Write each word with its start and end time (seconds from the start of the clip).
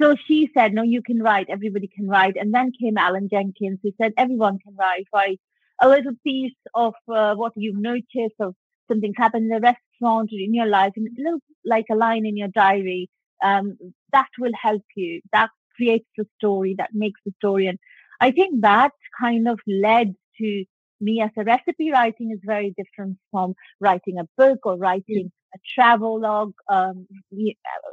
So 0.00 0.14
she 0.26 0.50
said, 0.52 0.74
no, 0.74 0.82
you 0.82 1.00
can 1.00 1.22
write. 1.22 1.46
Everybody 1.48 1.88
can 1.88 2.06
write. 2.06 2.36
And 2.36 2.52
then 2.52 2.70
came 2.78 2.98
Alan 2.98 3.30
Jenkins, 3.30 3.78
who 3.82 3.92
said, 3.98 4.12
everyone 4.18 4.58
can 4.58 4.76
write. 4.76 5.06
Write 5.10 5.40
a 5.80 5.88
little 5.88 6.12
piece 6.24 6.54
of 6.74 6.94
uh, 7.12 7.34
what 7.34 7.52
you've 7.56 7.78
noticed 7.78 8.36
of 8.40 8.54
something's 8.88 9.16
happened 9.16 9.50
in 9.50 9.56
a 9.56 9.60
restaurant 9.60 10.30
or 10.32 10.38
in 10.38 10.54
your 10.54 10.66
life, 10.66 10.92
and 10.96 11.08
a 11.08 11.22
little 11.22 11.40
like 11.64 11.86
a 11.90 11.96
line 11.96 12.26
in 12.26 12.36
your 12.36 12.48
diary. 12.48 13.08
Um, 13.44 13.76
that 14.12 14.28
will 14.38 14.52
help 14.60 14.82
you. 14.96 15.20
That 15.32 15.50
creates 15.76 16.06
the 16.16 16.24
story. 16.38 16.74
That 16.78 16.90
makes 16.94 17.20
the 17.26 17.32
story. 17.38 17.66
And 17.66 17.78
I 18.20 18.30
think 18.30 18.62
that 18.62 18.92
kind 19.20 19.48
of 19.48 19.60
led 19.66 20.14
to 20.38 20.64
me 21.00 21.20
as 21.20 21.30
a 21.36 21.44
recipe 21.44 21.90
writing 21.92 22.30
is 22.32 22.40
very 22.44 22.74
different 22.76 23.18
from 23.30 23.54
writing 23.80 24.18
a 24.18 24.28
book 24.38 24.60
or 24.64 24.76
writing 24.76 25.30
a 25.54 25.58
travel 25.74 26.20
log 26.20 26.52
um, 26.68 27.06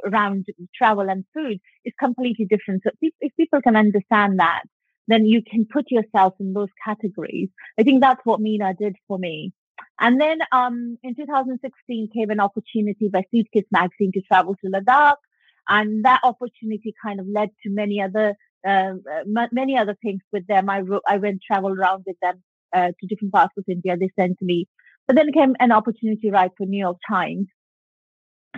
around 0.06 0.46
travel 0.74 1.08
and 1.08 1.24
food 1.34 1.58
is 1.84 1.92
completely 1.98 2.46
different. 2.46 2.82
So 2.84 2.90
if 3.20 3.32
people 3.36 3.60
can 3.60 3.76
understand 3.76 4.38
that, 4.38 4.62
then 5.08 5.26
you 5.26 5.42
can 5.42 5.66
put 5.70 5.90
yourself 5.90 6.34
in 6.40 6.52
those 6.52 6.68
categories. 6.84 7.48
I 7.78 7.82
think 7.82 8.00
that's 8.00 8.20
what 8.24 8.40
Mina 8.40 8.74
did 8.74 8.96
for 9.06 9.18
me. 9.18 9.52
And 10.00 10.20
then 10.20 10.38
um, 10.52 10.98
in 11.02 11.14
2016 11.14 12.08
came 12.14 12.30
an 12.30 12.40
opportunity 12.40 13.08
by 13.12 13.24
Suitcase 13.30 13.66
Magazine 13.70 14.12
to 14.14 14.22
travel 14.22 14.56
to 14.64 14.70
Ladakh. 14.70 15.16
And 15.68 16.04
that 16.04 16.20
opportunity 16.24 16.94
kind 17.04 17.20
of 17.20 17.26
led 17.26 17.50
to 17.62 17.70
many 17.70 18.00
other 18.00 18.34
uh, 18.66 18.94
many 19.52 19.76
other 19.76 19.94
things 20.02 20.22
with 20.32 20.46
them. 20.46 20.70
I 20.70 20.80
wrote, 20.80 21.02
I 21.06 21.18
went 21.18 21.42
travel 21.46 21.70
around 21.70 22.04
with 22.06 22.16
them 22.22 22.42
uh, 22.74 22.88
to 22.98 23.06
different 23.06 23.34
parts 23.34 23.52
of 23.58 23.64
India. 23.68 23.96
They 23.96 24.10
sent 24.18 24.40
me, 24.40 24.68
but 25.06 25.16
then 25.16 25.32
came 25.32 25.54
an 25.60 25.70
opportunity 25.70 26.30
write 26.30 26.52
for 26.56 26.66
New 26.66 26.78
York 26.78 26.96
Times. 27.06 27.46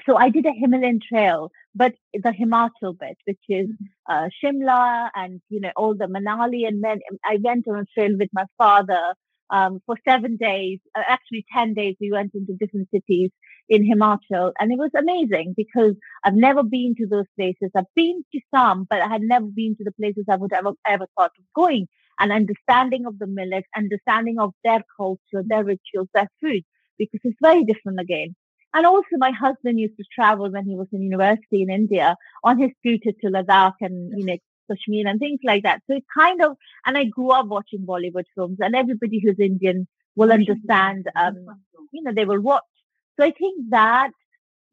So 0.05 0.17
I 0.17 0.29
did 0.29 0.47
a 0.47 0.53
Himalayan 0.53 1.01
trail, 1.01 1.51
but 1.75 1.95
the 2.13 2.31
Himachal 2.31 2.99
bit, 2.99 3.17
which 3.25 3.41
is 3.49 3.69
mm-hmm. 3.69 4.13
uh, 4.13 4.29
Shimla 4.43 5.11
and 5.15 5.41
you 5.49 5.61
know 5.61 5.73
all 5.77 5.95
the 5.95 6.07
Manali, 6.07 6.67
and 6.67 6.83
then 6.85 7.01
I 7.25 7.39
went 7.43 7.67
on 7.69 7.79
a 7.79 7.85
trail 7.95 8.17
with 8.19 8.29
my 8.33 8.45
father 8.59 9.15
um, 9.51 9.81
for 9.87 9.97
seven 10.07 10.37
days. 10.37 10.81
Uh, 10.95 11.03
actually, 11.09 11.47
ten 11.53 11.75
days. 11.75 11.97
We 12.01 12.13
went 12.13 12.35
into 12.35 12.53
different 12.55 12.89
cities 12.95 13.31
in 13.69 13.83
Himachal, 13.83 14.53
and 14.59 14.71
it 14.71 14.79
was 14.79 14.91
amazing 14.97 15.55
because 15.57 15.95
I've 16.25 16.35
never 16.35 16.63
been 16.63 16.95
to 16.97 17.07
those 17.07 17.27
places. 17.37 17.71
I've 17.75 17.95
been 17.95 18.23
to 18.33 18.41
some, 18.55 18.87
but 18.89 19.01
I 19.01 19.09
had 19.09 19.23
never 19.23 19.47
been 19.47 19.77
to 19.77 19.85
the 19.85 19.93
places 19.93 20.25
I 20.29 20.37
would 20.37 20.53
ever 20.53 20.73
ever 20.87 21.07
thought 21.17 21.33
of 21.39 21.45
going. 21.55 21.89
And 22.19 22.33
understanding 22.33 23.05
of 23.07 23.19
the 23.19 23.27
millet, 23.27 23.65
understanding 23.77 24.39
of 24.39 24.53
their 24.65 24.83
culture, 24.97 25.43
their 25.45 25.65
rituals, 25.65 26.09
their 26.15 26.29
food, 26.41 26.65
because 26.99 27.21
it's 27.25 27.37
very 27.43 27.63
different 27.65 28.01
again. 28.01 28.35
And 28.77 28.87
also, 28.87 29.17
my 29.17 29.33
husband 29.33 29.81
used 29.81 29.97
to 29.97 30.05
travel 30.15 30.51
when 30.51 30.67
he 30.67 30.77
was 30.77 30.89
in 30.93 31.03
university 31.03 31.63
in 31.63 31.71
India 31.71 32.15
on 32.45 32.61
his 32.61 32.71
scooter 32.79 33.13
to 33.23 33.29
Ladakh 33.29 33.81
and 33.81 34.13
you 34.19 34.27
know 34.27 34.37
Kashmir 34.71 35.09
and 35.09 35.19
things 35.19 35.41
like 35.43 35.65
that. 35.65 35.81
So 35.87 35.97
it 35.97 36.05
kind 36.17 36.43
of, 36.43 36.57
and 36.85 36.99
I 36.99 37.05
grew 37.05 37.31
up 37.31 37.47
watching 37.47 37.87
Bollywood 37.87 38.27
films, 38.35 38.59
and 38.61 38.77
everybody 38.77 39.21
who's 39.25 39.41
Indian 39.41 39.89
will 40.15 40.33
understand. 40.33 41.09
Um, 41.17 41.37
you 41.93 42.03
know, 42.03 42.13
they 42.15 42.27
will 42.27 42.41
watch 42.41 42.63
so 43.19 43.25
I 43.25 43.31
think 43.31 43.71
that 43.71 44.11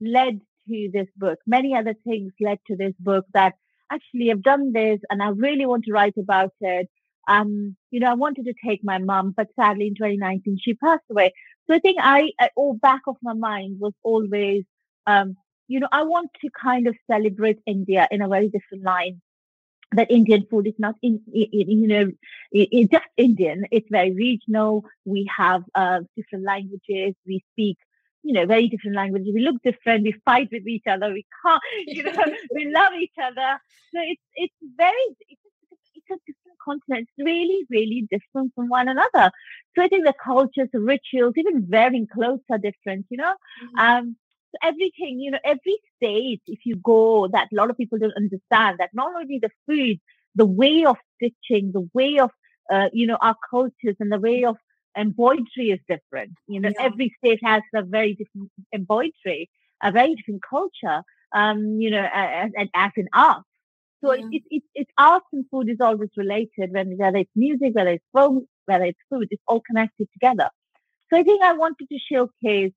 led 0.02 0.42
to 0.68 0.90
this 0.92 1.08
book. 1.16 1.40
Many 1.48 1.76
other 1.76 1.96
things 2.06 2.34
led 2.42 2.60
to 2.68 2.76
this 2.76 2.94
book 3.00 3.26
that 3.34 3.54
actually 3.92 4.32
I've 4.32 4.44
done 4.44 4.74
this 4.74 5.00
and 5.10 5.22
I 5.22 5.30
really 5.30 5.66
want 5.66 5.86
to 5.86 5.94
write 5.94 6.18
about 6.18 6.52
it. 6.62 6.90
Um, 7.28 7.78
you 7.90 8.02
know, 8.02 8.12
I 8.12 8.16
wanted 8.16 8.46
to 8.46 8.54
take 8.66 8.82
my 8.84 8.98
mom, 8.98 9.34
but 9.36 9.48
sadly 9.58 9.88
in 9.88 9.96
2019 9.96 10.58
she 10.62 10.74
passed 10.74 11.04
away. 11.10 11.32
So 11.68 11.76
I 11.76 11.80
think 11.80 11.98
I, 12.02 12.32
I 12.40 12.50
all 12.56 12.74
back 12.76 13.02
of 13.08 13.16
my 13.22 13.34
mind 13.34 13.80
was 13.80 13.94
always, 14.04 14.64
um, 15.08 15.38
you 15.68 15.80
know, 15.80 15.88
I 15.92 16.04
want 16.04 16.32
to 16.42 16.50
kind 16.50 16.88
of 16.88 16.96
celebrate 17.10 17.60
India 17.66 18.08
in 18.12 18.22
a 18.22 18.28
very 18.28 18.50
different 18.50 18.84
line. 18.84 19.22
That 19.96 20.10
Indian 20.10 20.48
food 20.50 20.66
is 20.66 20.74
not 20.80 20.96
in, 21.04 21.22
in 21.32 21.70
you 21.70 21.88
know, 21.88 22.12
it, 22.52 22.90
just 22.92 23.06
Indian. 23.16 23.66
It's 23.72 23.88
very 23.92 24.12
regional. 24.12 24.86
We 25.06 25.30
have 25.38 25.64
uh, 25.76 26.00
different 26.18 26.46
languages. 26.46 27.14
We 27.28 27.44
speak 27.52 27.78
you 28.24 28.34
know, 28.34 28.46
very 28.46 28.70
different 28.70 28.96
languages. 28.96 29.30
We 29.34 29.42
look 29.42 29.62
different. 29.64 30.04
We 30.04 30.14
fight 30.26 30.50
with 30.52 30.66
each 30.66 30.88
other. 30.88 31.12
We 31.12 31.26
can't, 31.46 31.62
you 31.88 32.04
know, 32.04 32.24
we 32.54 32.72
love 32.72 32.94
each 33.00 33.18
other. 33.22 33.60
So 33.94 34.00
it's 34.02 34.22
it's 34.36 34.56
very 34.78 35.06
it's 35.30 35.42
it's 35.96 36.12
a 36.12 36.16
different 36.66 36.84
continent. 36.88 37.10
It's 37.18 37.26
really 37.26 37.66
really 37.70 38.08
different 38.10 38.54
from 38.56 38.70
one 38.70 38.88
another. 38.88 39.32
So 39.76 39.84
I 39.84 39.88
think 39.88 40.06
the 40.06 40.14
cultures, 40.24 40.70
the 40.74 40.80
rituals, 40.80 41.34
even 41.38 41.68
wearing 41.70 42.08
clothes 42.08 42.42
are 42.52 42.58
different. 42.58 43.06
You 43.10 43.18
know, 43.18 43.34
mm-hmm. 43.34 43.80
um, 43.80 44.16
so 44.52 44.58
everything. 44.68 45.20
You 45.20 45.32
know, 45.32 45.40
every 45.44 45.78
state 45.98 46.42
if 46.48 46.60
you 46.66 46.76
go 46.76 47.28
that 47.30 47.50
a 47.52 47.56
lot 47.56 47.70
of 47.70 47.78
people 47.78 48.00
don't 48.00 48.18
understand 48.18 48.80
that 48.80 48.92
not 48.94 49.16
only 49.16 49.40
the 49.40 49.52
food, 49.68 50.00
the 50.36 50.46
way 50.46 50.86
of 50.86 50.98
stitching, 51.16 51.72
the 51.72 51.90
way 51.94 52.20
of 52.20 52.32
uh, 52.72 52.90
you 52.94 53.08
know 53.08 53.18
our 53.22 53.36
cultures 53.50 53.98
and 54.00 54.12
the 54.12 54.20
way 54.20 54.46
of 54.46 54.58
embroidery 54.98 55.72
is 55.72 55.80
different. 55.88 56.34
You 56.48 56.60
know, 56.62 56.70
yeah. 56.70 56.86
every 56.86 57.14
state 57.18 57.40
has 57.44 57.64
a 57.76 57.84
very 57.84 58.14
different 58.16 58.52
embroidery, 58.74 59.50
a 59.82 59.92
very 59.92 60.16
different 60.16 60.44
culture. 60.48 61.04
Um, 61.36 61.82
you 61.82 61.90
know, 61.90 62.08
as, 62.14 62.52
as 62.76 62.92
in 62.96 63.08
art. 63.12 63.44
So 64.04 64.14
yeah. 64.14 64.26
it, 64.32 64.44
it, 64.50 64.64
it's 64.76 64.92
art 64.98 65.24
and 65.32 65.46
food 65.50 65.70
is 65.70 65.78
always 65.80 66.10
related. 66.18 66.72
When 66.72 66.98
whether 66.98 67.18
it's 67.18 67.32
music, 67.36 67.74
whether 67.74 67.92
it's 67.92 68.06
film, 68.16 68.48
whether 68.66 68.86
it's 68.86 69.00
food, 69.10 69.28
it's 69.32 69.44
all 69.48 69.62
connected 69.62 70.08
together. 70.14 70.50
So 71.10 71.18
I 71.18 71.24
think 71.24 71.42
I 71.44 71.54
wanted 71.54 71.88
to 71.90 72.00
showcase. 72.12 72.74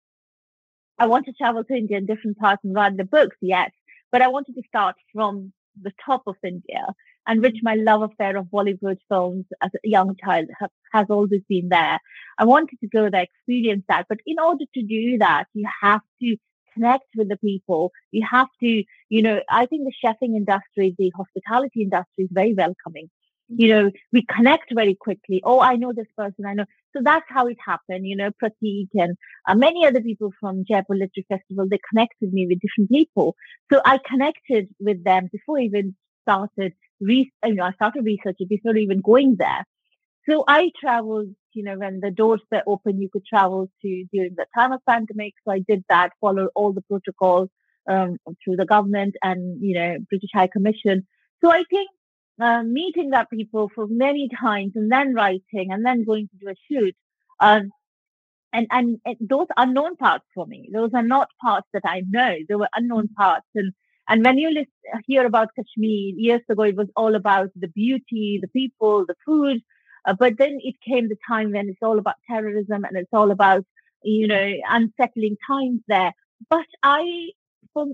I 0.98 1.06
want 1.06 1.26
to 1.26 1.32
travel 1.32 1.64
to 1.64 1.74
India 1.74 1.98
in 1.98 2.06
different 2.06 2.38
parts 2.38 2.62
and 2.64 2.74
write 2.74 2.96
the 2.96 3.04
books, 3.04 3.36
yes, 3.42 3.70
but 4.10 4.22
I 4.22 4.28
wanted 4.28 4.54
to 4.54 4.62
start 4.66 4.96
from 5.12 5.52
the 5.82 5.92
top 6.04 6.22
of 6.26 6.36
India 6.42 6.86
and 7.26 7.42
which 7.42 7.56
mm-hmm. 7.56 7.64
my 7.64 7.74
love 7.74 8.02
affair 8.02 8.36
of 8.36 8.46
Bollywood 8.46 8.98
films 9.08 9.44
as 9.60 9.70
a 9.74 9.88
young 9.88 10.16
child 10.22 10.46
have, 10.58 10.70
has 10.92 11.06
always 11.10 11.42
been 11.48 11.68
there. 11.68 11.98
I 12.38 12.44
wanted 12.44 12.78
to 12.80 12.88
go 12.88 13.10
there, 13.10 13.22
experience 13.22 13.84
that. 13.88 14.06
But 14.08 14.18
in 14.26 14.36
order 14.38 14.64
to 14.74 14.82
do 14.82 15.18
that, 15.18 15.44
you 15.54 15.68
have 15.82 16.00
to 16.22 16.36
connect 16.76 17.06
with 17.16 17.28
the 17.28 17.36
people. 17.38 17.92
You 18.12 18.26
have 18.30 18.48
to, 18.62 18.84
you 19.08 19.22
know, 19.22 19.40
I 19.50 19.66
think 19.66 19.84
the 19.84 19.94
chefing 20.04 20.36
industry, 20.36 20.94
the 20.98 21.12
hospitality 21.16 21.82
industry 21.82 22.24
is 22.24 22.30
very 22.32 22.54
welcoming. 22.54 23.10
You 23.48 23.68
know, 23.68 23.90
we 24.12 24.24
connect 24.28 24.74
very 24.74 24.96
quickly. 24.96 25.40
Oh, 25.44 25.60
I 25.60 25.76
know 25.76 25.92
this 25.94 26.12
person. 26.18 26.46
I 26.46 26.54
know. 26.54 26.64
So 26.94 27.02
that's 27.02 27.26
how 27.28 27.46
it 27.46 27.58
happened. 27.64 28.06
You 28.06 28.16
know, 28.16 28.30
Pratik 28.42 28.88
and 28.94 29.16
uh, 29.48 29.54
many 29.54 29.86
other 29.86 30.00
people 30.00 30.32
from 30.40 30.64
Jaipur 30.68 30.94
Literary 30.94 31.26
Festival, 31.28 31.68
they 31.68 31.78
connected 31.90 32.32
me 32.32 32.46
with 32.48 32.60
different 32.60 32.90
people. 32.90 33.36
So 33.72 33.80
I 33.84 34.00
connected 34.04 34.68
with 34.80 35.04
them 35.04 35.28
before 35.32 35.58
even 35.60 35.94
started 36.22 36.72
re- 37.00 37.32
you 37.44 37.54
know, 37.54 37.64
I 37.64 37.72
started 37.72 38.04
researching 38.04 38.48
before 38.48 38.76
even 38.76 39.00
going 39.00 39.36
there. 39.38 39.64
So 40.28 40.44
I 40.48 40.72
traveled, 40.80 41.28
you 41.56 41.64
know, 41.66 41.78
when 41.82 42.00
the 42.00 42.10
doors 42.10 42.42
were 42.52 42.62
open, 42.66 43.00
you 43.00 43.08
could 43.12 43.26
travel 43.26 43.68
to 43.82 44.04
during 44.12 44.34
the 44.36 44.46
time 44.54 44.72
of 44.72 44.80
pandemic. 44.88 45.32
So 45.42 45.52
I 45.52 45.60
did 45.70 45.84
that, 45.88 46.10
followed 46.20 46.50
all 46.54 46.72
the 46.72 46.82
protocols 46.82 47.48
um, 47.92 48.18
through 48.42 48.56
the 48.56 48.66
government 48.74 49.14
and, 49.22 49.40
you 49.66 49.74
know, 49.74 49.96
British 50.10 50.30
High 50.34 50.52
Commission. 50.56 51.06
So 51.40 51.50
I 51.50 51.62
think 51.72 51.88
uh, 52.40 52.62
meeting 52.62 53.10
that 53.10 53.30
people 53.30 53.70
for 53.74 53.86
many 53.88 54.28
times 54.28 54.72
and 54.76 54.92
then 54.92 55.14
writing 55.14 55.66
and 55.72 55.84
then 55.86 56.04
going 56.04 56.28
to 56.28 56.36
do 56.42 56.48
a 56.48 56.54
shoot, 56.68 56.94
um, 57.40 57.70
and, 58.52 58.66
and, 58.70 58.98
and 59.04 59.16
those 59.20 59.48
unknown 59.56 59.96
parts 59.96 60.24
for 60.34 60.46
me, 60.46 60.70
those 60.72 60.90
are 60.94 61.02
not 61.02 61.28
parts 61.42 61.68
that 61.74 61.82
I 61.84 62.02
know. 62.08 62.36
They 62.48 62.54
were 62.54 62.68
unknown 62.74 63.08
parts. 63.08 63.46
And 63.54 63.72
and 64.08 64.24
when 64.24 64.38
you 64.38 64.50
list, 64.50 64.70
hear 65.06 65.26
about 65.26 65.48
Kashmir, 65.56 66.14
years 66.16 66.42
ago, 66.48 66.62
it 66.62 66.76
was 66.76 66.88
all 66.94 67.16
about 67.16 67.50
the 67.56 67.66
beauty, 67.68 68.38
the 68.40 68.48
people, 68.48 69.04
the 69.04 69.16
food. 69.24 69.58
Uh, 70.06 70.14
but 70.18 70.38
then 70.38 70.58
it 70.62 70.76
came 70.86 71.08
the 71.08 71.16
time 71.28 71.52
when 71.52 71.68
it's 71.68 71.82
all 71.82 71.98
about 71.98 72.14
terrorism 72.28 72.84
and 72.84 72.96
it's 72.96 73.12
all 73.12 73.30
about, 73.30 73.64
you 74.02 74.26
know, 74.26 74.52
unsettling 74.68 75.36
times 75.48 75.80
there. 75.88 76.12
But 76.48 76.66
I 76.82 77.30
for 77.76 77.86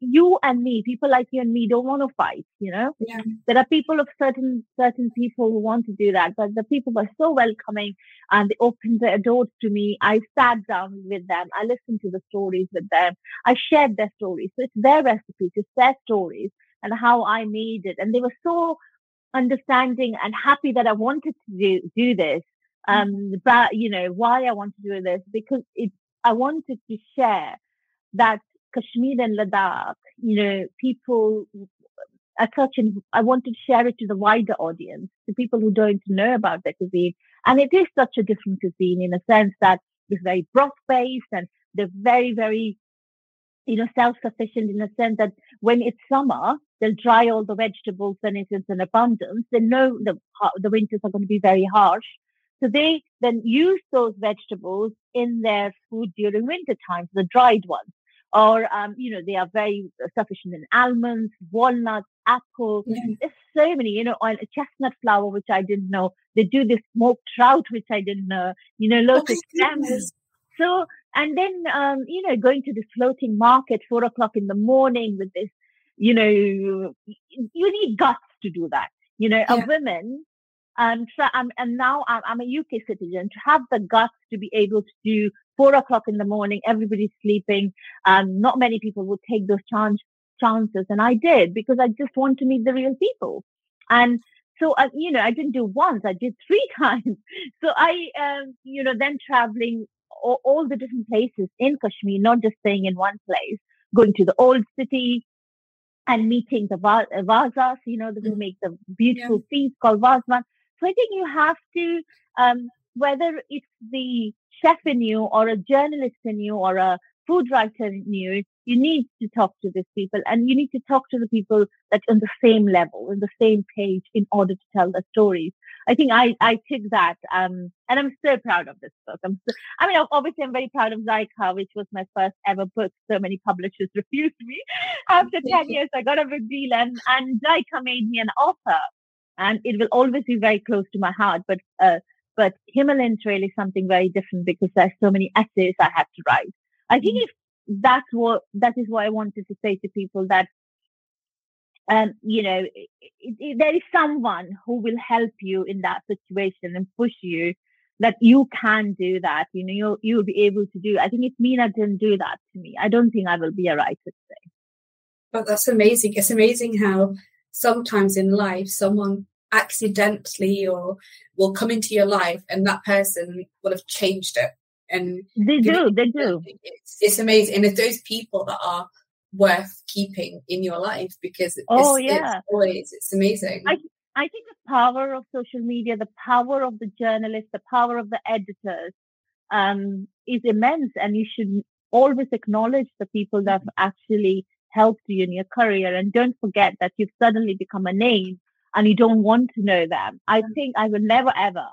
you 0.00 0.38
and 0.42 0.62
me, 0.62 0.82
people 0.84 1.08
like 1.08 1.26
you 1.30 1.40
and 1.40 1.52
me 1.52 1.66
don't 1.66 1.86
want 1.86 2.02
to 2.02 2.14
fight, 2.16 2.44
you 2.60 2.70
know? 2.70 2.94
Yeah. 2.98 3.20
There 3.46 3.56
are 3.56 3.64
people 3.64 3.98
of 3.98 4.08
certain 4.22 4.64
certain 4.78 5.10
people 5.16 5.50
who 5.50 5.58
want 5.58 5.86
to 5.86 5.92
do 5.92 6.12
that, 6.12 6.34
but 6.36 6.54
the 6.54 6.64
people 6.64 6.92
were 6.92 7.08
so 7.18 7.32
welcoming 7.32 7.94
and 8.30 8.50
they 8.50 8.56
opened 8.60 9.00
their 9.00 9.16
doors 9.16 9.48
to 9.62 9.70
me. 9.70 9.96
I 10.02 10.20
sat 10.38 10.66
down 10.66 11.02
with 11.06 11.26
them. 11.28 11.46
I 11.58 11.62
listened 11.64 12.00
to 12.02 12.10
the 12.10 12.20
stories 12.28 12.68
with 12.72 12.88
them. 12.90 13.14
I 13.46 13.54
shared 13.54 13.96
their 13.96 14.12
stories. 14.16 14.50
So 14.54 14.64
it's 14.64 14.72
their 14.76 15.02
recipes, 15.02 15.52
it's 15.54 15.76
their 15.78 15.94
stories 16.04 16.50
and 16.82 16.92
how 16.92 17.24
I 17.24 17.46
made 17.46 17.86
it. 17.86 17.96
And 17.98 18.14
they 18.14 18.20
were 18.20 18.36
so 18.46 18.76
understanding 19.34 20.14
and 20.22 20.34
happy 20.34 20.72
that 20.72 20.86
I 20.86 20.92
wanted 20.92 21.34
to 21.48 21.58
do, 21.58 21.90
do 21.96 22.14
this. 22.14 22.42
Mm. 22.88 23.02
Um, 23.02 23.32
but 23.44 23.74
you 23.74 23.90
know, 23.90 24.08
why 24.08 24.44
I 24.44 24.52
want 24.52 24.74
to 24.76 24.82
do 24.82 25.02
this 25.02 25.20
because 25.32 25.62
it, 25.74 25.92
I 26.24 26.32
wanted 26.32 26.78
to 26.90 26.96
share 27.16 27.56
that 28.14 28.40
Kashmir 28.74 29.20
and 29.20 29.38
Ladakh, 29.38 29.94
you 30.22 30.42
know, 30.42 30.66
people 30.80 31.46
are 32.38 32.48
such 32.56 32.78
an, 32.78 33.02
I 33.12 33.22
wanted 33.22 33.54
to 33.54 33.60
share 33.66 33.86
it 33.86 33.98
to 33.98 34.06
the 34.06 34.16
wider 34.16 34.54
audience, 34.54 35.10
to 35.28 35.34
people 35.34 35.60
who 35.60 35.70
don't 35.70 36.02
know 36.06 36.34
about 36.34 36.64
the 36.64 36.72
cuisine. 36.72 37.14
And 37.46 37.60
it 37.60 37.70
is 37.72 37.86
such 37.98 38.16
a 38.18 38.22
different 38.22 38.60
cuisine 38.60 39.02
in 39.02 39.14
a 39.14 39.22
sense 39.30 39.54
that 39.60 39.80
it's 40.08 40.22
very 40.22 40.46
broth 40.52 40.70
based 40.88 41.26
and 41.32 41.48
they're 41.74 41.88
very, 41.92 42.32
very 42.34 42.78
you 43.66 43.76
know, 43.76 43.88
self-sufficient 43.94 44.70
in 44.70 44.80
a 44.80 44.90
sense 44.96 45.16
that 45.18 45.32
when 45.60 45.82
it's 45.82 45.98
summer, 46.08 46.56
they'll 46.80 46.94
dry 46.94 47.28
all 47.28 47.44
the 47.44 47.54
vegetables 47.54 48.16
when 48.20 48.36
it's 48.36 48.50
in 48.50 48.80
abundance. 48.80 49.46
They 49.52 49.60
know 49.60 49.98
the 50.02 50.18
the 50.56 50.70
winters 50.70 51.00
are 51.04 51.10
going 51.10 51.22
to 51.22 51.28
be 51.28 51.38
very 51.38 51.64
harsh, 51.64 52.06
so 52.62 52.68
they 52.68 53.02
then 53.20 53.42
use 53.44 53.82
those 53.92 54.14
vegetables 54.18 54.92
in 55.14 55.42
their 55.42 55.74
food 55.90 56.12
during 56.16 56.46
winter 56.46 56.76
times, 56.88 57.08
the 57.12 57.24
dried 57.24 57.64
ones. 57.66 57.90
Or, 58.34 58.72
um, 58.74 58.94
you 58.96 59.10
know, 59.10 59.20
they 59.26 59.36
are 59.36 59.48
very 59.52 59.90
sufficient 60.16 60.54
in 60.54 60.64
almonds, 60.72 61.32
walnuts, 61.50 62.06
apples. 62.26 62.86
Mm-hmm. 62.88 63.14
There's 63.20 63.32
so 63.54 63.76
many, 63.76 63.90
you 63.90 64.04
know, 64.04 64.16
on 64.22 64.38
chestnut 64.54 64.94
flour, 65.02 65.26
which 65.26 65.50
I 65.50 65.60
didn't 65.60 65.90
know. 65.90 66.14
They 66.34 66.44
do 66.44 66.64
this 66.64 66.78
smoked 66.96 67.24
trout, 67.34 67.66
which 67.70 67.88
I 67.90 68.00
didn't 68.00 68.28
know. 68.28 68.54
You 68.78 68.88
know, 68.88 69.00
lots 69.00 69.30
oh, 69.30 69.34
of. 69.34 70.02
So, 70.58 70.86
and 71.14 71.36
then, 71.36 71.64
um, 71.72 72.04
you 72.06 72.22
know, 72.22 72.36
going 72.36 72.62
to 72.64 72.72
this 72.72 72.84
floating 72.96 73.36
market, 73.38 73.80
four 73.88 74.04
o'clock 74.04 74.32
in 74.34 74.46
the 74.46 74.54
morning 74.54 75.16
with 75.18 75.32
this, 75.34 75.50
you 75.96 76.14
know, 76.14 76.28
you 76.28 76.92
need 77.54 77.96
guts 77.96 78.18
to 78.42 78.50
do 78.50 78.68
that. 78.70 78.88
You 79.18 79.28
know, 79.28 79.38
yeah. 79.38 79.54
a 79.54 79.66
woman 79.66 80.24
um, 80.78 81.06
so 81.18 81.26
I'm, 81.32 81.50
and 81.58 81.76
now 81.76 82.04
I'm, 82.08 82.22
I'm, 82.26 82.40
a 82.40 82.44
UK 82.44 82.82
citizen 82.86 83.28
to 83.28 83.40
have 83.44 83.62
the 83.70 83.78
guts 83.78 84.14
to 84.30 84.38
be 84.38 84.48
able 84.52 84.82
to 84.82 84.92
do 85.04 85.30
four 85.56 85.74
o'clock 85.74 86.04
in 86.08 86.16
the 86.16 86.24
morning, 86.24 86.60
everybody's 86.66 87.10
sleeping. 87.20 87.72
Um, 88.06 88.40
not 88.40 88.58
many 88.58 88.78
people 88.80 89.04
would 89.06 89.20
take 89.30 89.46
those 89.46 89.62
chance, 89.70 90.00
chances. 90.40 90.86
And 90.88 91.00
I 91.00 91.14
did 91.14 91.52
because 91.52 91.78
I 91.78 91.88
just 91.88 92.16
want 92.16 92.38
to 92.38 92.46
meet 92.46 92.64
the 92.64 92.72
real 92.72 92.94
people. 92.94 93.44
And 93.90 94.20
so, 94.58 94.72
uh, 94.72 94.88
you 94.94 95.12
know, 95.12 95.20
I 95.20 95.30
didn't 95.30 95.52
do 95.52 95.64
once, 95.64 96.02
I 96.06 96.14
did 96.14 96.34
three 96.46 96.66
times. 96.78 97.18
So 97.62 97.70
I, 97.76 98.08
um, 98.18 98.56
you 98.64 98.82
know, 98.82 98.94
then 98.98 99.18
traveling 99.24 99.86
all, 100.22 100.40
all 100.44 100.68
the 100.68 100.76
different 100.76 101.08
places 101.08 101.48
in 101.58 101.78
Kashmir, 101.78 102.20
not 102.20 102.40
just 102.40 102.56
staying 102.60 102.86
in 102.86 102.94
one 102.96 103.18
place, 103.26 103.58
going 103.94 104.14
to 104.14 104.24
the 104.24 104.34
old 104.38 104.64
city, 104.78 105.24
and 106.06 106.28
meeting 106.28 106.66
the 106.68 106.76
Vazas, 106.76 107.76
you 107.86 107.96
know, 107.96 108.12
who 108.12 108.32
mm. 108.32 108.36
make 108.36 108.56
the 108.62 108.76
beautiful 108.96 109.36
yeah. 109.36 109.46
feast 109.50 109.74
called 109.80 110.00
Vazwan. 110.00 110.42
So 110.80 110.88
I 110.88 110.92
think 110.92 111.10
you 111.12 111.26
have 111.26 111.56
to, 111.76 112.02
um, 112.38 112.68
whether 112.94 113.40
it's 113.48 113.66
the 113.90 114.32
chef 114.60 114.78
in 114.84 115.00
you 115.00 115.20
or 115.22 115.48
a 115.48 115.56
journalist 115.56 116.16
in 116.24 116.40
you 116.40 116.56
or 116.56 116.76
a 116.76 116.98
food 117.26 117.50
writer 117.50 117.86
in 117.86 118.12
you, 118.12 118.42
you 118.64 118.76
need 118.76 119.06
to 119.20 119.28
talk 119.28 119.54
to 119.62 119.70
these 119.74 119.84
people 119.94 120.20
and 120.26 120.48
you 120.48 120.56
need 120.56 120.70
to 120.72 120.80
talk 120.88 121.08
to 121.10 121.18
the 121.18 121.28
people 121.28 121.66
that's 121.90 122.04
on 122.08 122.18
the 122.18 122.28
same 122.44 122.66
level, 122.66 123.08
on 123.10 123.20
the 123.20 123.28
same 123.40 123.64
page 123.76 124.04
in 124.14 124.26
order 124.32 124.54
to 124.54 124.66
tell 124.76 124.90
the 124.90 125.04
stories. 125.10 125.52
I 125.88 125.94
think 125.94 126.12
I, 126.12 126.36
I 126.40 126.54
took 126.70 126.82
that, 126.90 127.16
um, 127.34 127.72
and 127.88 127.98
I'm 127.98 128.16
so 128.24 128.36
proud 128.38 128.68
of 128.68 128.76
this 128.80 128.92
book. 129.06 129.18
I'm 129.24 129.40
so, 129.48 129.54
I 129.80 129.88
mean, 129.88 130.00
obviously 130.12 130.44
I'm 130.44 130.52
very 130.52 130.70
proud 130.74 130.92
of 130.92 131.00
Zyka, 131.00 131.54
which 131.54 131.70
was 131.74 131.86
my 131.92 132.06
first 132.16 132.34
ever 132.46 132.66
book. 132.66 132.92
So 133.10 133.18
many 133.18 133.40
publishers 133.44 133.88
refused 133.94 134.34
me. 134.40 134.60
After 135.08 135.38
10 135.46 135.70
years, 135.70 135.88
I 135.94 136.02
got 136.02 136.18
a 136.18 136.24
big 136.24 136.48
deal 136.48 136.72
and, 136.72 136.96
and 137.08 137.40
Zyka 137.40 137.82
made 137.82 138.08
me 138.08 138.20
an 138.20 138.30
author 138.40 138.80
and 139.38 139.60
it 139.64 139.78
will 139.78 139.88
always 139.90 140.24
be 140.24 140.36
very 140.36 140.60
close 140.60 140.84
to 140.92 140.98
my 140.98 141.12
heart. 141.12 141.42
But 141.46 141.58
uh, 141.80 141.98
but 142.36 142.54
Himalayan 142.68 143.18
Trail 143.22 143.42
is 143.42 143.50
something 143.58 143.86
very 143.88 144.08
different 144.08 144.46
because 144.46 144.70
there's 144.74 144.92
so 145.02 145.10
many 145.10 145.30
essays 145.36 145.74
I 145.78 145.90
had 145.94 146.06
to 146.16 146.22
write. 146.26 146.52
I 146.88 146.98
think 146.98 147.18
mm. 147.18 147.24
if 147.24 147.30
that's 147.68 148.06
what 148.12 148.42
that 148.54 148.74
is 148.76 148.86
what 148.88 149.04
I 149.04 149.10
wanted 149.10 149.46
to 149.48 149.56
say 149.64 149.76
to 149.76 149.88
people 149.88 150.26
that 150.28 150.48
um, 151.90 152.14
you 152.22 152.42
know, 152.42 152.62
it, 152.74 152.88
it, 153.20 153.58
there 153.58 153.74
is 153.74 153.82
someone 153.92 154.58
who 154.66 154.80
will 154.80 154.96
help 154.96 155.32
you 155.40 155.64
in 155.64 155.82
that 155.82 156.02
situation 156.06 156.76
and 156.76 156.86
push 156.96 157.12
you 157.22 157.54
that 158.00 158.16
you 158.20 158.48
can 158.60 158.94
do 158.94 159.20
that. 159.20 159.46
You 159.52 159.64
know, 159.64 159.72
you 159.72 159.98
you'll 160.02 160.24
be 160.24 160.44
able 160.44 160.66
to 160.66 160.78
do. 160.78 160.98
I 160.98 161.08
think 161.08 161.24
if 161.24 161.32
Mina 161.38 161.68
didn't 161.68 161.98
do 161.98 162.16
that 162.18 162.38
to 162.52 162.60
me, 162.60 162.76
I 162.80 162.88
don't 162.88 163.10
think 163.10 163.28
I 163.28 163.36
will 163.36 163.52
be 163.52 163.68
a 163.68 163.76
writer 163.76 163.96
today. 164.04 164.50
But 165.32 165.46
that's 165.46 165.68
amazing. 165.68 166.14
It's 166.14 166.30
amazing 166.30 166.78
how 166.78 167.14
sometimes 167.52 168.16
in 168.16 168.30
life 168.30 168.68
someone 168.68 169.26
accidentally 169.52 170.66
or 170.66 170.96
will 171.36 171.52
come 171.52 171.70
into 171.70 171.94
your 171.94 172.06
life 172.06 172.42
and 172.48 172.66
that 172.66 172.82
person 172.84 173.44
will 173.62 173.72
have 173.72 173.86
changed 173.86 174.36
it 174.38 174.50
and 174.88 175.22
they 175.36 175.58
do 175.60 175.90
they 175.94 176.06
do 176.06 176.42
it's, 176.62 176.96
it's 177.00 177.18
amazing 177.18 177.56
and 177.56 177.64
it's 177.66 177.78
those 177.78 178.00
people 178.00 178.44
that 178.46 178.58
are 178.64 178.88
worth 179.34 179.82
keeping 179.88 180.40
in 180.48 180.62
your 180.62 180.78
life 180.78 181.14
because 181.20 181.56
it's, 181.56 181.66
oh 181.68 181.96
yeah 181.96 182.36
it's 182.36 182.46
always 182.52 182.92
it's 182.92 183.12
amazing 183.12 183.62
I, 183.66 183.76
I 184.14 184.28
think 184.28 184.44
the 184.46 184.68
power 184.68 185.14
of 185.14 185.24
social 185.34 185.60
media 185.60 185.96
the 185.96 186.08
power 186.22 186.62
of 186.62 186.78
the 186.78 186.90
journalists 186.98 187.50
the 187.52 187.62
power 187.70 187.96
of 187.96 188.10
the 188.10 188.20
editors 188.26 188.92
um, 189.50 190.08
is 190.26 190.40
immense 190.44 190.92
and 190.96 191.16
you 191.16 191.26
should 191.32 191.62
always 191.92 192.26
acknowledge 192.32 192.88
the 192.98 193.06
people 193.06 193.44
that 193.44 193.52
have 193.52 193.68
actually 193.76 194.46
helped 194.70 195.02
you 195.06 195.22
in 195.22 195.32
your 195.32 195.44
career. 195.44 195.94
And 195.94 196.12
don't 196.12 196.36
forget 196.40 196.74
that 196.80 196.92
you've 196.96 197.10
suddenly 197.22 197.54
become 197.54 197.86
a 197.86 197.92
name 197.92 198.40
and 198.74 198.88
you 198.88 198.96
don't 198.96 199.22
want 199.22 199.50
to 199.54 199.62
know 199.62 199.86
them. 199.86 200.20
I 200.26 200.42
think 200.54 200.74
I 200.76 200.88
will 200.88 201.00
never 201.00 201.32
ever 201.36 201.66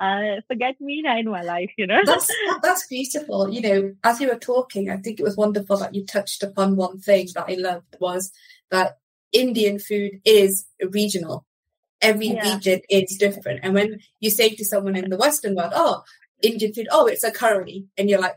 uh, 0.00 0.40
forget 0.48 0.76
Mina 0.80 1.18
in 1.18 1.30
my 1.30 1.42
life, 1.42 1.70
you 1.76 1.86
know. 1.86 2.00
That's 2.04 2.28
that's 2.62 2.86
beautiful. 2.86 3.50
You 3.50 3.60
know, 3.60 3.94
as 4.02 4.20
you 4.20 4.28
were 4.28 4.38
talking, 4.38 4.90
I 4.90 4.96
think 4.96 5.20
it 5.20 5.22
was 5.24 5.36
wonderful 5.36 5.76
that 5.76 5.94
you 5.94 6.04
touched 6.04 6.42
upon 6.42 6.76
one 6.76 6.98
thing 6.98 7.28
that 7.34 7.46
I 7.48 7.54
loved 7.54 7.96
was 8.00 8.32
that 8.70 8.98
Indian 9.32 9.78
food 9.78 10.20
is 10.24 10.66
regional. 10.90 11.44
Every 12.00 12.28
yeah. 12.28 12.54
region 12.54 12.80
is 12.88 13.16
different. 13.18 13.60
And 13.62 13.74
when 13.74 14.00
you 14.20 14.30
say 14.30 14.48
to 14.54 14.64
someone 14.64 14.96
in 14.96 15.10
the 15.10 15.18
Western 15.18 15.54
world, 15.54 15.72
oh, 15.74 16.02
Indian 16.42 16.72
food, 16.72 16.88
oh, 16.90 17.06
it's 17.06 17.24
a 17.24 17.30
curry, 17.30 17.84
and 17.98 18.08
you're 18.08 18.20
like, 18.20 18.36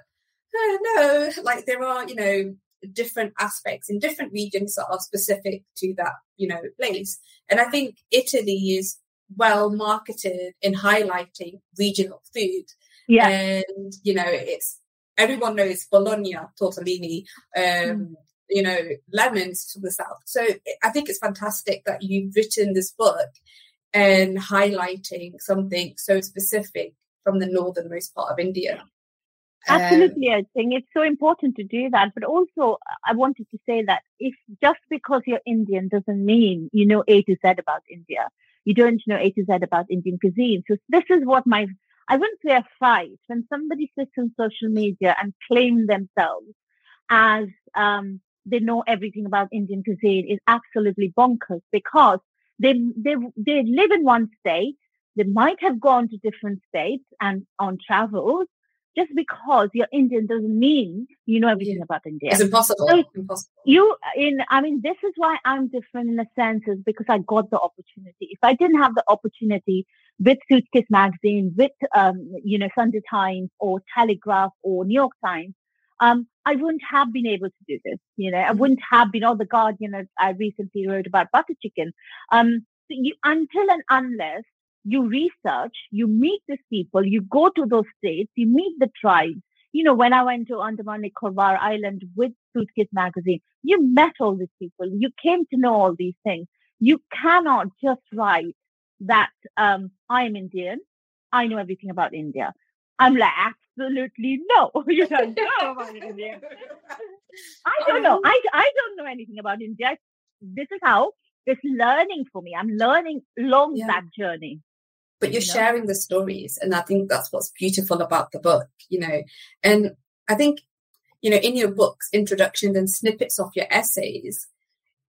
oh, 0.53 0.79
no, 0.95 1.43
like 1.43 1.65
there 1.65 1.81
are, 1.81 2.05
you 2.07 2.15
know, 2.15 2.55
different 2.91 3.33
aspects 3.39 3.89
in 3.89 3.99
different 3.99 4.33
regions 4.33 4.75
that 4.75 4.87
are 4.89 4.99
specific 4.99 5.63
to 5.77 5.93
that, 5.95 6.11
you 6.35 6.47
know, 6.47 6.59
place. 6.77 7.17
And 7.49 7.61
I 7.61 7.65
think 7.65 7.95
Italy 8.11 8.75
is 8.77 8.97
well 9.37 9.69
marketed 9.69 10.53
in 10.61 10.73
highlighting 10.73 11.61
regional 11.77 12.21
food. 12.33 12.65
Yeah. 13.07 13.27
And, 13.27 13.93
you 14.03 14.13
know, 14.13 14.25
it's 14.25 14.79
everyone 15.17 15.55
knows 15.55 15.85
Bologna, 15.85 16.37
tortellini, 16.59 17.25
um, 17.55 17.63
mm. 17.63 18.13
you 18.49 18.63
know, 18.63 18.79
lemons 19.11 19.71
from 19.71 19.83
the 19.83 19.91
south. 19.91 20.21
So 20.25 20.45
I 20.83 20.89
think 20.89 21.09
it's 21.09 21.19
fantastic 21.19 21.83
that 21.85 22.01
you've 22.01 22.35
written 22.35 22.73
this 22.73 22.91
book 22.91 23.29
and 23.93 24.37
highlighting 24.37 25.33
something 25.39 25.93
so 25.97 26.21
specific 26.21 26.95
from 27.23 27.39
the 27.39 27.45
northernmost 27.45 28.13
part 28.15 28.31
of 28.31 28.39
India. 28.39 28.83
Absolutely, 29.67 30.29
um, 30.29 30.39
I 30.39 30.45
think 30.53 30.73
it's 30.73 30.87
so 30.93 31.03
important 31.03 31.55
to 31.55 31.63
do 31.63 31.89
that. 31.91 32.11
But 32.13 32.25
also, 32.25 32.77
I 33.05 33.13
wanted 33.13 33.47
to 33.51 33.59
say 33.65 33.83
that 33.83 34.01
if 34.19 34.35
just 34.61 34.79
because 34.89 35.21
you're 35.25 35.39
Indian 35.45 35.87
doesn't 35.87 36.25
mean 36.25 36.69
you 36.73 36.85
know 36.85 37.03
A 37.07 37.21
to 37.23 37.35
Z 37.35 37.53
about 37.57 37.83
India. 37.89 38.27
You 38.65 38.73
don't 38.73 39.01
know 39.07 39.17
A 39.17 39.31
to 39.31 39.45
Z 39.45 39.53
about 39.61 39.87
Indian 39.89 40.17
cuisine. 40.19 40.63
So 40.67 40.77
this 40.89 41.03
is 41.09 41.25
what 41.25 41.45
my 41.45 41.67
I 42.09 42.17
wouldn't 42.17 42.39
say 42.45 42.53
a 42.53 42.65
fight 42.79 43.19
when 43.27 43.45
somebody 43.49 43.91
sits 43.97 44.11
on 44.17 44.33
social 44.37 44.69
media 44.69 45.15
and 45.21 45.33
claim 45.47 45.87
themselves 45.87 46.47
as 47.09 47.45
um, 47.75 48.19
they 48.45 48.59
know 48.59 48.83
everything 48.85 49.25
about 49.25 49.47
Indian 49.51 49.83
cuisine 49.83 50.27
is 50.29 50.39
absolutely 50.47 51.13
bonkers 51.17 51.61
because 51.71 52.19
they 52.59 52.73
they 52.97 53.15
they 53.37 53.63
live 53.63 53.91
in 53.91 54.03
one 54.03 54.29
state. 54.39 54.77
They 55.15 55.23
might 55.23 55.61
have 55.61 55.79
gone 55.79 56.09
to 56.09 56.17
different 56.17 56.59
states 56.69 57.05
and 57.21 57.45
on 57.59 57.77
travels 57.85 58.47
just 58.95 59.11
because 59.15 59.69
you're 59.73 59.87
Indian 59.91 60.25
doesn't 60.27 60.59
mean 60.59 61.07
you 61.25 61.39
know 61.39 61.47
everything 61.47 61.77
yeah. 61.77 61.83
about 61.83 62.01
India. 62.05 62.29
It's 62.31 62.41
impossible. 62.41 62.87
So 62.87 63.03
impossible. 63.15 63.51
You 63.65 63.95
in 64.15 64.39
I 64.49 64.61
mean 64.61 64.81
this 64.83 64.97
is 65.03 65.13
why 65.15 65.37
I'm 65.45 65.67
different 65.67 66.09
in 66.09 66.19
a 66.19 66.25
sense 66.35 66.63
is 66.67 66.79
because 66.85 67.05
I 67.09 67.19
got 67.19 67.49
the 67.49 67.59
opportunity. 67.59 68.27
If 68.31 68.39
I 68.43 68.53
didn't 68.53 68.81
have 68.81 68.95
the 68.95 69.03
opportunity 69.07 69.85
with 70.19 70.37
Suitcase 70.49 70.85
Magazine, 70.89 71.53
with 71.57 71.71
um, 71.95 72.33
you 72.43 72.57
know 72.57 72.69
Sunday 72.75 73.01
Times 73.09 73.49
or 73.59 73.81
Telegraph 73.95 74.51
or 74.61 74.85
New 74.85 74.93
York 74.93 75.13
Times, 75.25 75.53
um, 75.99 76.27
I 76.45 76.55
wouldn't 76.55 76.83
have 76.89 77.11
been 77.13 77.27
able 77.27 77.47
to 77.47 77.63
do 77.67 77.79
this. 77.83 77.99
You 78.17 78.31
know, 78.31 78.37
I 78.37 78.49
mm-hmm. 78.49 78.57
wouldn't 78.57 78.81
have 78.91 79.11
been. 79.11 79.23
Or 79.23 79.35
the 79.35 79.45
Guardian, 79.45 80.07
I 80.19 80.31
recently 80.31 80.87
wrote 80.87 81.07
about 81.07 81.31
butter 81.31 81.53
chicken. 81.61 81.93
Um, 82.31 82.65
so 82.89 82.97
you, 82.99 83.15
until 83.23 83.71
and 83.71 83.83
unless 83.89 84.43
you 84.83 85.07
research, 85.07 85.75
you 85.91 86.07
meet 86.07 86.41
these 86.47 86.57
people, 86.69 87.05
you 87.05 87.21
go 87.21 87.49
to 87.49 87.65
those 87.65 87.85
states, 87.97 88.31
you 88.35 88.47
meet 88.47 88.77
the 88.79 88.89
tribes. 88.99 89.41
You 89.71 89.83
know, 89.83 89.93
when 89.95 90.13
I 90.13 90.23
went 90.23 90.47
to 90.49 90.61
Andaman 90.61 91.01
Nicobar 91.01 91.57
Island 91.57 92.03
with 92.15 92.31
Suitcase 92.55 92.89
Magazine, 92.91 93.41
you 93.63 93.81
met 93.81 94.13
all 94.19 94.35
these 94.35 94.55
people. 94.59 94.87
You 94.87 95.09
came 95.21 95.45
to 95.47 95.57
know 95.57 95.73
all 95.73 95.95
these 95.97 96.13
things. 96.23 96.47
You 96.79 97.01
cannot 97.11 97.67
just 97.83 98.01
write 98.13 98.55
that 99.01 99.31
um, 99.57 99.91
I 100.09 100.25
am 100.25 100.35
Indian. 100.35 100.79
I 101.31 101.47
know 101.47 101.57
everything 101.57 101.89
about 101.89 102.13
India. 102.13 102.53
I'm 102.99 103.15
like, 103.15 103.33
absolutely 103.77 104.41
no. 104.47 104.71
You 104.87 105.07
don't 105.15 105.35
know 105.35 105.71
about 105.71 105.95
India. 105.95 106.39
I 107.65 107.83
don't 107.87 108.03
know. 108.03 108.21
I, 108.23 108.41
I 108.53 108.71
don't 108.77 108.97
know 108.97 109.05
anything 109.05 109.39
about 109.39 109.61
India. 109.61 109.97
This 110.41 110.67
is 110.71 110.79
how 110.83 111.13
it's 111.47 111.61
learning 111.63 112.25
for 112.31 112.41
me. 112.41 112.53
I'm 112.57 112.69
learning 112.69 113.21
along 113.39 113.77
yeah. 113.77 113.87
that 113.87 114.03
journey 114.15 114.59
but 115.23 115.33
you're 115.33 115.41
you 115.41 115.47
know? 115.47 115.53
sharing 115.53 115.85
the 115.87 115.95
stories 115.95 116.59
and 116.61 116.75
i 116.75 116.81
think 116.81 117.09
that's 117.09 117.31
what's 117.31 117.51
beautiful 117.57 118.01
about 118.01 118.31
the 118.31 118.39
book 118.39 118.67
you 118.89 118.99
know 118.99 119.23
and 119.63 119.95
i 120.27 120.35
think 120.35 120.59
you 121.23 121.29
know, 121.29 121.37
in 121.37 121.55
your 121.55 121.71
books, 121.71 122.09
introductions 122.11 122.77
and 122.77 122.89
snippets 122.89 123.39
of 123.39 123.49
your 123.55 123.65
essays, 123.71 124.47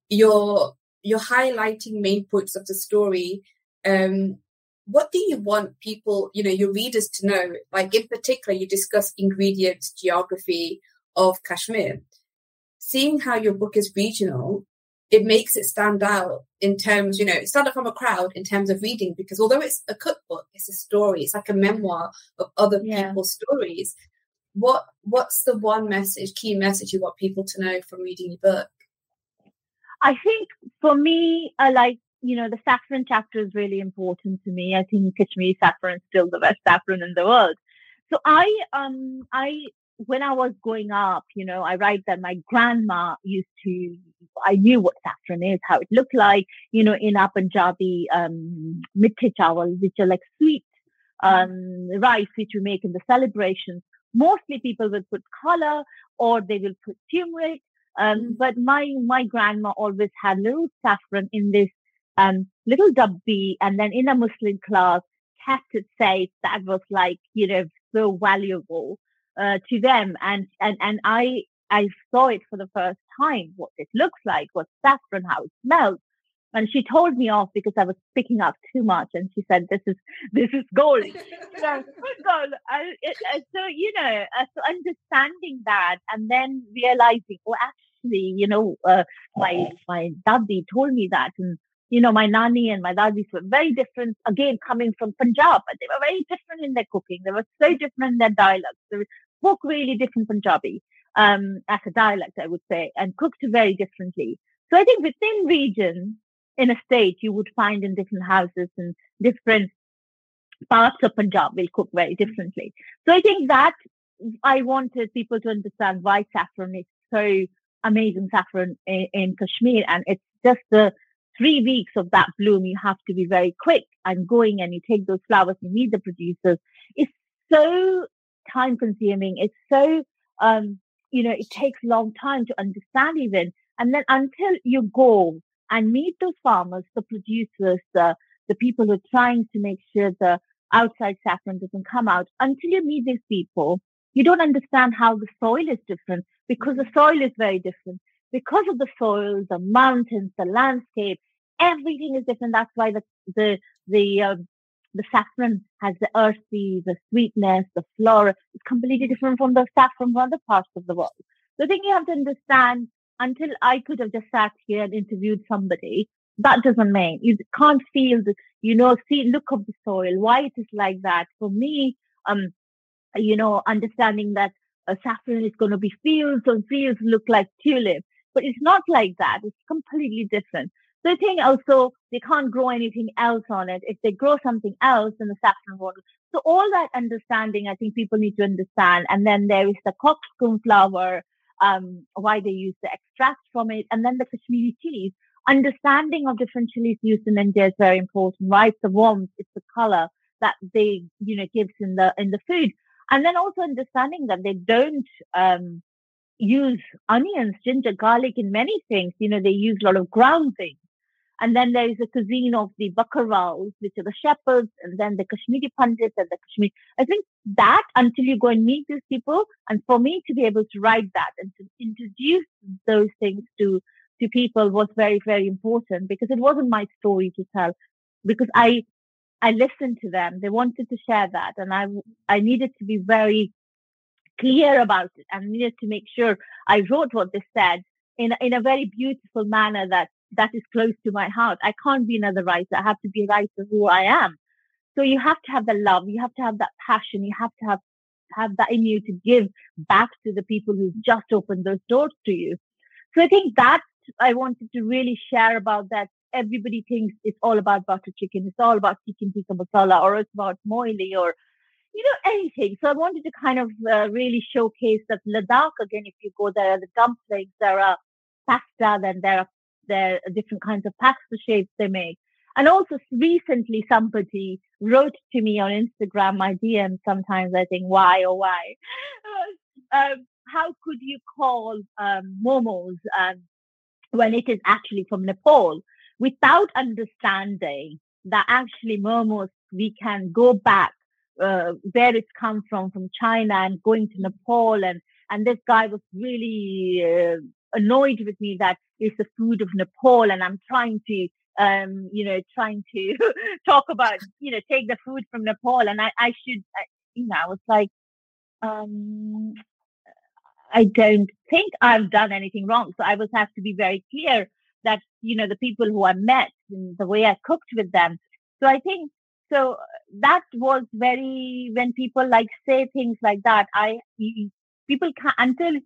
you're 0.08 0.74
you're 1.02 1.18
highlighting 1.18 2.00
main 2.00 2.24
points 2.24 2.56
of 2.56 2.64
the 2.66 2.74
story. 2.74 3.42
Um, 3.84 4.38
what 4.86 5.10
do 5.12 5.18
you 5.18 5.38
want 5.38 5.80
people, 5.80 6.30
you 6.32 6.42
know, 6.42 6.50
your 6.50 6.72
readers 6.72 7.08
to 7.14 7.26
know? 7.26 7.52
Like 7.72 7.94
in 7.94 8.06
particular, 8.06 8.56
you 8.56 8.66
discuss 8.66 9.12
ingredients, 9.18 9.90
geography 9.92 10.80
of 11.16 11.42
Kashmir. 11.42 12.00
Seeing 12.78 13.20
how 13.20 13.34
your 13.34 13.54
book 13.54 13.76
is 13.76 13.92
regional, 13.96 14.64
it 15.14 15.24
makes 15.24 15.54
it 15.54 15.64
stand 15.64 16.02
out 16.02 16.42
in 16.60 16.76
terms, 16.76 17.20
you 17.20 17.24
know, 17.24 17.44
stand 17.44 17.68
out 17.68 17.74
from 17.74 17.86
a 17.86 17.92
crowd 17.92 18.32
in 18.34 18.42
terms 18.42 18.68
of 18.68 18.82
reading 18.82 19.14
because 19.16 19.38
although 19.38 19.60
it's 19.60 19.84
a 19.88 19.94
cookbook, 19.94 20.46
it's 20.54 20.68
a 20.68 20.72
story, 20.72 21.22
it's 21.22 21.34
like 21.34 21.48
a 21.48 21.54
memoir 21.54 22.10
of 22.40 22.50
other 22.56 22.80
yeah. 22.82 23.08
people's 23.08 23.32
stories. 23.32 23.94
What 24.54 24.84
what's 25.02 25.44
the 25.44 25.56
one 25.56 25.88
message, 25.88 26.34
key 26.34 26.56
message 26.56 26.92
you 26.92 27.00
want 27.00 27.16
people 27.16 27.44
to 27.44 27.64
know 27.64 27.80
from 27.88 28.00
reading 28.00 28.30
your 28.30 28.52
book? 28.52 28.68
I 30.02 30.16
think 30.16 30.48
for 30.80 30.96
me, 30.96 31.54
I 31.60 31.70
like 31.70 32.00
you 32.20 32.34
know 32.34 32.50
the 32.50 32.58
saffron 32.64 33.04
chapter 33.06 33.38
is 33.38 33.54
really 33.54 33.78
important 33.78 34.42
to 34.44 34.50
me. 34.50 34.74
I 34.74 34.82
think 34.82 35.16
Kashmiri 35.16 35.56
saffron 35.60 35.96
is 35.96 36.02
still 36.08 36.28
the 36.28 36.40
best 36.40 36.58
saffron 36.66 37.04
in 37.04 37.14
the 37.14 37.24
world. 37.24 37.56
So 38.12 38.18
I 38.24 38.46
um 38.72 39.28
I 39.32 39.66
when 39.98 40.22
I 40.22 40.32
was 40.32 40.52
growing 40.62 40.90
up, 40.90 41.24
you 41.34 41.44
know, 41.44 41.62
I 41.62 41.76
write 41.76 42.02
that 42.06 42.20
my 42.20 42.36
grandma 42.48 43.14
used 43.22 43.48
to, 43.64 43.96
I 44.44 44.56
knew 44.56 44.80
what 44.80 44.94
saffron 45.04 45.42
is, 45.42 45.60
how 45.62 45.78
it 45.78 45.88
looked 45.90 46.14
like, 46.14 46.46
you 46.72 46.82
know, 46.82 46.96
in 46.98 47.16
our 47.16 47.30
Punjabi, 47.30 48.06
um, 48.12 48.82
mitte 48.96 49.32
chawal, 49.38 49.80
which 49.80 49.94
are 50.00 50.06
like 50.06 50.20
sweet, 50.38 50.64
um, 51.22 51.88
rice, 51.98 52.26
which 52.36 52.50
we 52.54 52.60
make 52.60 52.84
in 52.84 52.92
the 52.92 53.00
celebrations. 53.08 53.82
Mostly 54.14 54.58
people 54.60 54.90
will 54.90 55.04
put 55.10 55.22
color 55.42 55.84
or 56.18 56.40
they 56.40 56.58
will 56.58 56.74
put 56.84 56.96
turmeric. 57.12 57.62
Um, 57.96 58.18
mm. 58.18 58.36
but 58.36 58.56
my, 58.56 58.92
my 59.06 59.24
grandma 59.24 59.70
always 59.76 60.10
had 60.22 60.40
little 60.40 60.66
saffron 60.84 61.28
in 61.32 61.52
this, 61.52 61.68
um, 62.16 62.48
little 62.66 62.90
dubbi 62.90 63.54
and 63.60 63.78
then 63.78 63.92
in 63.92 64.08
a 64.08 64.14
Muslim 64.14 64.58
class 64.66 65.00
kept 65.46 65.66
it 65.72 65.86
safe. 66.00 66.30
That 66.42 66.64
was 66.64 66.80
like, 66.90 67.20
you 67.34 67.46
know, 67.46 67.64
so 67.94 68.18
valuable 68.20 68.98
uh, 69.40 69.58
to 69.68 69.80
them 69.80 70.16
and 70.20 70.46
and 70.60 70.76
and 70.80 71.00
i 71.04 71.42
i 71.70 71.88
saw 72.10 72.26
it 72.28 72.42
for 72.48 72.56
the 72.56 72.68
first 72.74 72.98
time 73.20 73.52
what 73.56 73.70
it 73.78 73.88
looks 73.94 74.20
like 74.24 74.48
what 74.52 74.66
saffron 74.84 75.24
how 75.28 75.42
it 75.42 75.50
smells 75.64 75.98
and 76.54 76.68
she 76.70 76.84
told 76.84 77.16
me 77.16 77.28
off 77.28 77.50
because 77.52 77.72
I 77.76 77.84
was 77.84 77.96
picking 78.14 78.40
up 78.40 78.54
too 78.74 78.84
much, 78.84 79.08
and 79.12 79.28
she 79.34 79.44
said, 79.50 79.66
"This 79.68 79.80
is 79.86 79.96
this 80.32 80.48
is 80.52 80.64
gold." 80.74 81.04
so. 81.04 81.70
I, 82.70 82.94
it, 83.02 83.16
so 83.54 83.66
you 83.66 83.92
know, 83.96 84.24
uh, 84.38 84.44
so 84.54 84.60
understanding 84.66 85.60
that, 85.66 85.96
and 86.12 86.30
then 86.30 86.62
realizing, 86.74 87.38
oh, 87.46 87.56
actually, 87.60 88.34
you 88.36 88.46
know, 88.46 88.76
uh, 88.88 89.02
my 89.36 89.68
my 89.88 90.10
daddy 90.24 90.64
told 90.72 90.92
me 90.92 91.08
that, 91.10 91.32
and 91.38 91.58
you 91.90 92.00
know, 92.00 92.12
my 92.12 92.26
nanny 92.26 92.70
and 92.70 92.82
my 92.82 92.94
dadis 92.94 93.26
were 93.32 93.42
very 93.42 93.72
different. 93.72 94.16
Again, 94.26 94.58
coming 94.64 94.94
from 94.96 95.12
Punjab, 95.20 95.62
but 95.66 95.76
they 95.80 95.86
were 95.88 96.06
very 96.06 96.20
different 96.30 96.64
in 96.64 96.74
their 96.74 96.86
cooking. 96.90 97.20
They 97.24 97.32
were 97.32 97.46
so 97.60 97.70
different 97.70 98.12
in 98.12 98.18
their 98.18 98.30
dialects. 98.30 98.80
They 98.92 98.98
spoke 99.44 99.60
really 99.64 99.96
different 99.96 100.28
Punjabi 100.28 100.82
um, 101.16 101.60
as 101.68 101.80
a 101.86 101.90
dialect, 101.90 102.38
I 102.40 102.46
would 102.46 102.62
say, 102.70 102.92
and 102.96 103.16
cooked 103.16 103.42
very 103.42 103.74
differently. 103.74 104.38
So 104.72 104.78
I 104.78 104.84
think 104.84 105.02
within 105.02 105.46
region, 105.46 106.18
in 106.56 106.70
a 106.70 106.76
state, 106.84 107.18
you 107.20 107.32
would 107.32 107.50
find 107.54 107.84
in 107.84 107.94
different 107.94 108.24
houses 108.24 108.68
and 108.78 108.94
different 109.20 109.70
parts 110.70 110.96
of 111.02 111.14
Punjab 111.16 111.52
will 111.56 111.66
cook 111.72 111.90
very 111.92 112.14
differently. 112.14 112.72
So 113.06 113.14
I 113.14 113.20
think 113.20 113.48
that 113.48 113.74
I 114.42 114.62
wanted 114.62 115.12
people 115.12 115.40
to 115.40 115.48
understand 115.48 116.02
why 116.02 116.24
saffron 116.32 116.74
is 116.76 116.84
so 117.12 117.46
amazing 117.82 118.28
saffron 118.30 118.76
in, 118.86 119.08
in 119.12 119.36
Kashmir. 119.36 119.84
And 119.88 120.04
it's 120.06 120.22
just 120.44 120.60
the 120.70 120.92
three 121.36 121.60
weeks 121.62 121.92
of 121.96 122.10
that 122.12 122.28
bloom. 122.38 122.64
You 122.64 122.76
have 122.82 122.98
to 123.08 123.14
be 123.14 123.26
very 123.26 123.54
quick 123.60 123.84
and 124.04 124.26
going 124.26 124.60
and 124.60 124.72
you 124.72 124.80
take 124.88 125.06
those 125.06 125.20
flowers, 125.26 125.56
you 125.60 125.70
meet 125.70 125.90
the 125.90 125.98
producers. 125.98 126.58
It's 126.96 127.12
so 127.52 128.06
time 128.52 128.76
consuming. 128.76 129.38
It's 129.38 129.54
so, 129.72 130.04
um, 130.40 130.78
you 131.10 131.22
know, 131.22 131.32
it 131.32 131.50
takes 131.50 131.78
long 131.82 132.12
time 132.14 132.46
to 132.46 132.54
understand 132.58 133.18
even. 133.18 133.52
And 133.78 133.92
then 133.92 134.04
until 134.08 134.56
you 134.64 134.82
go 134.82 135.40
and 135.70 135.92
meet 135.92 136.16
those 136.20 136.34
farmers, 136.42 136.84
the 136.94 137.02
producers, 137.02 137.80
the, 137.94 138.16
the 138.48 138.54
people 138.54 138.86
who 138.86 138.92
are 138.92 139.10
trying 139.10 139.48
to 139.52 139.60
make 139.60 139.80
sure 139.94 140.12
the 140.20 140.40
outside 140.72 141.16
saffron 141.26 141.58
doesn't 141.58 141.86
come 141.86 142.08
out, 142.08 142.28
until 142.40 142.70
you 142.70 142.84
meet 142.84 143.04
these 143.04 143.20
people, 143.28 143.80
you 144.12 144.24
don't 144.24 144.40
understand 144.40 144.94
how 144.96 145.16
the 145.16 145.26
soil 145.42 145.68
is 145.68 145.78
different 145.88 146.24
because 146.48 146.76
the 146.76 146.86
soil 146.94 147.20
is 147.20 147.32
very 147.36 147.58
different. 147.58 148.00
Because 148.32 148.64
of 148.68 148.78
the 148.78 148.86
soil, 148.98 149.44
the 149.48 149.58
mountains, 149.60 150.32
the 150.36 150.44
landscape, 150.44 151.20
everything 151.60 152.16
is 152.16 152.24
different. 152.26 152.52
That's 152.52 152.70
why 152.74 152.90
the 152.92 153.02
the 153.34 153.58
the 153.86 154.22
uh, 154.22 154.36
the 154.94 155.04
saffron 155.10 155.64
has 155.80 155.94
the 156.00 156.08
earthy, 156.16 156.82
the 156.86 156.96
sweetness, 157.10 157.66
the 157.74 157.84
flora. 157.96 158.34
It's 158.54 158.62
completely 158.66 159.08
different 159.08 159.38
from 159.38 159.54
the 159.54 159.66
saffron 159.76 160.12
from 160.12 160.16
other 160.16 160.38
parts 160.48 160.70
of 160.76 160.86
the 160.86 160.94
world. 160.94 161.10
The 161.58 161.66
thing 161.66 161.80
you 161.84 161.92
have 161.92 162.06
to 162.06 162.12
understand 162.12 162.88
until 163.20 163.48
I 163.62 163.80
could 163.80 164.00
have 164.00 164.12
just 164.12 164.26
sat 164.34 164.52
here 164.66 164.82
and 164.82 164.94
interviewed 164.94 165.42
somebody, 165.48 166.08
that 166.38 166.62
doesn't 166.62 166.92
mean 166.92 167.20
you 167.22 167.36
can't 167.56 167.82
feel 167.92 168.20
the, 168.24 168.34
you 168.62 168.74
know, 168.74 168.96
see, 169.08 169.24
look 169.24 169.50
of 169.52 169.66
the 169.66 169.72
soil, 169.84 170.18
why 170.18 170.40
it 170.42 170.52
is 170.56 170.66
like 170.72 171.00
that. 171.02 171.26
For 171.38 171.50
me, 171.50 171.96
um, 172.26 172.48
you 173.16 173.36
know, 173.36 173.62
understanding 173.66 174.34
that 174.34 174.52
a 174.88 174.96
saffron 175.02 175.44
is 175.44 175.52
going 175.58 175.70
to 175.70 175.78
be 175.78 175.92
fields 176.02 176.42
and 176.46 176.64
fields 176.68 176.98
look 177.02 177.22
like 177.28 177.48
tulips, 177.62 178.06
but 178.34 178.44
it's 178.44 178.58
not 178.60 178.82
like 178.88 179.14
that. 179.18 179.40
It's 179.44 179.56
completely 179.68 180.28
different. 180.30 180.72
So 181.04 181.12
I 181.12 181.16
think 181.16 181.40
also 181.42 181.92
they 182.12 182.20
can't 182.20 182.50
grow 182.50 182.70
anything 182.70 183.10
else 183.18 183.44
on 183.50 183.68
it. 183.68 183.82
If 183.84 183.98
they 184.02 184.12
grow 184.12 184.38
something 184.42 184.74
else, 184.80 185.14
then 185.18 185.28
the 185.28 185.36
saffron 185.44 185.78
won't. 185.78 185.96
So 186.34 186.40
all 186.44 186.68
that 186.72 186.88
understanding, 186.94 187.68
I 187.68 187.74
think 187.74 187.94
people 187.94 188.18
need 188.18 188.36
to 188.36 188.44
understand. 188.44 189.06
And 189.08 189.26
then 189.26 189.46
there 189.46 189.68
is 189.68 189.74
the 189.84 189.92
cockscomb 190.02 190.62
flower, 190.62 191.22
um, 191.60 192.06
why 192.14 192.40
they 192.40 192.50
use 192.50 192.74
the 192.82 192.90
extract 192.90 193.40
from 193.52 193.70
it, 193.70 193.86
and 193.90 194.04
then 194.04 194.18
the 194.18 194.24
Kashmiri 194.24 194.76
chilies. 194.82 195.12
Understanding 195.46 196.26
of 196.26 196.38
different 196.38 196.70
chilies 196.70 196.96
used 197.02 197.26
in 197.26 197.38
India 197.38 197.66
is 197.66 197.74
very 197.78 197.98
important, 197.98 198.50
right? 198.50 198.72
The 198.82 198.88
warmth, 198.88 199.30
it's 199.36 199.50
the 199.54 199.62
color 199.74 200.08
that 200.40 200.54
they, 200.72 201.04
you 201.20 201.36
know, 201.36 201.46
gives 201.54 201.74
in 201.80 201.96
the 201.96 202.14
in 202.16 202.30
the 202.30 202.38
food, 202.46 202.70
and 203.10 203.24
then 203.24 203.36
also 203.36 203.60
understanding 203.60 204.26
that 204.28 204.42
they 204.42 204.54
don't 204.54 205.06
um, 205.34 205.82
use 206.38 206.82
onions, 207.10 207.54
ginger, 207.64 207.92
garlic 207.92 208.34
in 208.36 208.50
many 208.50 208.82
things. 208.88 209.12
You 209.18 209.28
know, 209.28 209.40
they 209.40 209.50
use 209.50 209.78
a 209.82 209.84
lot 209.84 209.96
of 209.96 210.10
ground 210.10 210.54
things. 210.56 210.78
And 211.40 211.54
then 211.54 211.72
there 211.72 211.88
is 211.88 211.96
a 212.00 212.06
cuisine 212.06 212.54
of 212.54 212.70
the 212.78 212.90
Bakarwals, 212.90 213.72
which 213.80 213.94
are 213.98 214.04
the 214.04 214.12
shepherds, 214.24 214.70
and 214.82 214.98
then 214.98 215.16
the 215.16 215.24
Kashmiri 215.24 215.72
Pandits 215.78 216.14
and 216.16 216.28
the 216.30 216.38
Kashmiri. 216.46 216.72
I 216.98 217.04
think 217.04 217.24
that 217.56 217.82
until 217.96 218.24
you 218.24 218.38
go 218.38 218.48
and 218.48 218.64
meet 218.64 218.86
these 218.88 219.02
people, 219.08 219.44
and 219.68 219.82
for 219.86 219.98
me 219.98 220.22
to 220.26 220.34
be 220.34 220.44
able 220.44 220.64
to 220.72 220.80
write 220.80 221.12
that 221.14 221.30
and 221.38 221.52
to 221.58 221.64
introduce 221.80 222.46
those 222.86 223.08
things 223.20 223.42
to 223.60 223.80
to 224.22 224.28
people 224.28 224.70
was 224.70 224.86
very 224.94 225.20
very 225.26 225.48
important 225.48 226.08
because 226.08 226.30
it 226.30 226.38
wasn't 226.38 226.68
my 226.68 226.86
story 227.00 227.32
to 227.34 227.44
tell 227.56 227.72
because 228.24 228.48
I 228.54 228.84
I 229.42 229.50
listened 229.50 229.98
to 230.00 230.10
them. 230.10 230.38
They 230.40 230.48
wanted 230.48 230.88
to 230.88 230.96
share 231.08 231.28
that, 231.32 231.54
and 231.56 231.74
I 231.74 231.86
I 232.28 232.40
needed 232.40 232.70
to 232.78 232.84
be 232.84 232.98
very 232.98 233.52
clear 234.40 234.80
about 234.80 235.10
it 235.16 235.26
and 235.30 235.50
needed 235.50 235.74
to 235.80 235.86
make 235.86 236.04
sure 236.16 236.38
I 236.66 236.82
wrote 236.88 237.12
what 237.12 237.32
they 237.32 237.44
said 237.56 237.82
in 238.18 238.34
in 238.40 238.52
a 238.52 238.60
very 238.60 238.86
beautiful 238.86 239.44
manner 239.44 239.86
that 239.88 240.08
that 240.32 240.50
is 240.52 240.62
close 240.72 240.94
to 241.04 241.12
my 241.12 241.28
heart. 241.28 241.58
I 241.62 241.72
can't 241.82 242.06
be 242.06 242.16
another 242.16 242.44
writer. 242.44 242.76
I 242.76 242.82
have 242.82 243.00
to 243.02 243.08
be 243.08 243.24
a 243.24 243.26
writer 243.26 243.66
who 243.70 243.86
I 243.86 244.02
am. 244.02 244.36
So 244.96 245.02
you 245.02 245.18
have 245.18 245.40
to 245.42 245.52
have 245.52 245.66
the 245.66 245.74
love. 245.74 246.08
You 246.08 246.20
have 246.20 246.34
to 246.34 246.42
have 246.42 246.58
that 246.58 246.70
passion. 246.86 247.24
You 247.24 247.34
have 247.38 247.50
to 247.60 247.66
have 247.66 247.80
have 248.32 248.56
that 248.56 248.70
in 248.70 248.84
you 248.84 249.00
to 249.00 249.12
give 249.24 249.48
back 249.76 250.08
to 250.26 250.32
the 250.32 250.42
people 250.42 250.74
who've 250.74 251.02
just 251.04 251.26
opened 251.32 251.64
those 251.64 251.78
doors 251.88 252.12
to 252.26 252.32
you. 252.32 252.56
So 253.14 253.22
I 253.22 253.28
think 253.28 253.54
that 253.56 253.80
I 254.20 254.34
wanted 254.34 254.70
to 254.74 254.82
really 254.82 255.18
share 255.30 255.56
about 255.56 255.90
that. 255.90 256.08
Everybody 256.32 256.84
thinks 256.88 257.14
it's 257.22 257.38
all 257.42 257.58
about 257.58 257.86
butter 257.86 258.10
chicken. 258.18 258.44
It's 258.46 258.58
all 258.58 258.76
about 258.76 258.96
chicken 259.06 259.32
tikka 259.32 259.54
masala 259.54 260.02
or 260.02 260.16
it's 260.16 260.34
about 260.34 260.58
moili 260.68 261.16
or, 261.16 261.34
you 261.94 262.02
know, 262.02 262.32
anything. 262.32 262.76
So 262.80 262.88
I 262.90 262.92
wanted 262.92 263.22
to 263.22 263.30
kind 263.40 263.60
of 263.60 263.70
uh, 263.90 264.10
really 264.10 264.44
showcase 264.52 265.02
that 265.08 265.20
Ladakh, 265.28 265.70
again, 265.80 266.02
if 266.06 266.14
you 266.22 266.32
go 266.36 266.50
there, 266.54 266.80
the 266.80 266.88
dumplings, 266.96 267.52
there 267.60 267.78
are 267.78 267.96
pasta, 268.48 268.98
then 269.00 269.20
there 269.22 269.38
are 269.40 269.48
their 269.88 270.20
different 270.34 270.62
kinds 270.62 270.86
of 270.86 270.92
pasta 271.00 271.36
shapes 271.46 271.70
they 271.78 271.88
make. 271.88 272.18
And 272.56 272.68
also 272.68 272.98
recently 273.10 273.84
somebody 273.88 274.60
wrote 274.80 275.16
to 275.32 275.40
me 275.40 275.58
on 275.58 275.70
Instagram, 275.72 276.36
my 276.36 276.54
DM 276.54 276.98
sometimes 277.04 277.52
I 277.54 277.64
think, 277.64 277.84
why 277.84 278.20
or 278.20 278.28
oh, 278.28 278.34
why? 278.34 278.74
Um, 279.92 280.26
how 280.48 280.74
could 280.82 280.98
you 281.00 281.18
call 281.36 281.80
um, 281.98 282.38
momos 282.44 282.96
um, 283.16 283.42
when 284.10 284.34
it 284.34 284.48
is 284.48 284.58
actually 284.64 285.06
from 285.08 285.24
Nepal 285.24 285.82
without 286.18 286.70
understanding 286.74 288.00
that 288.24 288.44
actually 288.48 288.98
momos, 288.98 289.50
we 289.72 289.94
can 290.02 290.32
go 290.32 290.54
back 290.54 290.94
uh, 291.40 291.72
where 291.92 292.16
it's 292.16 292.30
come 292.38 292.62
from, 292.68 292.90
from 292.90 293.10
China 293.20 293.54
and 293.54 293.82
going 293.82 294.08
to 294.08 294.20
Nepal 294.20 294.84
and 294.84 295.00
and 295.30 295.46
this 295.46 295.58
guy 295.66 295.86
was 295.86 296.00
really 296.14 297.02
uh, 297.04 297.40
annoyed 297.74 298.22
with 298.24 298.40
me 298.40 298.56
that 298.60 298.78
it's 298.98 299.16
the 299.18 299.26
food 299.36 299.60
of 299.62 299.68
Nepal, 299.74 300.30
and 300.30 300.42
I'm 300.42 300.60
trying 300.68 301.00
to 301.06 301.28
um, 301.58 302.08
you 302.12 302.24
know, 302.24 302.40
trying 302.54 302.84
to 302.94 303.16
talk 303.68 303.84
about, 303.90 304.18
you 304.40 304.50
know, 304.50 304.60
take 304.70 304.88
the 304.88 304.96
food 305.04 305.24
from 305.30 305.44
Nepal. 305.44 305.88
And 305.88 306.00
I, 306.00 306.10
I 306.18 306.28
should, 306.46 306.64
I, 306.76 306.84
you 307.14 307.26
know, 307.26 307.36
I 307.44 307.48
was 307.48 307.58
like, 307.68 307.88
um, 308.62 309.54
I 310.72 310.84
don't 310.84 311.30
think 311.50 311.72
I've 311.80 312.10
done 312.10 312.32
anything 312.32 312.66
wrong. 312.66 312.92
So 312.96 313.04
I 313.04 313.14
was 313.14 313.28
have 313.34 313.52
to 313.54 313.62
be 313.62 313.74
very 313.74 314.04
clear 314.10 314.48
that, 314.82 315.00
you 315.22 315.36
know, 315.36 315.46
the 315.46 315.56
people 315.56 315.86
who 315.86 316.04
I 316.04 316.14
met 316.14 316.50
and 316.70 316.96
the 316.98 317.06
way 317.06 317.24
I 317.24 317.36
cooked 317.44 317.70
with 317.76 317.92
them. 317.92 318.18
So 318.60 318.68
I 318.68 318.80
think, 318.80 319.10
so 319.52 319.76
that 320.20 320.42
was 320.54 320.82
very, 320.92 321.70
when 321.74 321.92
people 321.92 322.28
like 322.28 322.48
say 322.68 322.88
things 322.92 323.18
like 323.22 323.42
that, 323.44 323.68
I, 323.74 323.98
people 324.88 325.12
can't, 325.12 325.34
until 325.38 325.80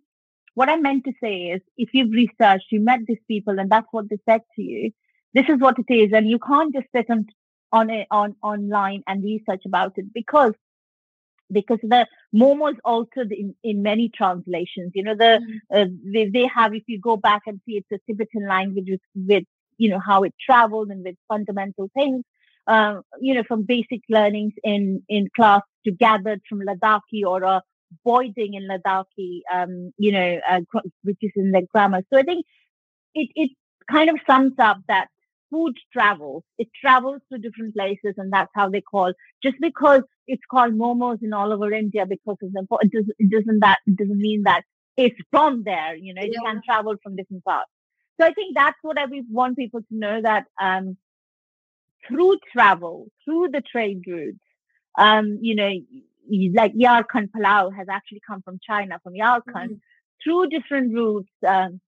what 0.59 0.67
I 0.67 0.75
meant 0.75 1.05
to 1.05 1.13
say 1.23 1.35
is 1.53 1.61
if 1.77 1.93
you've 1.93 2.11
researched, 2.11 2.65
you 2.69 2.81
met 2.81 2.99
these 3.07 3.25
people 3.29 3.57
and 3.59 3.69
that's 3.71 3.87
what 3.91 4.09
they 4.09 4.19
said 4.27 4.41
to 4.57 4.61
you, 4.61 4.91
this 5.33 5.45
is 5.47 5.57
what 5.57 5.77
it 5.79 5.89
is. 6.01 6.11
And 6.11 6.29
you 6.29 6.37
can't 6.37 6.75
just 6.75 6.87
sit 6.93 7.05
on, 7.09 7.27
on 7.71 7.89
it, 7.89 8.07
on, 8.11 8.35
online 8.43 9.01
and 9.07 9.23
research 9.23 9.61
about 9.65 9.93
it 9.95 10.13
because 10.13 10.51
because 11.49 11.79
the 11.81 12.05
momo 12.35 12.71
is 12.73 12.77
altered 12.83 13.31
in, 13.31 13.55
in 13.63 13.81
many 13.83 14.09
translations. 14.09 14.91
You 14.93 15.03
know, 15.03 15.15
the 15.15 15.39
mm. 15.41 15.81
uh, 15.81 15.89
they, 16.13 16.25
they 16.27 16.45
have 16.53 16.75
if 16.75 16.83
you 16.87 16.99
go 16.99 17.15
back 17.15 17.43
and 17.47 17.61
see 17.65 17.77
it's 17.77 17.91
a 17.93 17.99
Tibetan 18.05 18.45
language 18.45 18.87
with, 18.89 19.01
with 19.15 19.45
you 19.77 19.89
know 19.89 20.01
how 20.05 20.23
it 20.23 20.33
traveled 20.45 20.89
and 20.91 21.05
with 21.05 21.15
fundamental 21.29 21.89
things. 21.93 22.25
Um, 22.67 23.03
you 23.21 23.33
know, 23.33 23.43
from 23.47 23.63
basic 23.63 24.01
learnings 24.09 24.53
in 24.63 25.03
in 25.07 25.29
class 25.33 25.61
to 25.85 25.91
gathered 25.91 26.41
from 26.49 26.59
Ladakhi 26.59 27.23
or 27.25 27.43
a 27.43 27.63
Boyding 28.03 28.53
in 28.53 28.67
Ladakhi, 28.67 29.41
um, 29.53 29.91
you 29.97 30.11
know, 30.11 30.39
uh, 30.49 30.61
which 31.03 31.17
is 31.21 31.31
in 31.35 31.51
the 31.51 31.61
grammar. 31.71 32.01
So 32.11 32.19
I 32.19 32.23
think 32.23 32.45
it 33.15 33.29
it 33.35 33.51
kind 33.89 34.09
of 34.09 34.17
sums 34.27 34.53
up 34.59 34.77
that 34.87 35.07
food 35.51 35.75
travels. 35.91 36.43
It 36.57 36.69
travels 36.79 37.21
to 37.31 37.39
different 37.39 37.75
places, 37.75 38.15
and 38.17 38.31
that's 38.31 38.51
how 38.53 38.69
they 38.69 38.81
call. 38.81 39.13
Just 39.43 39.55
because 39.59 40.03
it's 40.27 40.43
called 40.49 40.73
momos 40.73 41.23
in 41.23 41.33
all 41.33 41.51
over 41.51 41.71
India 41.71 42.05
because 42.05 42.37
of 42.43 42.53
them, 42.53 42.67
it 42.81 42.91
doesn't, 42.91 43.15
it 43.17 43.31
doesn't 43.31 43.59
that 43.61 43.79
it 43.87 43.97
doesn't 43.97 44.17
mean 44.17 44.43
that 44.43 44.63
it's 44.97 45.19
from 45.31 45.63
there. 45.63 45.95
You 45.95 46.13
know, 46.13 46.21
it 46.21 46.31
yeah. 46.33 46.51
can 46.51 46.61
travel 46.63 46.95
from 47.01 47.15
different 47.15 47.43
parts. 47.43 47.71
So 48.19 48.27
I 48.27 48.33
think 48.33 48.55
that's 48.55 48.77
what 48.81 48.99
I 48.99 49.05
want 49.29 49.57
people 49.57 49.79
to 49.79 49.95
know 49.95 50.21
that 50.21 50.45
um, 50.61 50.97
through 52.07 52.37
travel, 52.51 53.07
through 53.23 53.49
the 53.53 53.61
trade 53.61 54.01
routes, 54.05 54.39
um, 54.97 55.39
you 55.41 55.55
know, 55.55 55.71
like 56.55 56.73
Yarkand 56.75 57.29
Palau 57.31 57.75
has 57.75 57.87
actually 57.89 58.21
come 58.25 58.41
from 58.41 58.59
China, 58.61 58.99
from 59.03 59.13
Yarkand, 59.13 59.43
mm-hmm. 59.45 60.23
through 60.23 60.47
different 60.47 60.93
routes. 60.93 61.29
Um, 61.47 61.81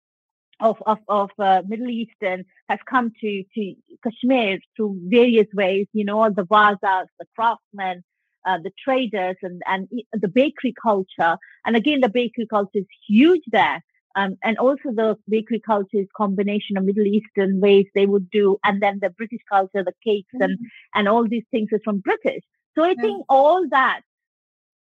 of 0.61 0.77
of, 0.87 0.99
of 1.09 1.31
uh, 1.39 1.63
Middle 1.67 1.89
Eastern 1.89 2.45
has 2.69 2.79
come 2.89 3.13
to 3.21 3.45
to 3.55 3.75
Kashmir 4.03 4.59
through 4.77 4.99
various 5.05 5.47
ways. 5.55 5.87
You 5.93 6.05
know, 6.05 6.29
the 6.31 6.45
wazas, 6.45 7.09
the 7.19 7.27
craftsmen, 7.35 8.03
uh, 8.47 8.59
the 8.59 8.73
traders, 8.83 9.37
and 9.43 9.63
and 9.67 9.89
the 10.13 10.29
bakery 10.29 10.75
culture. 10.81 11.37
And 11.65 11.77
again, 11.77 12.01
the 12.01 12.09
bakery 12.09 12.47
culture 12.47 12.79
is 12.79 12.87
huge 13.07 13.43
there. 13.47 13.83
Um, 14.17 14.37
and 14.43 14.59
also 14.59 14.91
the 14.93 15.17
bakery 15.29 15.61
culture 15.61 15.99
is 15.99 16.09
combination 16.17 16.77
of 16.77 16.85
Middle 16.85 17.07
Eastern 17.07 17.61
ways 17.61 17.87
they 17.95 18.07
would 18.07 18.29
do, 18.31 18.59
and 18.65 18.83
then 18.83 18.99
the 19.01 19.11
British 19.11 19.43
culture, 19.49 19.85
the 19.85 19.93
cakes 20.03 20.29
mm-hmm. 20.35 20.43
and 20.43 20.59
and 20.95 21.09
all 21.09 21.29
these 21.29 21.45
things 21.51 21.69
is 21.73 21.81
from 21.85 22.01
British. 22.01 22.43
So 22.75 22.85
I 22.85 22.95
think 22.95 23.25
all 23.29 23.69
that, 23.71 24.03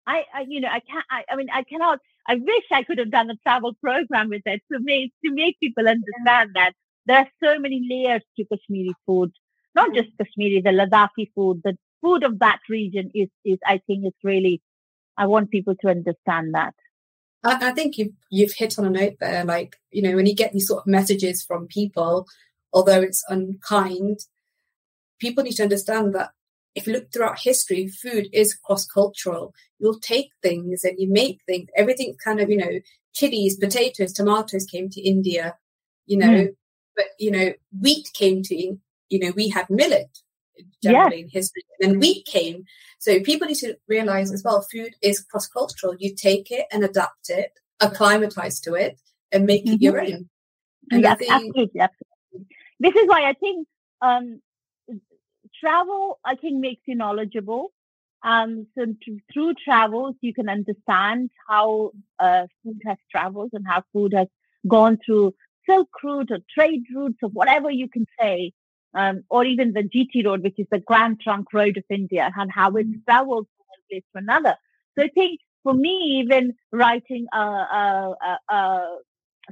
I, 0.06 0.24
I 0.34 0.44
you 0.48 0.60
know 0.60 0.68
I 0.68 0.80
can't 0.80 1.04
I, 1.10 1.24
I 1.30 1.36
mean 1.36 1.48
I 1.52 1.62
cannot 1.62 1.98
I 2.26 2.36
wish 2.36 2.64
I 2.72 2.82
could 2.82 2.98
have 2.98 3.10
done 3.10 3.30
a 3.30 3.36
travel 3.36 3.74
program 3.82 4.28
with 4.28 4.42
it 4.46 4.62
to 4.72 4.78
make 4.80 5.12
to 5.24 5.32
make 5.32 5.58
people 5.60 5.86
understand 5.88 6.50
that 6.54 6.72
there 7.06 7.18
are 7.18 7.28
so 7.42 7.58
many 7.58 7.86
layers 7.88 8.22
to 8.36 8.44
Kashmiri 8.46 8.94
food, 9.06 9.32
not 9.74 9.94
just 9.94 10.08
Kashmiri, 10.18 10.62
the 10.62 10.70
Ladakhi 10.70 11.30
food, 11.34 11.60
the 11.64 11.76
food 12.00 12.22
of 12.24 12.38
that 12.38 12.60
region 12.68 13.10
is 13.14 13.28
is 13.44 13.58
I 13.66 13.78
think 13.86 14.04
it's 14.04 14.24
really 14.24 14.62
I 15.16 15.26
want 15.26 15.50
people 15.50 15.74
to 15.80 15.88
understand 15.88 16.54
that. 16.54 16.74
I, 17.42 17.68
I 17.68 17.72
think 17.72 17.98
you've 17.98 18.14
you've 18.30 18.54
hit 18.54 18.78
on 18.78 18.86
a 18.86 18.90
note 18.90 19.16
there. 19.20 19.44
Like 19.44 19.76
you 19.90 20.02
know, 20.02 20.16
when 20.16 20.26
you 20.26 20.34
get 20.34 20.52
these 20.52 20.66
sort 20.66 20.82
of 20.82 20.86
messages 20.86 21.42
from 21.42 21.66
people, 21.66 22.26
although 22.72 23.02
it's 23.02 23.24
unkind, 23.28 24.20
people 25.20 25.44
need 25.44 25.56
to 25.56 25.62
understand 25.62 26.14
that 26.14 26.30
if 26.74 26.86
you 26.86 26.92
look 26.92 27.12
throughout 27.12 27.38
history, 27.38 27.88
food 27.88 28.28
is 28.32 28.54
cross 28.54 28.86
cultural. 28.86 29.54
You'll 29.78 30.00
take 30.00 30.30
things 30.42 30.84
and 30.84 30.98
you 30.98 31.08
make 31.08 31.40
things. 31.46 31.68
Everything 31.76 32.16
kind 32.22 32.40
of, 32.40 32.50
you 32.50 32.56
know, 32.56 32.80
chilies, 33.12 33.56
potatoes, 33.56 34.12
tomatoes 34.12 34.66
came 34.66 34.90
to 34.90 35.00
India, 35.00 35.56
you 36.06 36.16
know, 36.16 36.26
mm. 36.26 36.56
but, 36.96 37.06
you 37.18 37.30
know, 37.30 37.52
wheat 37.80 38.10
came 38.12 38.42
to, 38.42 38.54
you 38.54 38.78
know, 39.18 39.32
we 39.36 39.48
had 39.48 39.70
millet 39.70 40.18
generally 40.82 41.20
in 41.20 41.28
history. 41.28 41.62
And 41.80 41.92
then 41.92 42.00
wheat 42.00 42.26
came. 42.26 42.64
So 42.98 43.20
people 43.20 43.46
need 43.46 43.58
to 43.58 43.76
realize 43.88 44.32
as 44.32 44.42
well, 44.44 44.62
food 44.62 44.94
is 45.02 45.20
cross 45.20 45.46
cultural. 45.46 45.94
You 45.98 46.14
take 46.14 46.50
it 46.50 46.66
and 46.72 46.82
adapt 46.82 47.30
it, 47.30 47.52
acclimatize 47.80 48.60
to 48.60 48.74
it, 48.74 48.98
and 49.30 49.46
make 49.46 49.64
mm-hmm. 49.64 49.74
it 49.74 49.82
your 49.82 50.00
own. 50.00 50.28
And 50.90 51.02
yes, 51.02 51.18
think, 51.18 51.30
absolutely, 51.30 51.80
absolutely. 51.80 52.56
This 52.80 52.94
is 52.94 53.06
why 53.06 53.28
I 53.28 53.32
think 53.34 53.68
um, 54.02 54.40
travel, 55.64 56.20
I 56.24 56.34
think, 56.34 56.60
makes 56.60 56.82
you 56.86 56.94
knowledgeable. 56.94 57.72
Um, 58.22 58.66
so 58.76 58.86
t- 58.86 59.22
through 59.32 59.54
travels, 59.64 60.14
you 60.20 60.32
can 60.34 60.48
understand 60.48 61.30
how 61.48 61.92
uh, 62.18 62.46
food 62.62 62.80
has 62.86 62.98
traveled 63.10 63.50
and 63.52 63.64
how 63.66 63.82
food 63.92 64.12
has 64.14 64.28
gone 64.68 64.98
through 65.04 65.34
Silk 65.68 65.88
Route 66.02 66.30
or 66.30 66.38
trade 66.54 66.84
routes 66.94 67.18
or 67.22 67.30
whatever 67.30 67.70
you 67.70 67.88
can 67.88 68.06
say, 68.20 68.52
um, 68.94 69.24
or 69.30 69.44
even 69.44 69.72
the 69.72 69.82
GT 69.82 70.24
Road, 70.24 70.42
which 70.42 70.58
is 70.58 70.66
the 70.70 70.80
Grand 70.80 71.20
Trunk 71.20 71.52
Road 71.52 71.76
of 71.76 71.84
India, 71.90 72.30
and 72.36 72.50
how 72.50 72.68
it 72.76 72.86
mm-hmm. 72.86 72.98
travels 73.08 73.46
from 73.56 73.66
one 73.68 73.84
place 73.90 74.04
to 74.12 74.18
another. 74.18 74.56
So 74.96 75.04
I 75.04 75.08
think 75.08 75.40
for 75.62 75.74
me, 75.74 76.22
even 76.22 76.54
writing 76.72 77.26
uh, 77.34 77.64
uh, 77.80 78.14
uh, 78.28 78.52
uh, 78.54 78.86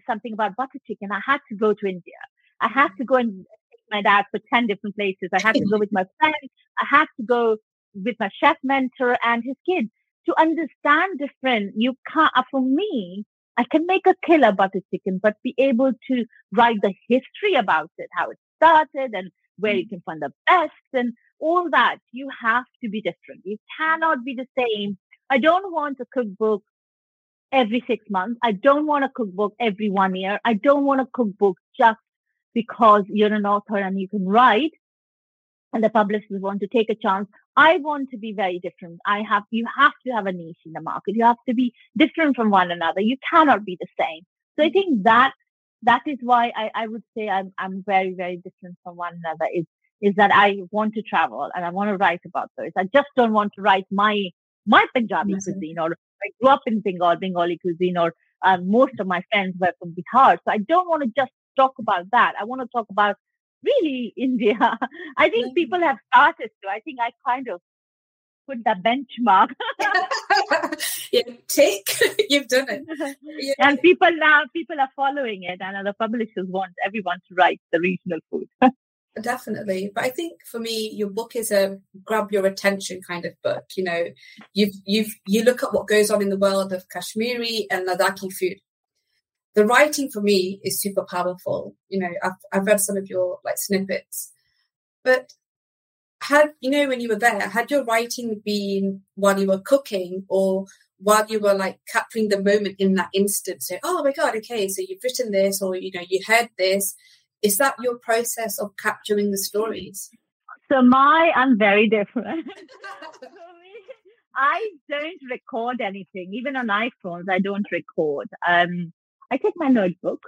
something 0.06 0.34
about 0.34 0.56
butter 0.56 0.78
chicken, 0.86 1.10
I 1.10 1.20
had 1.24 1.40
to 1.48 1.56
go 1.56 1.72
to 1.72 1.86
India. 1.86 2.20
I 2.60 2.68
had 2.68 2.90
to 2.98 3.04
go 3.04 3.16
and 3.16 3.44
my 3.92 4.02
dad 4.02 4.24
for 4.30 4.40
10 4.52 4.66
different 4.66 4.96
places. 4.96 5.28
I 5.32 5.40
had 5.40 5.54
to 5.54 5.64
go 5.64 5.78
with 5.84 5.92
my 5.92 6.04
friends. 6.18 6.50
I 6.80 6.86
had 6.88 7.06
to 7.18 7.22
go 7.24 7.56
with 7.94 8.16
my 8.18 8.30
chef 8.40 8.56
mentor 8.62 9.16
and 9.24 9.42
his 9.44 9.56
kids 9.68 9.88
to 10.26 10.40
understand 10.40 11.18
different. 11.18 11.74
You 11.76 11.94
can't, 12.12 12.32
uh, 12.34 12.42
for 12.50 12.62
me, 12.62 13.24
I 13.56 13.64
can 13.70 13.86
make 13.86 14.06
a 14.06 14.14
killer 14.24 14.52
butter 14.52 14.80
chicken, 14.92 15.20
but 15.22 15.36
be 15.42 15.54
able 15.58 15.92
to 16.08 16.24
write 16.52 16.78
the 16.82 16.94
history 17.08 17.54
about 17.54 17.90
it, 17.98 18.08
how 18.12 18.30
it 18.30 18.38
started 18.56 19.12
and 19.14 19.30
where 19.58 19.74
you 19.74 19.86
mm. 19.86 19.90
can 19.90 20.02
find 20.06 20.22
the 20.22 20.32
best 20.46 20.72
and 20.92 21.12
all 21.38 21.68
that. 21.70 21.98
You 22.12 22.28
have 22.40 22.64
to 22.82 22.88
be 22.88 23.02
different. 23.02 23.42
You 23.44 23.58
cannot 23.78 24.24
be 24.24 24.34
the 24.34 24.46
same. 24.58 24.96
I 25.28 25.38
don't 25.38 25.72
want 25.72 25.98
a 26.00 26.06
cookbook 26.12 26.62
every 27.50 27.84
six 27.86 28.04
months. 28.08 28.38
I 28.42 28.52
don't 28.52 28.86
want 28.86 29.04
a 29.04 29.10
cookbook 29.14 29.54
every 29.60 29.90
one 29.90 30.14
year. 30.14 30.40
I 30.44 30.54
don't 30.54 30.84
want 30.84 31.02
a 31.02 31.08
cookbook 31.12 31.58
just 31.78 31.98
because 32.54 33.04
you're 33.08 33.32
an 33.32 33.46
author 33.46 33.76
and 33.76 34.00
you 34.00 34.08
can 34.08 34.26
write 34.26 34.72
and 35.72 35.82
the 35.82 35.90
publishers 35.90 36.40
want 36.40 36.60
to 36.60 36.66
take 36.66 36.90
a 36.90 36.94
chance. 36.94 37.28
I 37.56 37.78
want 37.78 38.10
to 38.10 38.18
be 38.18 38.32
very 38.32 38.58
different. 38.58 39.00
I 39.06 39.22
have, 39.22 39.44
you 39.50 39.66
have 39.78 39.92
to 40.06 40.12
have 40.12 40.26
a 40.26 40.32
niche 40.32 40.58
in 40.66 40.72
the 40.72 40.80
market. 40.80 41.16
You 41.16 41.24
have 41.24 41.42
to 41.48 41.54
be 41.54 41.74
different 41.96 42.36
from 42.36 42.50
one 42.50 42.70
another. 42.70 43.00
You 43.00 43.16
cannot 43.28 43.64
be 43.64 43.78
the 43.80 43.86
same. 43.98 44.22
So 44.58 44.64
I 44.64 44.70
think 44.70 45.04
that, 45.04 45.32
that 45.82 46.02
is 46.06 46.18
why 46.20 46.52
I, 46.54 46.70
I 46.74 46.86
would 46.86 47.02
say 47.16 47.28
I'm, 47.28 47.52
I'm 47.58 47.82
very, 47.86 48.14
very 48.14 48.36
different 48.36 48.76
from 48.84 48.96
one 48.96 49.14
another 49.24 49.50
is, 49.52 49.64
is 50.00 50.14
that 50.16 50.30
I 50.32 50.58
want 50.70 50.94
to 50.94 51.02
travel 51.02 51.50
and 51.54 51.64
I 51.64 51.70
want 51.70 51.88
to 51.88 51.96
write 51.96 52.20
about 52.26 52.50
those. 52.56 52.70
I 52.76 52.84
just 52.84 53.08
don't 53.16 53.32
want 53.32 53.52
to 53.54 53.62
write 53.62 53.86
my, 53.90 54.30
my 54.66 54.86
Punjabi 54.94 55.34
mm-hmm. 55.34 55.52
cuisine 55.52 55.78
or 55.78 55.96
I 56.22 56.30
grew 56.40 56.50
up 56.50 56.62
in 56.66 56.80
Bengal, 56.80 57.16
Bengali 57.16 57.58
cuisine 57.58 57.98
or 57.98 58.14
um, 58.44 58.70
most 58.70 58.98
of 58.98 59.06
my 59.06 59.22
friends 59.30 59.54
were 59.58 59.72
from 59.78 59.94
Bihar. 59.94 60.38
So 60.44 60.50
I 60.50 60.58
don't 60.58 60.88
want 60.88 61.02
to 61.02 61.10
just 61.16 61.32
talk 61.56 61.74
about 61.78 62.10
that. 62.12 62.34
I 62.40 62.44
want 62.44 62.62
to 62.62 62.68
talk 62.68 62.86
about 62.90 63.16
really 63.64 64.12
India. 64.16 64.78
I 65.16 65.28
think 65.28 65.46
mm-hmm. 65.46 65.54
people 65.54 65.80
have 65.80 65.98
started 66.12 66.50
to. 66.62 66.68
I 66.68 66.80
think 66.80 66.98
I 67.00 67.12
kind 67.26 67.48
of 67.48 67.60
put 68.46 68.58
the 68.64 68.74
benchmark. 68.84 69.50
yeah, 71.12 71.22
tick, 71.48 71.86
you've 72.28 72.48
done 72.48 72.68
it. 72.68 72.82
Yeah. 73.38 73.54
And 73.58 73.80
people 73.80 74.10
now, 74.12 74.42
people 74.52 74.76
are 74.80 74.90
following 74.96 75.44
it, 75.44 75.60
and 75.60 75.86
the 75.86 75.92
publishers 75.92 76.46
want 76.48 76.72
everyone 76.84 77.18
to 77.28 77.34
write 77.34 77.60
the 77.72 77.80
regional 77.80 78.18
food. 78.30 78.48
Definitely, 79.20 79.92
but 79.94 80.04
I 80.04 80.08
think 80.08 80.40
for 80.50 80.58
me, 80.58 80.90
your 80.90 81.10
book 81.10 81.36
is 81.36 81.50
a 81.50 81.78
grab 82.02 82.32
your 82.32 82.46
attention 82.46 83.00
kind 83.06 83.26
of 83.26 83.34
book. 83.44 83.64
You 83.76 83.84
know, 83.84 84.04
you've 84.54 84.74
you've 84.86 85.14
you 85.26 85.44
look 85.44 85.62
at 85.62 85.74
what 85.74 85.86
goes 85.86 86.10
on 86.10 86.22
in 86.22 86.30
the 86.30 86.38
world 86.38 86.72
of 86.72 86.88
Kashmiri 86.88 87.66
and 87.70 87.86
Ladakhi 87.86 88.32
food, 88.32 88.56
the 89.54 89.66
writing 89.66 90.10
for 90.10 90.20
me 90.20 90.60
is 90.64 90.80
super 90.80 91.04
powerful. 91.08 91.76
You 91.88 92.00
know, 92.00 92.10
I've, 92.22 92.32
I've 92.52 92.66
read 92.66 92.80
some 92.80 92.96
of 92.96 93.08
your 93.08 93.38
like 93.44 93.58
snippets, 93.58 94.32
but 95.04 95.32
had, 96.22 96.52
you 96.60 96.70
know, 96.70 96.88
when 96.88 97.00
you 97.00 97.08
were 97.08 97.16
there, 97.16 97.48
had 97.48 97.70
your 97.70 97.84
writing 97.84 98.40
been 98.44 99.02
while 99.16 99.38
you 99.38 99.48
were 99.48 99.60
cooking 99.60 100.24
or 100.28 100.66
while 100.98 101.26
you 101.28 101.40
were 101.40 101.54
like 101.54 101.80
capturing 101.90 102.28
the 102.28 102.40
moment 102.40 102.76
in 102.78 102.94
that 102.94 103.10
instant, 103.12 103.62
say, 103.62 103.80
"Oh 103.82 104.04
my 104.04 104.12
god, 104.12 104.36
okay, 104.36 104.68
so 104.68 104.82
you've 104.86 105.02
written 105.02 105.32
this, 105.32 105.60
or 105.60 105.74
you 105.76 105.90
know, 105.92 106.04
you 106.08 106.20
heard 106.26 106.48
this." 106.56 106.94
Is 107.42 107.58
that 107.58 107.74
your 107.80 107.98
process 107.98 108.58
of 108.60 108.70
capturing 108.80 109.32
the 109.32 109.38
stories? 109.38 110.10
So 110.70 110.80
my, 110.80 111.32
I'm 111.34 111.58
very 111.58 111.88
different. 111.88 112.46
I 114.36 114.70
don't 114.88 115.20
record 115.28 115.80
anything, 115.80 116.32
even 116.32 116.56
on 116.56 116.68
iPhones. 116.68 117.24
I 117.28 117.40
don't 117.40 117.66
record. 117.72 118.28
Um, 118.48 118.92
I 119.32 119.38
take 119.38 119.54
my 119.56 119.68
notebook. 119.68 120.20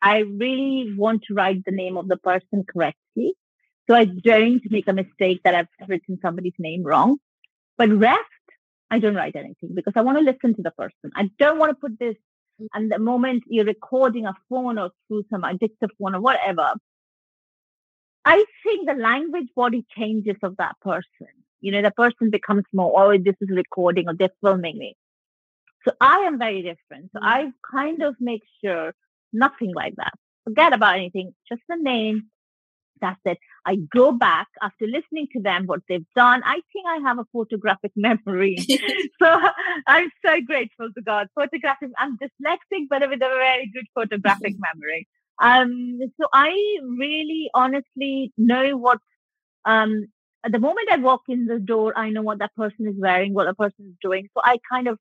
I 0.00 0.18
really 0.18 0.94
want 0.96 1.24
to 1.24 1.34
write 1.34 1.64
the 1.64 1.72
name 1.72 1.96
of 1.96 2.06
the 2.06 2.16
person 2.16 2.64
correctly. 2.72 3.34
So 3.88 3.96
I 3.96 4.04
don't 4.04 4.62
make 4.70 4.86
a 4.86 4.92
mistake 4.92 5.40
that 5.42 5.56
I've 5.56 5.88
written 5.88 6.20
somebody's 6.22 6.58
name 6.58 6.84
wrong. 6.84 7.16
But 7.76 7.90
rest, 7.90 8.44
I 8.92 9.00
don't 9.00 9.16
write 9.16 9.34
anything 9.34 9.70
because 9.74 9.94
I 9.96 10.02
want 10.02 10.18
to 10.18 10.24
listen 10.24 10.54
to 10.54 10.62
the 10.62 10.70
person. 10.70 11.10
I 11.16 11.30
don't 11.36 11.58
want 11.58 11.70
to 11.70 11.74
put 11.74 11.98
this 11.98 12.14
mm. 12.60 12.68
and 12.74 12.92
the 12.92 13.00
moment 13.00 13.42
you're 13.48 13.64
recording 13.64 14.26
a 14.26 14.34
phone 14.48 14.78
or 14.78 14.90
through 15.08 15.24
some 15.30 15.42
addictive 15.42 15.90
phone 15.98 16.14
or 16.14 16.20
whatever, 16.20 16.74
I 18.24 18.44
think 18.62 18.86
the 18.86 18.94
language 18.94 19.48
body 19.56 19.84
changes 19.96 20.36
of 20.44 20.56
that 20.58 20.76
person. 20.80 21.32
You 21.60 21.72
know, 21.72 21.82
the 21.82 21.90
person 21.90 22.30
becomes 22.30 22.64
more, 22.72 22.92
oh, 23.02 23.18
this 23.18 23.34
is 23.40 23.48
recording 23.50 24.08
or 24.08 24.14
they're 24.14 24.38
filming 24.40 24.78
me. 24.78 24.96
So 25.86 25.92
I 26.00 26.18
am 26.20 26.38
very 26.38 26.62
different. 26.62 27.10
So 27.12 27.20
I 27.22 27.52
kind 27.70 28.02
of 28.02 28.14
make 28.20 28.42
sure 28.64 28.94
nothing 29.32 29.72
like 29.74 29.94
that. 29.96 30.12
Forget 30.44 30.72
about 30.72 30.96
anything, 30.96 31.34
just 31.48 31.62
the 31.68 31.76
name. 31.76 32.24
That's 33.00 33.20
it. 33.24 33.38
I 33.66 33.76
go 33.76 34.12
back 34.12 34.46
after 34.62 34.86
listening 34.86 35.28
to 35.32 35.40
them, 35.40 35.66
what 35.66 35.80
they've 35.88 36.06
done. 36.14 36.42
I 36.44 36.60
think 36.72 36.86
I 36.88 36.98
have 37.06 37.18
a 37.18 37.26
photographic 37.32 37.92
memory. 37.96 38.56
so 39.22 39.40
I'm 39.86 40.10
so 40.24 40.40
grateful 40.46 40.88
to 40.92 41.02
God. 41.02 41.28
Photographic, 41.34 41.90
I'm 41.98 42.16
dyslexic, 42.18 42.86
but 42.88 43.02
with 43.08 43.22
a 43.22 43.28
very 43.28 43.70
good 43.74 43.86
photographic 43.94 44.54
memory. 44.74 45.08
Um, 45.40 45.98
so 46.20 46.28
I 46.32 46.50
really 46.82 47.50
honestly 47.54 48.32
know 48.38 48.76
what, 48.76 48.98
um, 49.64 50.06
at 50.44 50.52
the 50.52 50.60
moment 50.60 50.88
I 50.92 50.98
walk 50.98 51.22
in 51.28 51.46
the 51.46 51.58
door, 51.58 51.92
I 51.96 52.10
know 52.10 52.22
what 52.22 52.38
that 52.38 52.54
person 52.54 52.86
is 52.86 52.94
wearing, 52.96 53.34
what 53.34 53.46
the 53.46 53.54
person 53.54 53.86
is 53.88 53.94
doing. 54.00 54.28
So 54.34 54.40
I 54.44 54.58
kind 54.70 54.86
of 54.86 54.98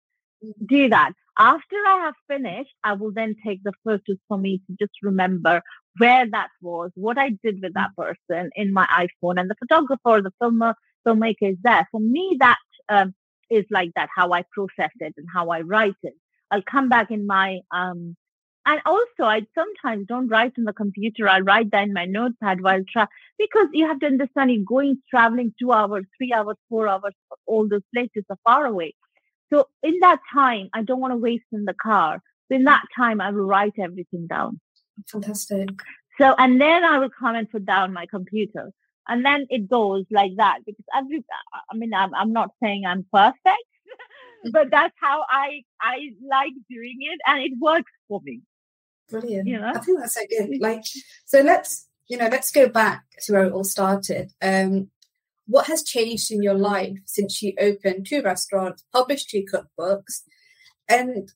do 0.65 0.89
that. 0.89 1.11
After 1.37 1.75
I 1.75 1.99
have 2.05 2.15
finished, 2.27 2.73
I 2.83 2.93
will 2.93 3.11
then 3.11 3.35
take 3.45 3.63
the 3.63 3.73
photos 3.83 4.17
for 4.27 4.37
me 4.37 4.61
to 4.67 4.75
just 4.79 4.93
remember 5.01 5.61
where 5.97 6.29
that 6.29 6.49
was, 6.61 6.91
what 6.95 7.17
I 7.17 7.29
did 7.43 7.61
with 7.61 7.73
that 7.73 7.91
person 7.97 8.49
in 8.55 8.73
my 8.73 8.85
iPhone, 8.87 9.39
and 9.39 9.49
the 9.49 9.55
photographer, 9.55 10.21
the 10.21 10.31
filmer, 10.39 10.75
filmmaker 11.07 11.51
is 11.51 11.57
there. 11.63 11.87
For 11.91 11.99
me, 11.99 12.37
that 12.39 12.57
um, 12.89 13.13
is 13.49 13.65
like 13.71 13.91
that, 13.95 14.09
how 14.15 14.31
I 14.33 14.43
process 14.51 14.91
it 14.99 15.13
and 15.17 15.27
how 15.33 15.49
I 15.49 15.61
write 15.61 15.95
it. 16.03 16.13
I'll 16.51 16.61
come 16.63 16.89
back 16.89 17.11
in 17.11 17.25
my 17.25 17.59
um, 17.71 18.15
and 18.65 18.81
also 18.85 19.23
I 19.23 19.41
sometimes 19.55 20.07
don't 20.07 20.29
write 20.29 20.53
on 20.57 20.63
the 20.65 20.73
computer. 20.73 21.27
I'll 21.27 21.41
write 21.41 21.71
that 21.71 21.83
in 21.83 21.93
my 21.93 22.05
notepad 22.05 22.61
while 22.61 22.81
tra- 22.87 23.09
because 23.37 23.67
you 23.73 23.87
have 23.87 23.99
to 24.01 24.05
understand 24.05 24.51
you're 24.51 24.63
going 24.65 25.01
traveling 25.09 25.53
two 25.59 25.71
hours, 25.71 26.05
three 26.17 26.31
hours, 26.33 26.55
four 26.69 26.87
hours, 26.87 27.13
all 27.45 27.67
those 27.67 27.81
places 27.93 28.23
are 28.29 28.37
far 28.45 28.65
away. 28.65 28.95
So 29.53 29.67
in 29.83 29.99
that 30.01 30.19
time, 30.33 30.69
I 30.73 30.81
don't 30.83 30.99
want 30.99 31.11
to 31.11 31.17
waste 31.17 31.45
in 31.51 31.65
the 31.65 31.75
car. 31.75 32.21
So 32.47 32.55
in 32.55 32.63
that 32.63 32.83
time, 32.97 33.21
I 33.21 33.29
will 33.29 33.45
write 33.45 33.73
everything 33.79 34.25
down. 34.27 34.59
Fantastic. 35.11 35.69
So, 36.19 36.33
and 36.37 36.59
then 36.59 36.83
I 36.83 36.97
will 36.97 37.09
come 37.09 37.35
and 37.35 37.49
put 37.49 37.65
down 37.65 37.93
my 37.93 38.05
computer. 38.07 38.71
And 39.07 39.25
then 39.25 39.45
it 39.49 39.69
goes 39.69 40.05
like 40.09 40.31
that 40.37 40.59
because 40.65 40.85
every, 40.95 41.23
I 41.69 41.75
mean, 41.75 41.93
I'm, 41.93 42.13
I'm 42.15 42.31
not 42.31 42.51
saying 42.61 42.85
I'm 42.85 43.05
perfect, 43.11 43.67
but 44.51 44.71
that's 44.71 44.95
how 44.99 45.23
I, 45.29 45.61
I 45.81 46.11
like 46.27 46.53
doing 46.69 46.97
it 47.01 47.19
and 47.27 47.43
it 47.43 47.51
works 47.59 47.91
for 48.07 48.21
me. 48.23 48.41
Brilliant. 49.09 49.47
You 49.47 49.59
know? 49.59 49.73
I 49.75 49.79
think 49.79 49.99
that's 49.99 50.13
so 50.13 50.21
good. 50.29 50.61
Like, 50.61 50.83
so 51.25 51.41
let's, 51.41 51.87
you 52.07 52.17
know, 52.17 52.27
let's 52.27 52.51
go 52.51 52.69
back 52.69 53.03
to 53.23 53.33
where 53.33 53.45
it 53.45 53.53
all 53.53 53.63
started. 53.63 54.31
Um, 54.41 54.89
what 55.47 55.67
has 55.67 55.83
changed 55.83 56.31
in 56.31 56.41
your 56.41 56.53
life 56.53 56.97
since 57.05 57.41
you 57.41 57.53
opened 57.59 58.07
two 58.07 58.21
restaurants, 58.21 58.83
published 58.93 59.29
two 59.29 59.43
cookbooks, 59.43 60.21
and 60.87 61.31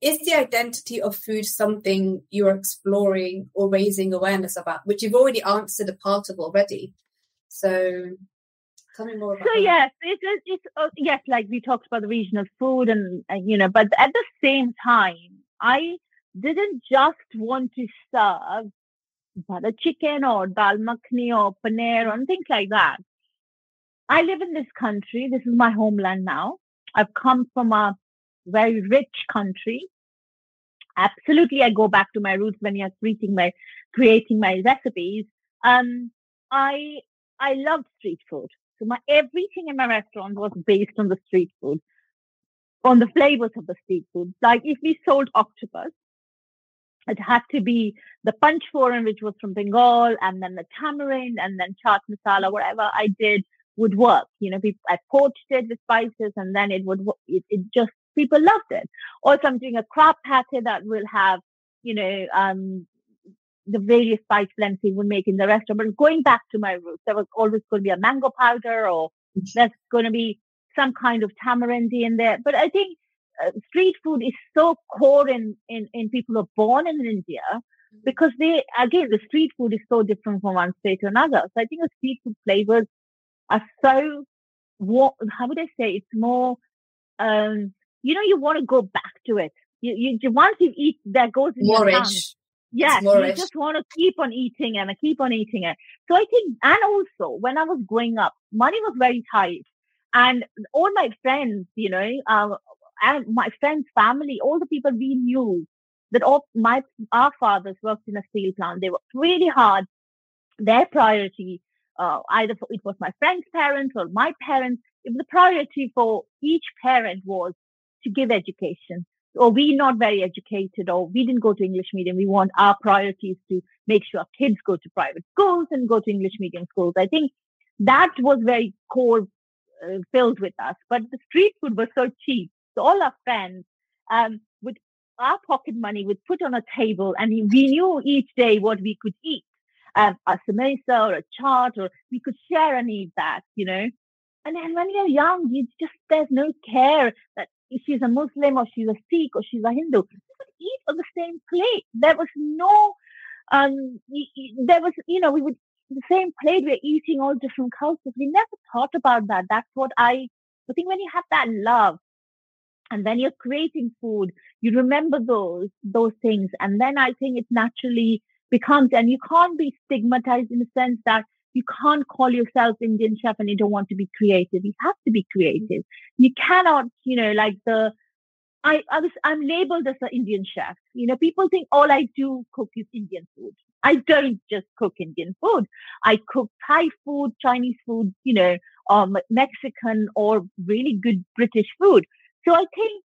is 0.00 0.18
the 0.20 0.34
identity 0.34 1.00
of 1.00 1.16
food 1.16 1.44
something 1.44 2.22
you're 2.30 2.54
exploring 2.54 3.50
or 3.54 3.68
raising 3.68 4.12
awareness 4.12 4.56
about, 4.56 4.80
which 4.84 5.02
you've 5.02 5.14
already 5.14 5.42
answered 5.42 5.88
a 5.88 5.94
part 5.94 6.28
of 6.28 6.38
already? 6.38 6.92
So 7.48 8.10
tell 8.96 9.06
me 9.06 9.16
more 9.16 9.34
about 9.34 9.46
so 9.46 9.52
that. 9.54 9.60
yes 9.60 9.90
it's, 10.02 10.42
it's 10.46 10.64
uh, 10.76 10.88
yes 10.96 11.20
like 11.28 11.46
we 11.50 11.60
talked 11.60 11.86
about 11.86 12.02
the 12.02 12.08
regional 12.08 12.44
food 12.58 12.88
and, 12.88 13.24
and 13.28 13.48
you 13.48 13.56
know 13.56 13.68
but 13.68 13.88
at 13.98 14.12
the 14.12 14.24
same 14.42 14.74
time 14.82 15.38
i 15.60 15.96
didn't 16.38 16.82
just 16.90 17.18
want 17.34 17.72
to 17.74 17.86
serve 18.14 18.70
butter 19.48 19.72
chicken 19.78 20.24
or 20.24 20.46
dal 20.46 20.78
makhni 20.78 21.36
or 21.36 21.54
paneer 21.64 22.06
or 22.12 22.24
things 22.26 22.46
like 22.48 22.70
that. 22.70 22.98
I 24.08 24.22
live 24.22 24.40
in 24.40 24.52
this 24.52 24.70
country. 24.78 25.28
This 25.30 25.42
is 25.46 25.54
my 25.54 25.70
homeland 25.70 26.24
now. 26.24 26.58
I've 26.94 27.12
come 27.14 27.50
from 27.52 27.72
a 27.72 27.96
very 28.46 28.80
rich 28.80 29.24
country. 29.32 29.88
Absolutely, 30.96 31.62
I 31.62 31.70
go 31.70 31.88
back 31.88 32.12
to 32.14 32.20
my 32.20 32.34
roots 32.34 32.58
when 32.60 32.76
you're 32.76 32.90
creating 33.00 33.34
my 33.34 33.52
creating 33.92 34.40
my 34.40 34.62
recipes. 34.64 35.26
Um, 35.64 36.10
I 36.50 37.00
I 37.38 37.54
love 37.54 37.84
street 37.98 38.20
food. 38.30 38.48
So 38.78 38.86
my 38.86 38.98
everything 39.08 39.68
in 39.68 39.76
my 39.76 39.86
restaurant 39.86 40.34
was 40.36 40.52
based 40.66 40.98
on 40.98 41.08
the 41.08 41.18
street 41.26 41.50
food, 41.60 41.80
on 42.84 42.98
the 42.98 43.08
flavors 43.08 43.50
of 43.56 43.66
the 43.66 43.74
street 43.84 44.06
food. 44.12 44.34
Like 44.42 44.62
if 44.64 44.78
we 44.82 45.00
sold 45.04 45.28
octopus, 45.34 45.92
it 47.08 47.18
had 47.20 47.42
to 47.52 47.60
be 47.60 47.94
the 48.24 48.32
panch 48.32 48.64
phoron, 48.74 49.04
which 49.04 49.22
was 49.22 49.34
from 49.40 49.52
Bengal, 49.52 50.16
and 50.20 50.42
then 50.42 50.54
the 50.54 50.66
tamarind, 50.78 51.38
and 51.40 51.58
then 51.58 51.76
chaat 51.84 52.00
masala, 52.10 52.52
whatever 52.52 52.90
I 52.92 53.08
did 53.18 53.44
would 53.76 53.96
work. 53.96 54.26
You 54.40 54.50
know, 54.50 54.60
I 54.88 54.98
poached 55.10 55.38
it 55.50 55.68
with 55.68 55.78
spices, 55.82 56.32
and 56.36 56.54
then 56.54 56.70
it 56.70 56.84
would, 56.84 57.06
it, 57.28 57.44
it 57.48 57.60
just, 57.72 57.90
people 58.16 58.40
loved 58.40 58.70
it. 58.70 58.88
Also, 59.22 59.42
I'm 59.44 59.58
doing 59.58 59.76
a 59.76 59.84
crab 59.84 60.16
patty 60.24 60.60
that 60.64 60.84
will 60.84 61.06
have, 61.10 61.40
you 61.82 61.94
know, 61.94 62.26
um, 62.34 62.86
the 63.66 63.78
various 63.78 64.20
spice 64.20 64.48
blends 64.56 64.80
we 64.82 64.92
would 64.92 65.06
make 65.06 65.28
in 65.28 65.36
the 65.36 65.46
restaurant. 65.46 65.78
But 65.78 65.96
going 65.96 66.22
back 66.22 66.42
to 66.52 66.58
my 66.58 66.74
roots, 66.74 67.02
there 67.04 67.16
was 67.16 67.26
always 67.36 67.62
going 67.68 67.82
to 67.82 67.84
be 67.84 67.90
a 67.90 67.96
mango 67.96 68.30
powder, 68.38 68.88
or 68.88 69.10
there's 69.54 69.70
going 69.90 70.04
to 70.04 70.10
be 70.10 70.38
some 70.74 70.92
kind 70.92 71.22
of 71.22 71.32
tamarind 71.42 71.92
in 71.92 72.16
there. 72.16 72.38
But 72.44 72.54
I 72.54 72.68
think 72.68 72.96
uh, 73.44 73.50
street 73.68 73.96
food 74.02 74.22
is 74.22 74.32
so 74.56 74.76
core 74.88 75.28
in, 75.28 75.56
in, 75.68 75.88
in 75.92 76.08
people 76.10 76.34
who 76.34 76.40
are 76.40 76.48
born 76.56 76.86
in 76.86 77.00
India 77.04 77.42
mm-hmm. 77.52 77.98
because 78.04 78.32
they, 78.38 78.62
again, 78.78 79.08
the 79.10 79.20
street 79.26 79.52
food 79.56 79.72
is 79.74 79.80
so 79.88 80.02
different 80.02 80.42
from 80.42 80.54
one 80.54 80.72
state 80.80 81.00
to 81.00 81.06
another. 81.06 81.42
So 81.44 81.62
I 81.62 81.64
think 81.66 81.82
the 81.82 81.88
street 81.98 82.20
food 82.24 82.36
flavors 82.44 82.86
are 83.50 83.62
so, 83.84 84.24
what, 84.78 85.14
how 85.30 85.46
would 85.48 85.58
I 85.58 85.68
say? 85.78 85.92
It's 85.92 86.06
more, 86.12 86.56
um, 87.18 87.72
you 88.02 88.14
know, 88.14 88.22
you 88.22 88.38
want 88.38 88.58
to 88.58 88.64
go 88.64 88.82
back 88.82 89.14
to 89.26 89.38
it. 89.38 89.52
You, 89.80 90.18
you, 90.20 90.30
once 90.30 90.56
you 90.58 90.72
eat, 90.76 90.98
that 91.06 91.32
goes 91.32 91.52
in 91.56 91.66
your 91.66 91.84
rich. 91.84 92.34
Yeah, 92.72 93.00
you 93.00 93.32
just 93.32 93.54
want 93.54 93.78
to 93.78 93.84
keep 93.96 94.18
on 94.18 94.32
eating 94.32 94.76
and 94.76 94.90
keep 95.00 95.20
on 95.20 95.32
eating 95.32 95.62
it. 95.62 95.76
So 96.08 96.16
I 96.16 96.24
think, 96.30 96.58
and 96.62 96.78
also 96.84 97.36
when 97.36 97.56
I 97.56 97.64
was 97.64 97.80
growing 97.86 98.18
up, 98.18 98.34
money 98.52 98.78
was 98.80 98.94
very 98.98 99.24
tight. 99.32 99.64
And 100.12 100.44
all 100.72 100.90
my 100.92 101.10
friends, 101.22 101.66
you 101.74 101.90
know, 101.90 102.10
uh, 102.26 102.56
and 103.02 103.26
my 103.34 103.48
friends' 103.60 103.86
family, 103.94 104.40
all 104.42 104.58
the 104.58 104.66
people 104.66 104.92
we 104.92 105.14
knew 105.14 105.66
that 106.12 106.22
all 106.22 106.46
my 106.54 106.82
our 107.12 107.32
fathers 107.38 107.76
worked 107.82 108.08
in 108.08 108.16
a 108.16 108.22
steel 108.30 108.52
plant. 108.56 108.80
They 108.80 108.90
worked 108.90 109.14
really 109.14 109.48
hard. 109.48 109.86
Their 110.58 110.86
priority, 110.86 111.60
uh, 111.98 112.20
either 112.30 112.54
for, 112.54 112.68
it 112.70 112.80
was 112.84 112.94
my 112.98 113.12
friend's 113.18 113.46
parents 113.54 113.94
or 113.96 114.08
my 114.08 114.32
parents, 114.40 114.82
was 115.04 115.16
the 115.16 115.24
priority 115.24 115.92
for 115.94 116.24
each 116.42 116.64
parent 116.82 117.22
was 117.24 117.52
to 118.04 118.10
give 118.10 118.30
education. 118.30 119.04
Or 119.34 119.50
we 119.50 119.74
not 119.74 119.98
very 119.98 120.22
educated, 120.22 120.88
or 120.88 121.08
we 121.08 121.26
didn't 121.26 121.42
go 121.42 121.52
to 121.52 121.62
English 121.62 121.88
medium. 121.92 122.16
We 122.16 122.24
want 122.24 122.52
our 122.56 122.74
priorities 122.80 123.36
to 123.50 123.60
make 123.86 124.02
sure 124.10 124.24
kids 124.38 124.56
go 124.64 124.76
to 124.76 124.90
private 124.94 125.24
schools 125.32 125.66
and 125.70 125.86
go 125.86 126.00
to 126.00 126.10
English 126.10 126.32
medium 126.40 126.64
schools. 126.70 126.94
I 126.96 127.06
think 127.06 127.32
that 127.80 128.14
was 128.18 128.38
very 128.42 128.72
core 128.88 129.28
uh, 129.84 129.98
filled 130.10 130.40
with 130.40 130.54
us. 130.58 130.76
But 130.88 131.02
the 131.10 131.18
street 131.26 131.54
food 131.60 131.76
was 131.76 131.88
so 131.94 132.10
cheap 132.24 132.50
all 132.78 133.02
our 133.02 133.14
friends, 133.24 133.64
um, 134.10 134.40
with 134.62 134.76
our 135.18 135.38
pocket 135.46 135.74
money, 135.74 136.04
would 136.06 136.24
put 136.24 136.42
on 136.42 136.54
a 136.54 136.62
table, 136.76 137.14
and 137.18 137.30
we 137.30 137.68
knew 137.68 138.00
each 138.04 138.30
day 138.36 138.58
what 138.58 138.80
we 138.80 138.96
could 139.00 139.14
eat, 139.24 139.44
um, 139.94 140.16
a 140.26 140.38
samosa 140.48 140.78
or 140.88 141.14
a 141.14 141.22
chaat, 141.40 141.72
or 141.78 141.90
we 142.10 142.20
could 142.20 142.36
share 142.50 142.76
and 142.76 142.90
eat 142.90 143.12
that, 143.16 143.40
you 143.54 143.64
know. 143.64 143.88
And 144.44 144.56
then 144.56 144.74
when 144.74 144.90
you're 144.90 145.08
young, 145.08 145.48
you 145.52 145.66
just 145.80 145.92
there's 146.08 146.28
no 146.30 146.52
care 146.70 147.12
that 147.36 147.48
if 147.70 147.82
she's 147.84 148.02
a 148.02 148.08
Muslim 148.08 148.56
or 148.58 148.66
she's 148.72 148.88
a 148.88 148.94
Sikh 149.10 149.34
or 149.34 149.42
she's 149.42 149.64
a 149.64 149.72
Hindu, 149.72 149.98
you 149.98 150.34
would 150.38 150.48
eat 150.60 150.80
on 150.88 150.96
the 150.96 151.04
same 151.18 151.40
plate. 151.52 151.84
There 151.94 152.16
was 152.16 152.28
no, 152.36 152.94
um, 153.50 154.00
there 154.64 154.80
was, 154.80 154.92
you 155.06 155.20
know, 155.20 155.32
we 155.32 155.42
would 155.42 155.56
the 155.90 156.00
same 156.10 156.32
plate. 156.42 156.64
We're 156.64 156.78
eating 156.82 157.20
all 157.20 157.34
different 157.34 157.72
cultures. 157.78 158.12
We 158.16 158.26
never 158.26 158.46
thought 158.72 158.94
about 158.94 159.28
that. 159.28 159.44
That's 159.48 159.68
what 159.74 159.92
I, 159.96 160.28
I 160.68 160.72
think 160.74 160.88
when 160.88 161.00
you 161.00 161.08
have 161.12 161.24
that 161.30 161.46
love 161.48 161.98
and 162.90 163.04
then 163.04 163.18
you're 163.18 163.38
creating 163.38 163.90
food 164.00 164.32
you 164.60 164.70
remember 164.76 165.18
those 165.20 165.68
those 165.82 166.12
things 166.22 166.50
and 166.60 166.80
then 166.80 166.98
i 166.98 167.12
think 167.14 167.38
it 167.38 167.46
naturally 167.50 168.22
becomes 168.50 168.90
and 168.92 169.10
you 169.10 169.18
can't 169.28 169.58
be 169.58 169.74
stigmatized 169.84 170.50
in 170.50 170.58
the 170.58 170.68
sense 170.78 170.98
that 171.04 171.24
you 171.54 171.62
can't 171.80 172.06
call 172.08 172.30
yourself 172.30 172.76
indian 172.80 173.16
chef 173.20 173.36
and 173.38 173.48
you 173.48 173.56
don't 173.56 173.70
want 173.70 173.88
to 173.88 173.94
be 173.94 174.08
creative 174.16 174.64
you 174.64 174.74
have 174.80 174.96
to 175.04 175.10
be 175.10 175.26
creative 175.32 175.82
you 176.16 176.30
cannot 176.34 176.86
you 177.04 177.16
know 177.16 177.32
like 177.32 177.56
the 177.66 177.92
I, 178.66 178.82
I 178.90 178.98
was 178.98 179.12
I'm 179.22 179.42
labeled 179.42 179.86
as 179.86 179.94
an 180.00 180.08
Indian 180.12 180.44
chef. 180.44 180.76
You 180.92 181.06
know, 181.06 181.16
people 181.16 181.48
think 181.48 181.68
all 181.70 181.92
I 181.92 182.08
do 182.16 182.44
cook 182.52 182.70
is 182.74 182.84
Indian 182.92 183.24
food. 183.36 183.54
I 183.84 183.94
don't 183.94 184.40
just 184.50 184.66
cook 184.76 184.94
Indian 184.98 185.36
food. 185.40 185.66
I 186.02 186.18
cook 186.26 186.50
Thai 186.66 186.88
food, 187.04 187.30
Chinese 187.40 187.76
food, 187.86 188.12
you 188.24 188.34
know, 188.34 188.56
um, 188.90 189.16
Mexican 189.30 190.08
or 190.16 190.44
really 190.66 190.94
good 190.94 191.24
British 191.36 191.68
food. 191.80 192.06
So 192.46 192.54
I 192.54 192.64
think 192.74 193.02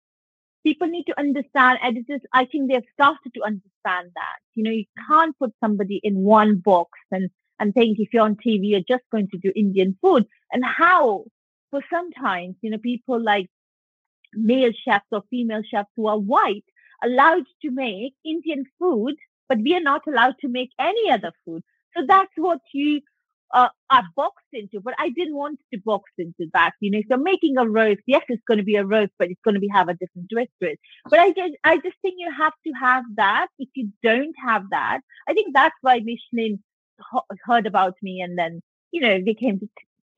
people 0.64 0.88
need 0.88 1.04
to 1.04 1.18
understand 1.18 1.78
editors 1.82 2.20
i 2.32 2.44
think 2.44 2.68
they've 2.68 2.92
started 2.92 3.32
to 3.34 3.42
understand 3.42 4.10
that. 4.14 4.38
You 4.54 4.64
know 4.64 4.70
you 4.70 4.86
can't 5.08 5.38
put 5.38 5.52
somebody 5.62 6.00
in 6.02 6.16
one 6.16 6.56
box 6.56 6.90
and 7.12 7.30
and 7.60 7.72
think 7.74 7.98
if 7.98 8.12
you're 8.12 8.24
on 8.24 8.36
tv 8.36 8.70
you're 8.70 8.90
just 8.94 9.04
going 9.12 9.28
to 9.28 9.38
do 9.38 9.52
indian 9.54 9.96
food. 10.02 10.26
And 10.52 10.64
how? 10.64 11.24
For 11.70 11.82
sometimes 11.92 12.56
you 12.62 12.70
know 12.70 12.78
people 12.78 13.22
like 13.22 13.48
male 14.34 14.72
chefs 14.84 15.06
or 15.12 15.22
female 15.30 15.62
chefs 15.70 15.90
who 15.96 16.06
are 16.08 16.18
white 16.18 16.64
allowed 17.02 17.46
to 17.62 17.70
make 17.70 18.14
indian 18.24 18.64
food 18.78 19.14
but 19.48 19.58
we 19.58 19.74
are 19.74 19.86
not 19.92 20.02
allowed 20.06 20.36
to 20.40 20.48
make 20.48 20.70
any 20.78 21.10
other 21.10 21.32
food. 21.44 21.62
So 21.96 22.04
that's 22.06 22.32
what 22.36 22.60
you 22.74 23.00
uh, 23.54 23.68
are 23.90 24.04
boxed 24.16 24.46
into, 24.52 24.80
but 24.80 24.94
I 24.98 25.10
didn't 25.10 25.36
want 25.36 25.60
to 25.72 25.80
box 25.80 26.10
into 26.18 26.50
that. 26.52 26.72
You 26.80 26.90
know, 26.90 27.02
so 27.10 27.16
making 27.16 27.56
a 27.56 27.68
roast, 27.68 28.00
yes, 28.06 28.22
it's 28.28 28.42
going 28.46 28.58
to 28.58 28.64
be 28.64 28.76
a 28.76 28.84
roast, 28.84 29.12
but 29.18 29.30
it's 29.30 29.40
going 29.44 29.54
to 29.54 29.60
be 29.60 29.68
have 29.68 29.88
a 29.88 29.94
different 29.94 30.28
twist 30.30 30.50
to 30.62 30.70
it. 30.70 30.80
But 31.08 31.18
I 31.18 31.30
just, 31.30 31.54
I 31.64 31.76
just 31.76 31.96
think 32.02 32.16
you 32.18 32.30
have 32.36 32.52
to 32.66 32.72
have 32.72 33.04
that. 33.16 33.48
If 33.58 33.68
you 33.74 33.90
don't 34.02 34.34
have 34.44 34.64
that, 34.70 35.00
I 35.28 35.32
think 35.32 35.54
that's 35.54 35.76
why 35.80 36.00
Michelin 36.00 36.62
heard 37.44 37.66
about 37.66 37.94
me, 38.02 38.20
and 38.20 38.38
then 38.38 38.62
you 38.90 39.00
know 39.00 39.18
they 39.24 39.34
came 39.34 39.60
to 39.60 39.68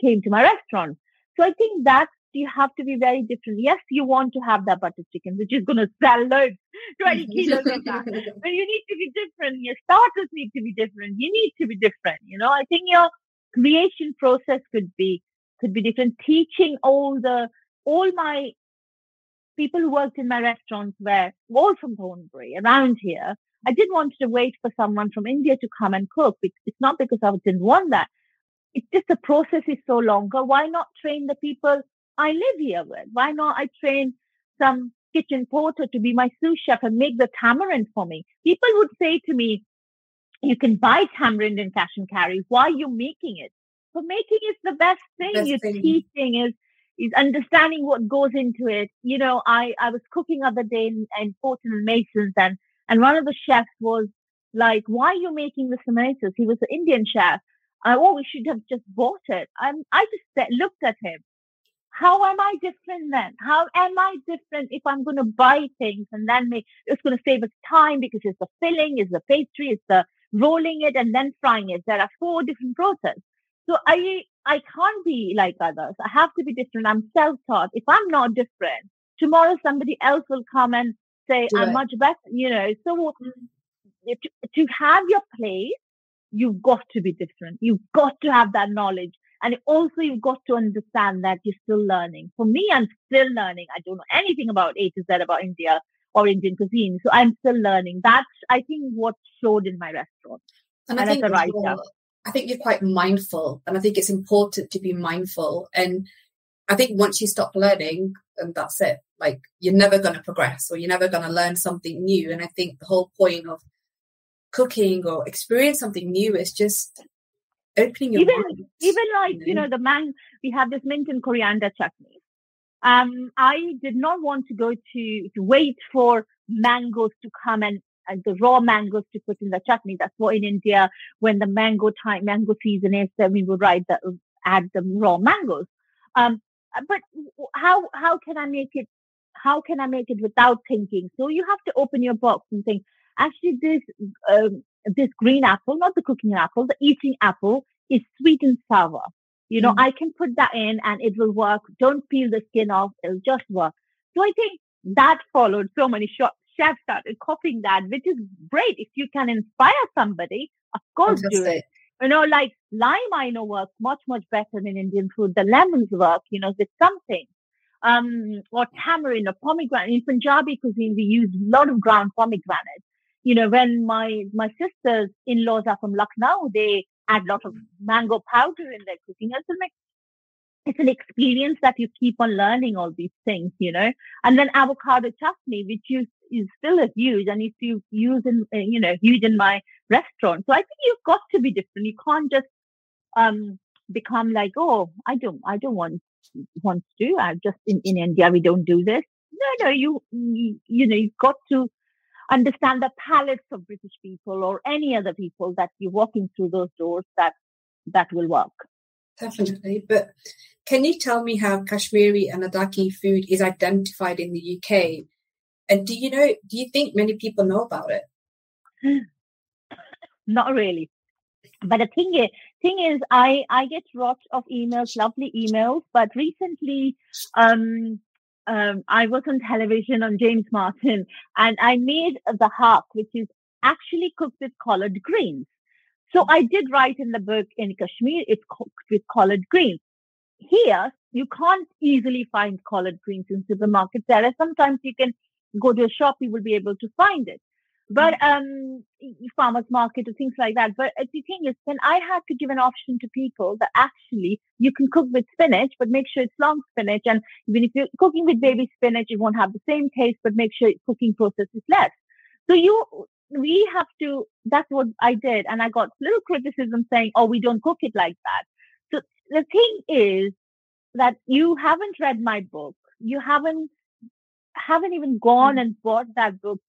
came 0.00 0.22
to 0.22 0.30
my 0.30 0.42
restaurant. 0.42 0.98
So 1.38 1.46
I 1.46 1.52
think 1.52 1.84
that's 1.84 2.10
you 2.32 2.48
have 2.54 2.70
to 2.76 2.84
be 2.84 2.96
very 2.96 3.22
different. 3.22 3.60
Yes, 3.60 3.78
you 3.90 4.04
want 4.04 4.32
to 4.34 4.40
have 4.40 4.64
that 4.66 4.80
butter 4.80 5.02
chicken, 5.12 5.36
which 5.36 5.52
is 5.52 5.64
going 5.64 5.78
to 5.78 5.88
sell 6.02 6.26
loads, 6.26 6.56
20 7.02 7.26
kilos 7.26 7.58
of 7.66 7.84
that. 7.84 8.04
But 8.04 8.50
you 8.50 8.66
need 8.66 8.84
to 8.88 8.96
be 8.96 9.12
different. 9.14 9.58
Your 9.60 9.74
starters 9.84 10.28
need 10.32 10.50
to 10.56 10.62
be 10.62 10.72
different. 10.72 11.14
You 11.18 11.32
need 11.32 11.52
to 11.60 11.66
be 11.66 11.76
different. 11.76 12.20
You 12.24 12.38
know, 12.38 12.50
I 12.50 12.64
think 12.68 12.82
your 12.86 13.08
creation 13.52 14.14
process 14.18 14.60
could 14.72 14.92
be, 14.96 15.22
could 15.60 15.72
be 15.72 15.82
different. 15.82 16.16
Teaching 16.24 16.76
all 16.82 17.20
the, 17.20 17.48
all 17.84 18.10
my 18.12 18.50
people 19.56 19.80
who 19.80 19.90
worked 19.90 20.18
in 20.18 20.28
my 20.28 20.40
restaurants 20.40 20.96
were 21.00 21.32
all 21.54 21.74
from 21.76 21.96
Thornbury 21.96 22.56
around 22.62 22.98
here. 23.00 23.34
I 23.66 23.72
didn't 23.72 23.92
want 23.92 24.14
to 24.20 24.28
wait 24.28 24.54
for 24.62 24.70
someone 24.76 25.10
from 25.12 25.26
India 25.26 25.56
to 25.56 25.68
come 25.78 25.92
and 25.92 26.08
cook. 26.08 26.38
It's 26.42 26.80
not 26.80 26.96
because 26.98 27.18
I 27.22 27.30
didn't 27.44 27.60
want 27.60 27.90
that. 27.90 28.08
It's 28.72 28.86
just 28.92 29.04
the 29.08 29.16
process 29.16 29.62
is 29.66 29.78
so 29.86 29.98
longer. 29.98 30.42
Why 30.44 30.66
not 30.66 30.86
train 31.00 31.26
the 31.26 31.34
people 31.34 31.82
I 32.16 32.32
live 32.32 32.58
here 32.58 32.84
with? 32.84 33.06
Why 33.12 33.32
not 33.32 33.56
I 33.58 33.68
train 33.80 34.14
some 34.60 34.92
kitchen 35.12 35.46
porter 35.50 35.86
to 35.86 35.98
be 35.98 36.12
my 36.12 36.30
sous 36.42 36.58
chef 36.58 36.82
and 36.82 36.96
make 36.96 37.18
the 37.18 37.28
tamarind 37.38 37.88
for 37.94 38.06
me? 38.06 38.24
People 38.44 38.68
would 38.74 38.90
say 39.00 39.20
to 39.26 39.34
me, 39.34 39.64
you 40.42 40.56
can 40.56 40.76
buy 40.76 41.04
tamarind 41.18 41.58
in 41.58 41.70
cash 41.70 41.90
and 41.96 42.08
carry. 42.08 42.44
Why 42.48 42.62
are 42.62 42.70
you 42.70 42.88
making 42.88 43.38
it? 43.38 43.52
For 43.92 44.02
making 44.02 44.38
is 44.50 44.56
the 44.62 44.72
best 44.72 45.00
thing. 45.18 45.32
Best 45.34 45.48
You're 45.48 45.58
thing. 45.58 45.82
teaching 45.82 46.36
is 46.36 46.52
is 46.98 47.12
understanding 47.16 47.86
what 47.86 48.06
goes 48.06 48.30
into 48.34 48.66
it. 48.68 48.90
You 49.02 49.16
know, 49.18 49.40
I, 49.46 49.72
I 49.80 49.90
was 49.90 50.02
cooking 50.12 50.42
other 50.44 50.62
day 50.62 50.86
in, 50.86 51.06
in 51.18 51.34
Fortnum 51.40 51.72
and 51.72 51.84
Masons 51.84 52.34
and, 52.36 52.58
and 52.90 53.00
one 53.00 53.16
of 53.16 53.24
the 53.24 53.34
chefs 53.48 53.70
was 53.80 54.06
like, 54.52 54.84
why 54.86 55.06
are 55.06 55.14
you 55.14 55.32
making 55.34 55.70
the 55.70 55.78
tomatoes? 55.82 56.32
He 56.36 56.46
was 56.46 56.58
an 56.60 56.68
Indian 56.70 57.06
chef. 57.06 57.40
I, 57.82 57.94
oh, 57.94 58.14
we 58.14 58.24
should 58.24 58.46
have 58.48 58.60
just 58.68 58.82
bought 58.86 59.22
it. 59.28 59.48
And 59.58 59.82
I 59.90 60.04
just 60.36 60.50
looked 60.50 60.82
at 60.84 60.96
him 61.02 61.20
how 61.90 62.24
am 62.24 62.40
I 62.40 62.54
different 62.62 63.10
then? 63.10 63.34
How 63.40 63.66
am 63.74 63.98
I 63.98 64.16
different 64.26 64.68
if 64.70 64.82
I'm 64.86 65.04
going 65.04 65.16
to 65.18 65.24
buy 65.24 65.66
things 65.78 66.06
and 66.12 66.28
then 66.28 66.48
make, 66.48 66.64
it's 66.86 67.02
going 67.02 67.16
to 67.16 67.22
save 67.26 67.42
us 67.42 67.50
time 67.68 68.00
because 68.00 68.20
it's 68.24 68.38
the 68.38 68.46
filling, 68.60 68.98
it's 68.98 69.10
the 69.10 69.20
pastry, 69.28 69.68
it's 69.68 69.82
the 69.88 70.06
rolling 70.32 70.82
it 70.82 70.96
and 70.96 71.14
then 71.14 71.32
frying 71.40 71.70
it. 71.70 71.84
There 71.86 72.00
are 72.00 72.10
four 72.18 72.42
different 72.42 72.76
processes. 72.76 73.22
So 73.68 73.76
I, 73.86 74.22
I 74.46 74.60
can't 74.60 75.04
be 75.04 75.34
like 75.36 75.56
others. 75.60 75.94
I 76.04 76.08
have 76.12 76.30
to 76.38 76.44
be 76.44 76.54
different. 76.54 76.86
I'm 76.86 77.10
self-taught. 77.16 77.70
If 77.72 77.84
I'm 77.88 78.08
not 78.08 78.34
different, 78.34 78.88
tomorrow 79.18 79.56
somebody 79.64 79.96
else 80.02 80.24
will 80.28 80.44
come 80.52 80.74
and 80.74 80.94
say, 81.28 81.48
Do 81.48 81.58
I'm 81.58 81.70
it. 81.70 81.72
much 81.72 81.92
better, 81.98 82.16
you 82.30 82.50
know. 82.50 82.74
So 82.86 83.12
to, 84.08 84.30
to 84.54 84.66
have 84.78 85.04
your 85.08 85.22
place, 85.36 85.72
you've 86.32 86.62
got 86.62 86.82
to 86.92 87.00
be 87.00 87.12
different. 87.12 87.58
You've 87.60 87.80
got 87.94 88.20
to 88.22 88.32
have 88.32 88.52
that 88.52 88.70
knowledge. 88.70 89.14
And 89.42 89.56
also, 89.66 90.02
you've 90.02 90.20
got 90.20 90.40
to 90.48 90.56
understand 90.56 91.24
that 91.24 91.38
you're 91.44 91.54
still 91.62 91.84
learning. 91.86 92.30
For 92.36 92.44
me, 92.44 92.68
I'm 92.72 92.88
still 93.06 93.28
learning. 93.32 93.66
I 93.74 93.80
don't 93.86 93.96
know 93.96 94.04
anything 94.12 94.50
about 94.50 94.74
A 94.76 94.90
to 94.90 95.02
Z 95.10 95.22
about 95.22 95.42
India 95.42 95.80
or 96.14 96.26
Indian 96.28 96.56
cuisine. 96.56 96.98
So 97.02 97.10
I'm 97.12 97.36
still 97.40 97.60
learning. 97.60 98.00
That's, 98.02 98.26
I 98.48 98.62
think, 98.62 98.92
what 98.94 99.14
showed 99.42 99.66
in 99.66 99.78
my 99.78 99.92
restaurant. 99.92 100.42
And, 100.88 100.98
and 100.98 101.08
I 101.08 101.12
think 101.12 101.24
as 101.24 101.30
a 101.30 101.32
writer. 101.32 101.82
I 102.26 102.30
think 102.32 102.48
you're 102.48 102.58
quite 102.58 102.82
mindful. 102.82 103.62
And 103.66 103.76
I 103.76 103.80
think 103.80 103.96
it's 103.96 104.10
important 104.10 104.70
to 104.72 104.80
be 104.80 104.92
mindful. 104.92 105.68
And 105.74 106.06
I 106.68 106.74
think 106.74 106.98
once 106.98 107.20
you 107.20 107.26
stop 107.26 107.52
learning, 107.54 108.14
and 108.40 108.54
that's 108.54 108.80
it. 108.80 108.98
Like 109.18 109.40
you're 109.60 109.74
never 109.74 109.98
going 109.98 110.14
to 110.14 110.22
progress 110.22 110.70
or 110.70 110.76
you're 110.76 110.88
never 110.88 111.08
going 111.08 111.24
to 111.24 111.32
learn 111.32 111.56
something 111.56 112.04
new. 112.04 112.32
And 112.32 112.42
I 112.42 112.46
think 112.46 112.78
the 112.78 112.86
whole 112.86 113.10
point 113.18 113.46
of 113.46 113.60
cooking 114.52 115.06
or 115.06 115.28
experience 115.28 115.78
something 115.78 116.10
new 116.10 116.34
is 116.34 116.52
just 116.52 117.04
opening 117.78 118.14
your 118.14 118.22
even, 118.22 118.34
mind. 118.34 118.64
Even 118.80 119.04
like, 119.14 119.36
you 119.46 119.54
know, 119.54 119.68
the 119.68 119.78
man, 119.78 120.14
we 120.42 120.50
have 120.50 120.70
this 120.70 120.80
mint 120.84 121.08
and 121.08 121.22
coriander 121.22 121.70
chutney. 121.76 122.19
Um, 122.82 123.30
I 123.36 123.74
did 123.82 123.94
not 123.94 124.22
want 124.22 124.46
to 124.48 124.54
go 124.54 124.72
to, 124.72 125.28
to 125.34 125.42
wait 125.42 125.76
for 125.92 126.26
mangoes 126.48 127.10
to 127.22 127.30
come 127.44 127.62
and 127.62 127.80
uh, 128.10 128.16
the 128.24 128.34
raw 128.36 128.60
mangoes 128.60 129.04
to 129.12 129.20
put 129.26 129.36
in 129.42 129.50
the 129.50 129.60
chutney. 129.66 129.96
That's 129.98 130.14
what 130.16 130.34
in 130.34 130.44
India, 130.44 130.90
when 131.18 131.38
the 131.38 131.46
mango 131.46 131.90
time, 132.02 132.24
mango 132.24 132.54
season 132.62 132.94
is, 132.94 133.08
then 133.18 133.32
we 133.32 133.42
would 133.42 133.60
write 133.60 133.84
the, 133.88 134.18
add 134.46 134.70
the 134.74 134.82
raw 134.82 135.18
mangoes. 135.18 135.66
Um, 136.14 136.40
but 136.88 137.00
how, 137.54 137.88
how 137.92 138.18
can 138.18 138.38
I 138.38 138.46
make 138.46 138.70
it, 138.74 138.88
how 139.34 139.60
can 139.60 139.78
I 139.80 139.86
make 139.86 140.08
it 140.08 140.20
without 140.22 140.58
thinking? 140.66 141.10
So 141.16 141.28
you 141.28 141.44
have 141.48 141.58
to 141.66 141.72
open 141.76 142.02
your 142.02 142.14
box 142.14 142.46
and 142.50 142.64
think, 142.64 142.82
actually 143.18 143.58
this, 143.60 143.82
um, 144.30 144.64
this 144.86 145.10
green 145.18 145.44
apple, 145.44 145.76
not 145.76 145.94
the 145.94 146.02
cooking 146.02 146.32
apple, 146.32 146.66
the 146.66 146.76
eating 146.80 147.16
apple 147.20 147.66
is 147.90 148.00
sweet 148.18 148.40
and 148.42 148.56
sour. 148.72 149.02
You 149.50 149.60
know, 149.60 149.72
mm. 149.72 149.78
I 149.78 149.90
can 149.90 150.12
put 150.12 150.36
that 150.36 150.54
in 150.54 150.80
and 150.84 151.02
it 151.02 151.14
will 151.18 151.32
work. 151.32 151.62
Don't 151.78 152.08
peel 152.08 152.30
the 152.30 152.42
skin 152.48 152.70
off. 152.70 152.92
It'll 153.04 153.20
just 153.24 153.44
work. 153.50 153.74
So 154.16 154.22
I 154.22 154.32
think 154.34 154.58
that 154.84 155.18
followed 155.32 155.68
so 155.78 155.88
many 155.88 156.10
chefs 156.16 156.80
started 156.82 157.18
copying 157.18 157.60
that, 157.62 157.82
which 157.88 158.06
is 158.06 158.16
great. 158.50 158.76
If 158.78 158.88
you 158.94 159.08
can 159.12 159.28
inspire 159.28 159.84
somebody, 159.98 160.50
of 160.74 160.80
course 160.96 161.20
do 161.30 161.44
it. 161.44 161.64
You 162.00 162.08
know, 162.08 162.22
like 162.22 162.52
lime, 162.72 163.12
I 163.12 163.28
know 163.28 163.44
works 163.44 163.74
much, 163.78 164.00
much 164.08 164.24
better 164.30 164.46
than 164.54 164.78
Indian 164.78 165.10
food. 165.14 165.34
The 165.36 165.44
lemons 165.44 165.90
work, 165.90 166.22
you 166.30 166.40
know, 166.40 166.54
with 166.58 166.68
something. 166.82 167.26
Um, 167.82 168.42
or 168.52 168.66
tamarind 168.84 169.26
or 169.26 169.34
pomegranate. 169.42 169.88
In 169.88 170.04
Punjabi 170.04 170.58
cuisine, 170.58 170.94
we 170.94 171.02
use 171.02 171.30
a 171.34 171.50
lot 171.56 171.70
of 171.70 171.80
ground 171.80 172.10
pomegranate 172.14 172.84
you 173.22 173.34
know, 173.34 173.48
when 173.48 173.84
my 173.84 174.24
my 174.32 174.48
sisters 174.60 175.10
in-laws 175.26 175.64
are 175.66 175.76
from 175.80 175.94
Lucknow, 175.94 176.50
they 176.54 176.86
add 177.10 177.22
a 177.24 177.32
lot 177.32 177.42
of 177.44 177.54
mango 177.80 178.22
powder 178.32 178.70
in 178.72 178.82
their 178.86 178.96
cooking. 179.06 179.30
It's 179.32 179.48
an, 179.48 179.58
it's 180.66 180.78
an 180.78 180.88
experience 180.88 181.58
that 181.62 181.74
you 181.78 181.88
keep 181.98 182.16
on 182.20 182.36
learning 182.36 182.76
all 182.76 182.92
these 182.96 183.10
things, 183.24 183.52
you 183.58 183.72
know. 183.72 183.92
And 184.24 184.38
then 184.38 184.50
avocado 184.54 185.10
chutney, 185.18 185.64
which 185.68 185.84
you 185.88 186.06
is 186.30 186.46
still 186.58 186.78
a 186.78 186.88
huge, 186.94 187.26
and 187.28 187.42
if 187.42 187.54
you 187.60 187.82
use 187.90 188.22
in, 188.24 188.46
uh, 188.54 188.58
you 188.58 188.78
know, 188.78 188.94
huge 189.02 189.24
in 189.24 189.36
my 189.36 189.60
restaurant. 189.90 190.44
So 190.46 190.52
I 190.52 190.58
think 190.58 190.78
you've 190.84 191.04
got 191.04 191.20
to 191.34 191.40
be 191.40 191.50
different. 191.52 191.86
You 191.86 191.96
can't 192.06 192.30
just 192.30 192.46
um 193.16 193.58
become 193.92 194.32
like, 194.32 194.52
oh, 194.56 194.90
I 195.06 195.16
don't, 195.16 195.40
I 195.46 195.56
don't 195.56 195.74
want 195.74 196.02
want 196.62 196.84
to. 197.00 197.16
I 197.18 197.34
just 197.42 197.58
in 197.66 197.80
in 197.84 197.98
India 197.98 198.30
we 198.30 198.40
don't 198.40 198.64
do 198.64 198.84
this. 198.84 199.02
No, 199.32 199.66
no, 199.66 199.70
you 199.70 200.02
you, 200.12 200.60
you 200.68 200.86
know, 200.86 200.96
you've 200.96 201.18
got 201.20 201.36
to 201.52 201.68
understand 202.30 202.82
the 202.82 202.90
palates 202.98 203.44
of 203.50 203.66
British 203.66 203.92
people 204.02 204.44
or 204.44 204.60
any 204.66 204.96
other 204.96 205.14
people 205.14 205.54
that 205.56 205.70
you're 205.78 205.90
walking 205.90 206.30
through 206.36 206.50
those 206.50 206.70
doors 206.78 207.04
that 207.16 207.32
that 207.92 208.12
will 208.12 208.28
work. 208.28 208.52
Definitely. 209.18 209.84
But 209.88 210.10
can 210.66 210.84
you 210.84 210.98
tell 210.98 211.22
me 211.22 211.36
how 211.36 211.62
Kashmiri 211.62 212.28
and 212.28 212.42
Ladakhi 212.42 212.92
food 212.92 213.24
is 213.28 213.42
identified 213.42 214.20
in 214.20 214.32
the 214.32 214.58
UK? 214.58 215.06
And 215.68 215.86
do 215.86 215.94
you 215.94 216.10
know 216.10 216.34
do 216.46 216.58
you 216.58 216.70
think 216.72 216.96
many 216.96 217.14
people 217.14 217.44
know 217.44 217.62
about 217.62 217.90
it? 217.90 218.04
Not 220.26 220.52
really. 220.52 220.90
But 221.62 221.78
the 221.78 221.88
thing 221.94 222.14
is, 222.14 222.28
thing 222.62 222.78
is, 222.92 223.00
I 223.10 223.44
I 223.50 223.66
get 223.66 223.82
lots 223.94 224.22
of 224.32 224.44
emails, 224.50 224.96
lovely 224.96 225.30
emails. 225.34 225.82
But 225.92 226.10
recently, 226.14 226.96
um, 227.36 228.00
um, 228.50 228.82
I 228.88 229.06
was 229.06 229.22
on 229.28 229.38
television 229.38 230.02
on 230.02 230.18
James 230.18 230.44
Martin, 230.50 231.06
and 231.36 231.56
I 231.60 231.76
made 231.76 232.18
the 232.26 232.50
haq, 232.54 232.84
which 232.92 233.10
is 233.14 233.28
actually 233.62 234.12
cooked 234.16 234.38
with 234.40 234.50
collard 234.60 235.00
greens. 235.02 235.46
So 236.12 236.24
I 236.28 236.42
did 236.42 236.66
write 236.72 236.98
in 236.98 237.12
the 237.12 237.20
book 237.20 237.46
in 237.56 237.76
Kashmir, 237.76 238.24
it's 238.26 238.42
cooked 238.50 238.88
with 238.90 239.02
collard 239.10 239.44
greens. 239.48 239.78
Here, 240.38 240.92
you 241.12 241.26
can't 241.26 241.68
easily 241.80 242.28
find 242.32 242.58
collard 242.64 242.98
greens 243.04 243.26
in 243.30 243.44
supermarkets. 243.44 244.06
There 244.08 244.24
are 244.24 244.34
sometimes 244.36 244.80
you 244.82 244.94
can 244.96 245.14
go 245.60 245.72
to 245.72 245.84
a 245.84 245.88
shop, 245.88 246.16
you 246.20 246.32
will 246.32 246.42
be 246.42 246.54
able 246.54 246.74
to 246.74 246.88
find 246.96 247.28
it. 247.28 247.40
But 247.92 248.22
um, 248.22 248.84
farmers 249.34 249.64
market 249.68 250.06
or 250.06 250.12
things 250.12 250.34
like 250.38 250.54
that. 250.54 250.76
But 250.76 250.92
uh, 250.98 251.06
the 251.12 251.22
thing 251.22 251.40
is, 251.46 251.56
when 251.64 251.78
I 251.82 251.94
had 252.08 252.20
to 252.28 252.34
give 252.34 252.50
an 252.50 252.60
option 252.60 252.98
to 253.00 253.08
people 253.12 253.56
that 253.58 253.70
actually 253.74 254.40
you 254.58 254.70
can 254.72 254.86
cook 254.92 255.06
with 255.10 255.24
spinach, 255.32 255.72
but 255.78 255.88
make 255.88 256.06
sure 256.08 256.22
it's 256.22 256.34
long 256.40 256.60
spinach. 256.70 257.02
And 257.06 257.20
even 257.48 257.64
if 257.64 257.72
you're 257.74 257.88
cooking 257.98 258.26
with 258.26 258.40
baby 258.40 258.70
spinach, 258.76 259.06
it 259.08 259.18
won't 259.18 259.36
have 259.36 259.52
the 259.52 259.60
same 259.68 259.90
taste, 259.90 260.18
but 260.22 260.34
make 260.36 260.52
sure 260.54 260.70
cooking 260.86 261.14
process 261.14 261.46
is 261.52 261.62
less. 261.68 261.90
So 262.48 262.54
you, 262.54 262.84
we 263.30 263.68
have 263.74 263.86
to, 264.02 264.26
that's 264.44 264.70
what 264.70 264.86
I 265.00 265.14
did. 265.14 265.46
And 265.48 265.60
I 265.60 265.68
got 265.68 265.90
little 266.00 266.20
criticism 266.20 266.86
saying, 266.92 267.10
oh, 267.16 267.24
we 267.24 267.40
don't 267.40 267.62
cook 267.62 267.78
it 267.80 267.92
like 267.94 268.16
that. 268.24 268.44
So 268.94 269.00
the 269.30 269.44
thing 269.50 269.78
is 269.88 270.32
that 270.94 271.16
you 271.26 271.56
haven't 271.56 271.96
read 272.00 272.20
my 272.20 272.46
book. 272.52 272.76
You 273.00 273.18
haven't, 273.20 273.70
haven't 274.54 274.92
even 274.92 275.18
gone 275.18 275.56
mm. 275.56 275.60
and 275.60 275.82
bought 275.82 276.06
that 276.16 276.40
book 276.40 276.60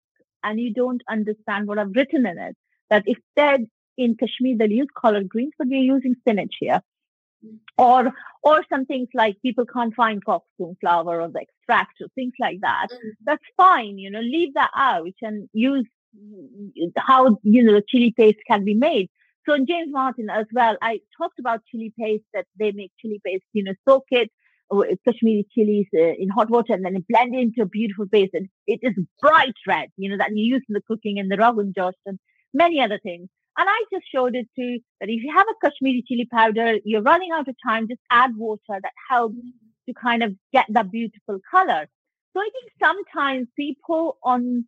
and 0.44 0.60
you 0.60 0.74
don't 0.74 1.02
understand 1.10 1.68
what 1.68 1.80
I've 1.80 1.96
written 1.96 2.26
in 2.26 2.38
it. 2.38 2.56
That 2.89 3.04
if 3.06 3.18
they're 3.36 3.60
in 3.98 4.16
Kashmir, 4.16 4.58
they'll 4.58 4.72
use 4.72 4.88
collard 4.96 5.30
greens, 5.30 5.54
but 5.58 5.68
we're 5.68 5.80
using 5.80 6.16
spinach 6.20 6.56
here. 6.60 6.82
Or 7.78 8.12
or 8.44 8.64
some 8.70 8.86
things 8.86 9.08
like 9.14 9.42
people 9.42 9.66
can't 9.66 9.96
find 9.96 10.24
cockscomb 10.24 10.76
flower 10.80 11.22
or 11.22 11.28
the 11.28 11.42
extract 11.42 12.02
or 12.02 12.08
things 12.14 12.34
like 12.39 12.60
that. 12.62 12.88
Mm. 12.92 13.12
That's 13.26 13.44
fine, 13.58 13.98
you 13.98 14.12
know, 14.12 14.20
leave 14.20 14.54
that 14.54 14.70
out 14.76 15.14
and 15.22 15.50
use 15.54 15.88
how 16.98 17.39
you 17.44 17.64
know 17.64 17.74
the 17.74 17.84
chili 17.88 18.14
paste 18.16 18.39
can 18.48 18.64
be 18.64 18.76
made. 18.76 19.10
So 19.48 19.56
in 19.56 19.66
James 19.66 19.92
Martin 19.92 20.30
as 20.30 20.46
well, 20.54 20.78
I 20.82 21.00
talked 21.18 21.39
about 21.39 21.62
chili 21.72 21.92
paste 22.00 22.26
that 22.34 22.46
they 22.60 22.72
make 22.72 22.92
chili 23.02 23.20
paste, 23.26 23.46
you 23.54 23.64
know, 23.64 23.74
soak 23.88 24.06
it, 24.12 24.30
Kashmiri 25.05 25.45
chilies 25.53 25.88
uh, 25.95 26.13
in 26.17 26.30
hot 26.30 26.49
water 26.49 26.74
and 26.74 26.86
then 26.86 27.03
blend 27.09 27.36
it 27.36 27.39
into 27.39 27.61
a 27.61 27.65
beautiful 27.65 28.07
paste. 28.07 28.34
And 28.34 28.47
it 28.67 28.80
is 28.82 28.93
bright 29.22 29.53
red, 29.67 29.89
you 29.97 30.09
know, 30.09 30.17
that 30.17 30.36
you 30.36 30.45
use 30.55 30.63
in 30.69 30.74
the 30.74 30.82
cooking 30.88 31.19
and 31.19 31.32
the 31.32 31.38
Rogan 31.38 31.74
Josh 31.76 31.93
and 32.05 32.19
many 32.53 32.82
other 32.82 32.99
things. 33.01 33.30
And 33.57 33.67
I 33.69 33.84
just 33.91 34.05
showed 34.13 34.36
it 34.36 34.47
to 34.57 34.80
that 34.99 35.09
if 35.09 35.24
you 35.24 35.34
have 35.36 35.45
a 35.49 35.67
Kashmiri 35.67 36.03
chili 36.07 36.28
powder, 36.32 36.78
you're 36.86 37.01
running 37.01 37.32
out 37.34 37.49
of 37.49 37.55
time, 37.65 37.88
just 37.88 38.01
add 38.09 38.32
water 38.38 38.59
that 38.69 38.93
helps 39.09 39.36
to 39.88 39.93
kind 39.93 40.24
of 40.24 40.34
get 40.53 40.65
that 40.69 40.89
beautiful 40.89 41.39
color. 41.49 41.88
So 42.34 42.39
I 42.39 42.49
think 42.53 42.72
sometimes 42.82 43.47
people 43.57 44.17
on 44.24 44.65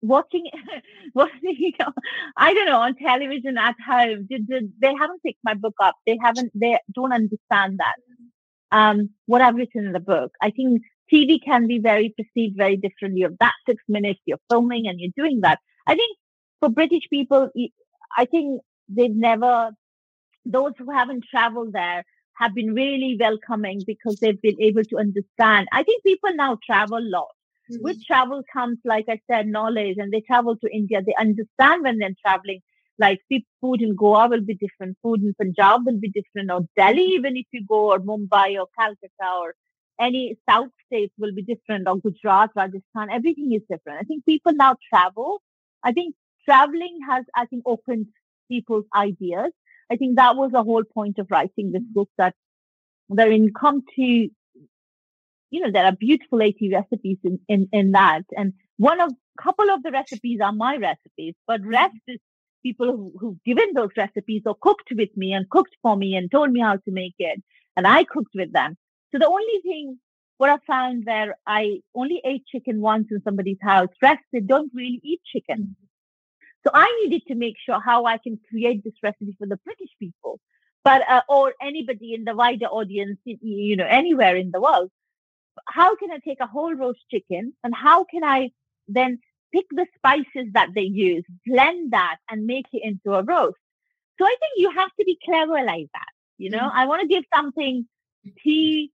watching, 0.00 0.46
watching, 1.14 1.56
you 1.58 1.72
know, 1.78 1.92
I 2.38 2.54
don't 2.54 2.66
know, 2.66 2.80
on 2.80 2.96
television 2.96 3.58
at 3.58 3.74
home, 3.86 4.26
they 4.30 4.94
haven't 4.98 5.22
picked 5.22 5.40
my 5.44 5.52
book 5.52 5.74
up. 5.82 5.96
They 6.06 6.18
haven't, 6.22 6.52
they 6.54 6.78
don't 6.94 7.12
understand 7.12 7.78
that 7.78 7.96
um, 8.72 9.10
what 9.26 9.42
I've 9.42 9.54
written 9.54 9.86
in 9.86 9.92
the 9.92 10.00
book. 10.00 10.32
I 10.40 10.50
think 10.50 10.82
TV 11.12 11.38
can 11.44 11.66
be 11.66 11.78
very 11.78 12.14
perceived 12.16 12.56
very 12.56 12.76
differently. 12.76 13.22
Of 13.22 13.36
that 13.38 13.54
six 13.68 13.82
minutes, 13.88 14.20
you're 14.26 14.40
filming 14.50 14.88
and 14.88 15.00
you're 15.00 15.12
doing 15.16 15.40
that. 15.42 15.58
I 15.86 15.94
think 15.94 16.16
for 16.60 16.68
British 16.68 17.08
people, 17.10 17.50
I 18.16 18.24
think 18.24 18.60
they've 18.88 19.14
never, 19.14 19.70
those 20.44 20.72
who 20.78 20.90
haven't 20.90 21.24
traveled 21.30 21.72
there 21.72 22.04
have 22.34 22.54
been 22.54 22.74
really 22.74 23.16
welcoming 23.18 23.82
because 23.86 24.16
they've 24.16 24.40
been 24.40 24.60
able 24.60 24.84
to 24.84 24.98
understand. 24.98 25.68
I 25.72 25.82
think 25.82 26.02
people 26.02 26.34
now 26.34 26.58
travel 26.64 26.98
a 26.98 27.00
lot. 27.00 27.28
Mm-hmm. 27.70 27.82
With 27.82 28.04
travel 28.04 28.42
comes, 28.52 28.78
like 28.84 29.06
I 29.08 29.20
said, 29.28 29.48
knowledge, 29.48 29.96
and 29.98 30.12
they 30.12 30.20
travel 30.20 30.56
to 30.56 30.72
India. 30.72 31.02
They 31.02 31.14
understand 31.18 31.82
when 31.82 31.98
they're 31.98 32.10
traveling 32.24 32.60
like 32.98 33.20
food 33.60 33.82
in 33.82 33.94
Goa 33.94 34.28
will 34.28 34.40
be 34.40 34.54
different, 34.54 34.96
food 35.02 35.22
in 35.22 35.34
Punjab 35.34 35.86
will 35.86 35.98
be 35.98 36.10
different, 36.10 36.50
or 36.50 36.66
Delhi, 36.76 37.04
even 37.18 37.36
if 37.36 37.46
you 37.52 37.64
go, 37.66 37.92
or 37.92 37.98
Mumbai, 37.98 38.58
or 38.58 38.66
Calcutta, 38.78 39.30
or 39.40 39.54
any 40.00 40.36
South 40.48 40.70
states 40.86 41.14
will 41.18 41.34
be 41.34 41.42
different, 41.42 41.88
or 41.88 41.96
Gujarat, 41.98 42.50
Rajasthan, 42.56 43.10
everything 43.10 43.52
is 43.52 43.62
different. 43.70 43.98
I 44.00 44.04
think 44.04 44.24
people 44.24 44.52
now 44.54 44.76
travel. 44.92 45.42
I 45.82 45.92
think 45.92 46.14
traveling 46.44 46.98
has, 47.08 47.24
I 47.34 47.46
think, 47.46 47.62
opened 47.66 48.06
people's 48.50 48.84
ideas. 48.94 49.52
I 49.90 49.96
think 49.96 50.16
that 50.16 50.36
was 50.36 50.52
the 50.52 50.62
whole 50.62 50.84
point 50.84 51.18
of 51.18 51.28
writing 51.30 51.72
this 51.72 51.82
book 51.82 52.08
that 52.18 52.34
when 53.08 53.44
you 53.44 53.52
come 53.52 53.82
to, 53.96 54.02
you 54.02 55.60
know, 55.60 55.70
there 55.70 55.84
are 55.84 55.92
beautiful 55.92 56.42
80 56.42 56.72
recipes 56.72 57.18
in, 57.22 57.38
in, 57.48 57.68
in 57.72 57.92
that. 57.92 58.22
And 58.36 58.54
one 58.78 59.00
of, 59.00 59.12
couple 59.40 59.70
of 59.70 59.82
the 59.82 59.90
recipes 59.90 60.40
are 60.42 60.52
my 60.52 60.76
recipes, 60.76 61.34
but 61.46 61.60
rest 61.62 61.94
is 62.08 62.18
people 62.62 62.86
who, 62.86 63.12
who've 63.18 63.44
given 63.44 63.72
those 63.74 63.90
recipes 63.96 64.42
or 64.46 64.56
cooked 64.60 64.88
with 64.92 65.16
me 65.16 65.32
and 65.32 65.48
cooked 65.50 65.76
for 65.82 65.96
me 65.96 66.14
and 66.16 66.30
told 66.30 66.50
me 66.50 66.60
how 66.60 66.76
to 66.76 66.90
make 66.90 67.14
it. 67.18 67.42
And 67.76 67.86
I 67.86 68.04
cooked 68.04 68.34
with 68.34 68.52
them. 68.52 68.76
So 69.12 69.18
the 69.18 69.28
only 69.28 69.60
thing 69.62 69.98
what 70.38 70.50
I 70.50 70.58
found 70.66 71.04
where 71.06 71.36
I 71.46 71.80
only 71.94 72.20
ate 72.24 72.46
chicken 72.46 72.80
once 72.80 73.08
in 73.10 73.22
somebody's 73.22 73.58
house, 73.62 73.88
rest 74.02 74.22
they 74.32 74.40
don't 74.40 74.70
really 74.74 75.00
eat 75.02 75.20
chicken. 75.24 75.58
Mm-hmm. 75.58 75.86
So 76.66 76.70
I 76.74 77.00
needed 77.02 77.26
to 77.28 77.34
make 77.34 77.54
sure 77.64 77.80
how 77.80 78.06
I 78.06 78.18
can 78.18 78.38
create 78.50 78.82
this 78.84 78.94
recipe 79.02 79.36
for 79.38 79.46
the 79.46 79.56
British 79.58 79.90
people, 80.00 80.40
but 80.84 81.02
uh, 81.08 81.22
or 81.28 81.54
anybody 81.62 82.12
in 82.12 82.24
the 82.24 82.34
wider 82.34 82.66
audience, 82.66 83.18
you 83.24 83.76
know, 83.76 83.86
anywhere 83.86 84.36
in 84.36 84.50
the 84.50 84.60
world. 84.60 84.90
How 85.68 85.96
can 85.96 86.10
I 86.10 86.18
take 86.18 86.40
a 86.40 86.46
whole 86.46 86.74
roast 86.74 87.00
chicken 87.10 87.54
and 87.64 87.74
how 87.74 88.04
can 88.04 88.24
I 88.24 88.50
then 88.88 89.20
pick 89.56 89.66
the 89.70 89.86
spices 89.96 90.52
that 90.52 90.70
they 90.74 90.82
use, 90.82 91.24
blend 91.46 91.92
that, 91.92 92.16
and 92.30 92.46
make 92.46 92.66
it 92.72 92.82
into 92.84 93.14
a 93.14 93.22
roast. 93.22 93.56
So 94.18 94.24
I 94.24 94.34
think 94.40 94.52
you 94.56 94.70
have 94.70 94.90
to 94.98 95.04
be 95.04 95.18
clever 95.24 95.64
like 95.64 95.88
that. 95.94 96.12
You 96.38 96.50
know, 96.50 96.58
mm-hmm. 96.58 96.78
I 96.78 96.86
want 96.86 97.02
to 97.02 97.08
give 97.08 97.24
something 97.34 97.86
to 98.24 98.88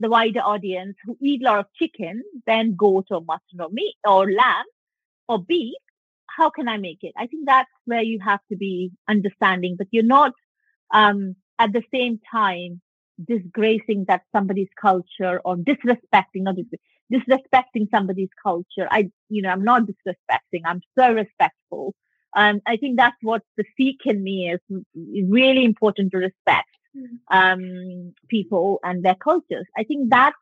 the 0.00 0.08
wider 0.08 0.40
audience 0.40 0.96
who 1.04 1.16
eat 1.20 1.42
a 1.42 1.44
lot 1.44 1.58
of 1.58 1.66
chicken, 1.74 2.22
then 2.46 2.76
goat 2.76 3.06
or 3.10 3.22
mutton 3.22 3.60
or 3.60 3.68
meat 3.70 3.96
or 4.06 4.30
lamb 4.30 4.64
or 5.28 5.38
beef. 5.42 5.74
How 6.26 6.50
can 6.50 6.68
I 6.68 6.76
make 6.76 7.02
it? 7.02 7.12
I 7.16 7.26
think 7.26 7.46
that's 7.46 7.70
where 7.84 8.02
you 8.02 8.18
have 8.20 8.40
to 8.50 8.56
be 8.56 8.92
understanding, 9.08 9.76
but 9.76 9.88
you're 9.90 10.04
not 10.04 10.32
um, 10.92 11.36
at 11.58 11.72
the 11.72 11.82
same 11.92 12.20
time 12.30 12.80
disgracing 13.26 14.04
that 14.08 14.22
somebody's 14.32 14.68
culture 14.80 15.40
or 15.44 15.56
disrespecting, 15.56 16.42
not 16.42 16.56
disrespecting 17.12 17.90
somebody's 17.90 18.28
culture. 18.42 18.88
I, 18.90 19.10
you 19.28 19.42
know, 19.42 19.50
I'm 19.50 19.64
not 19.64 19.82
disrespecting. 19.82 20.62
I'm 20.64 20.82
so 20.98 21.12
respectful. 21.12 21.94
Um, 22.34 22.60
I 22.66 22.76
think 22.76 22.96
that's 22.96 23.16
what 23.22 23.42
the 23.56 23.64
Sikh 23.78 24.04
in 24.04 24.22
me 24.22 24.50
is 24.52 24.60
really 25.28 25.64
important 25.64 26.12
to 26.12 26.18
respect 26.18 26.68
mm. 26.96 27.18
um, 27.30 28.12
people 28.28 28.80
and 28.84 29.04
their 29.04 29.14
cultures. 29.14 29.66
I 29.76 29.84
think 29.84 30.10
that 30.10 30.32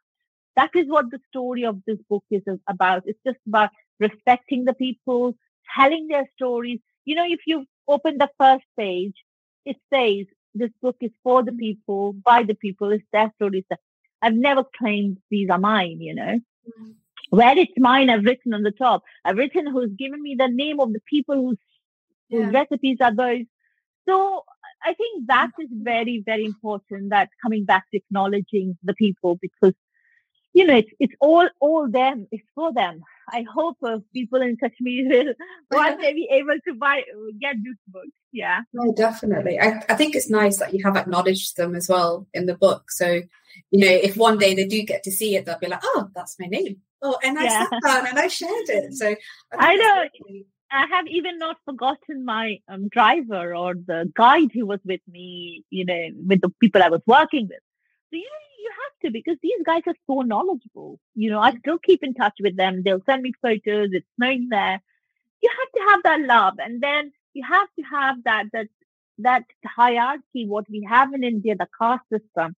that 0.57 0.71
is 0.75 0.87
what 0.89 1.11
the 1.11 1.21
story 1.29 1.65
of 1.65 1.81
this 1.87 1.99
book 2.09 2.25
is 2.31 2.43
about. 2.69 3.03
It's 3.07 3.19
just 3.27 3.39
about 3.47 3.71
respecting 4.01 4.65
the 4.65 4.75
people, 4.75 5.37
telling 5.79 6.09
their 6.09 6.29
stories. 6.37 6.81
You 7.05 7.15
know, 7.17 7.27
if 7.27 7.41
you 7.47 7.67
open 7.87 8.19
the 8.19 8.31
first 8.39 8.65
page, 8.79 9.15
it 9.65 9.77
says 9.93 10.27
this 10.55 10.71
book 10.81 10.97
is 11.01 11.11
for 11.23 11.43
the 11.43 11.53
mm. 11.53 11.59
people, 11.59 12.12
by 12.12 12.43
the 12.43 12.55
people, 12.55 12.91
it's 12.91 13.05
their 13.12 13.31
stories. 13.37 13.65
I've 14.23 14.35
never 14.35 14.65
claimed 14.79 15.19
these 15.31 15.51
are 15.51 15.59
mine, 15.59 16.01
you 16.01 16.15
know. 16.15 16.41
Where 17.31 17.59
it's 17.59 17.73
mine, 17.77 18.11
I've 18.11 18.25
written 18.25 18.55
on 18.55 18.62
the 18.62 18.71
top. 18.71 19.03
I've 19.25 19.37
written 19.37 19.67
who's 19.67 19.91
given 19.99 20.23
me 20.23 20.37
the 20.39 20.49
name 20.49 20.79
of 20.81 20.93
the 20.93 21.01
people 21.01 21.35
whose, 21.35 21.59
yeah. 22.29 22.45
whose 22.45 22.55
recipes 22.55 22.99
are 23.01 23.15
those. 23.15 23.45
So 24.09 24.45
I 24.85 24.95
think 24.95 25.27
that 25.27 25.51
is 25.59 25.69
mm-hmm. 25.69 25.85
very, 25.85 26.23
very 26.25 26.45
important 26.45 27.11
that 27.11 27.31
coming 27.43 27.65
back 27.65 27.91
to 27.91 27.97
acknowledging 27.97 28.77
the 28.83 28.95
people 28.95 29.39
because, 29.41 29.75
you 30.53 30.67
know, 30.67 30.77
it's, 30.77 30.91
it's 31.01 31.15
all, 31.21 31.49
all 31.61 31.89
them. 31.89 32.29
It's 32.31 32.47
for 32.55 32.73
them. 32.73 33.03
I 33.31 33.45
hope 33.53 33.79
uh, 33.83 33.99
people 34.12 34.43
in 34.43 34.57
Kashmir 34.57 35.09
will 35.09 35.35
one 35.68 36.01
day 36.01 36.12
be 36.12 36.29
able 36.31 36.59
to 36.66 36.75
buy, 36.75 37.03
get 37.41 37.57
this 37.64 37.77
book. 37.89 38.05
Yeah. 38.33 38.61
No, 38.72 38.93
definitely. 38.93 39.61
I, 39.61 39.83
I 39.89 39.95
think 39.95 40.14
it's 40.14 40.31
nice 40.31 40.59
that 40.59 40.75
you 40.75 40.85
have 40.85 40.97
acknowledged 40.97 41.57
them 41.57 41.75
as 41.75 41.89
well 41.89 42.27
in 42.35 42.47
the 42.47 42.55
book. 42.55 42.91
So 42.91 43.22
you 43.70 43.85
know, 43.85 43.91
if 43.91 44.16
one 44.16 44.39
day 44.39 44.55
they 44.55 44.66
do 44.66 44.83
get 44.83 45.05
to 45.05 45.12
see 45.12 45.37
it, 45.37 45.45
they'll 45.45 45.59
be 45.59 45.68
like, 45.68 45.81
oh, 45.83 46.09
that's 46.14 46.37
my 46.41 46.47
name. 46.47 46.79
Oh, 47.03 47.16
and 47.22 47.39
I 47.39 47.45
yeah. 47.45 47.66
sat 47.68 47.83
down 47.85 48.07
and 48.09 48.18
I 48.18 48.27
shared 48.27 48.68
it. 48.68 48.95
So 48.95 49.14
I, 49.53 49.72
I 49.72 49.75
know. 49.77 50.05
Really... 50.27 50.47
I 50.72 50.87
have 50.91 51.07
even 51.07 51.39
not 51.39 51.57
forgotten 51.64 52.25
my 52.25 52.59
um, 52.68 52.89
driver 52.89 53.55
or 53.55 53.75
the 53.75 54.11
guide 54.16 54.51
who 54.53 54.66
was 54.66 54.81
with 54.85 55.03
me, 55.09 55.62
you 55.70 55.85
know, 55.85 56.09
with 56.27 56.41
the 56.41 56.51
people 56.59 56.83
I 56.83 56.89
was 56.89 57.03
working 57.07 57.47
with. 57.49 57.61
So, 58.11 58.16
you 58.16 58.22
know, 58.22 58.53
you 58.65 58.71
have 58.83 58.95
to 59.03 59.12
because 59.12 59.37
these 59.43 59.62
guys 59.65 59.83
are 59.87 59.95
so 60.09 60.23
knowledgeable. 60.23 60.99
You 61.15 61.31
know, 61.31 61.41
I 61.41 61.53
mm. 61.53 61.59
still 61.61 61.79
keep 61.79 62.03
in 62.03 62.15
touch 62.15 62.37
with 62.41 62.57
them. 62.57 62.83
They'll 62.83 63.05
send 63.07 63.23
me 63.23 63.33
photos. 63.41 63.91
It's 63.93 64.07
snowing 64.17 64.49
there. 64.51 64.81
You 65.43 65.51
have 65.61 65.73
to 65.77 65.91
have 65.91 66.03
that 66.05 66.21
love. 66.27 66.55
And 66.59 66.81
then 66.81 67.12
you 67.35 67.45
have 67.45 67.69
to 67.79 67.83
have 67.83 68.17
that, 68.25 68.47
that, 68.53 68.69
that 69.19 69.45
hierarchy, 69.65 70.47
what 70.47 70.69
we 70.71 70.87
have 70.89 71.12
in 71.12 71.23
India, 71.23 71.55
the 71.57 71.69
caste 71.79 72.09
system 72.11 72.57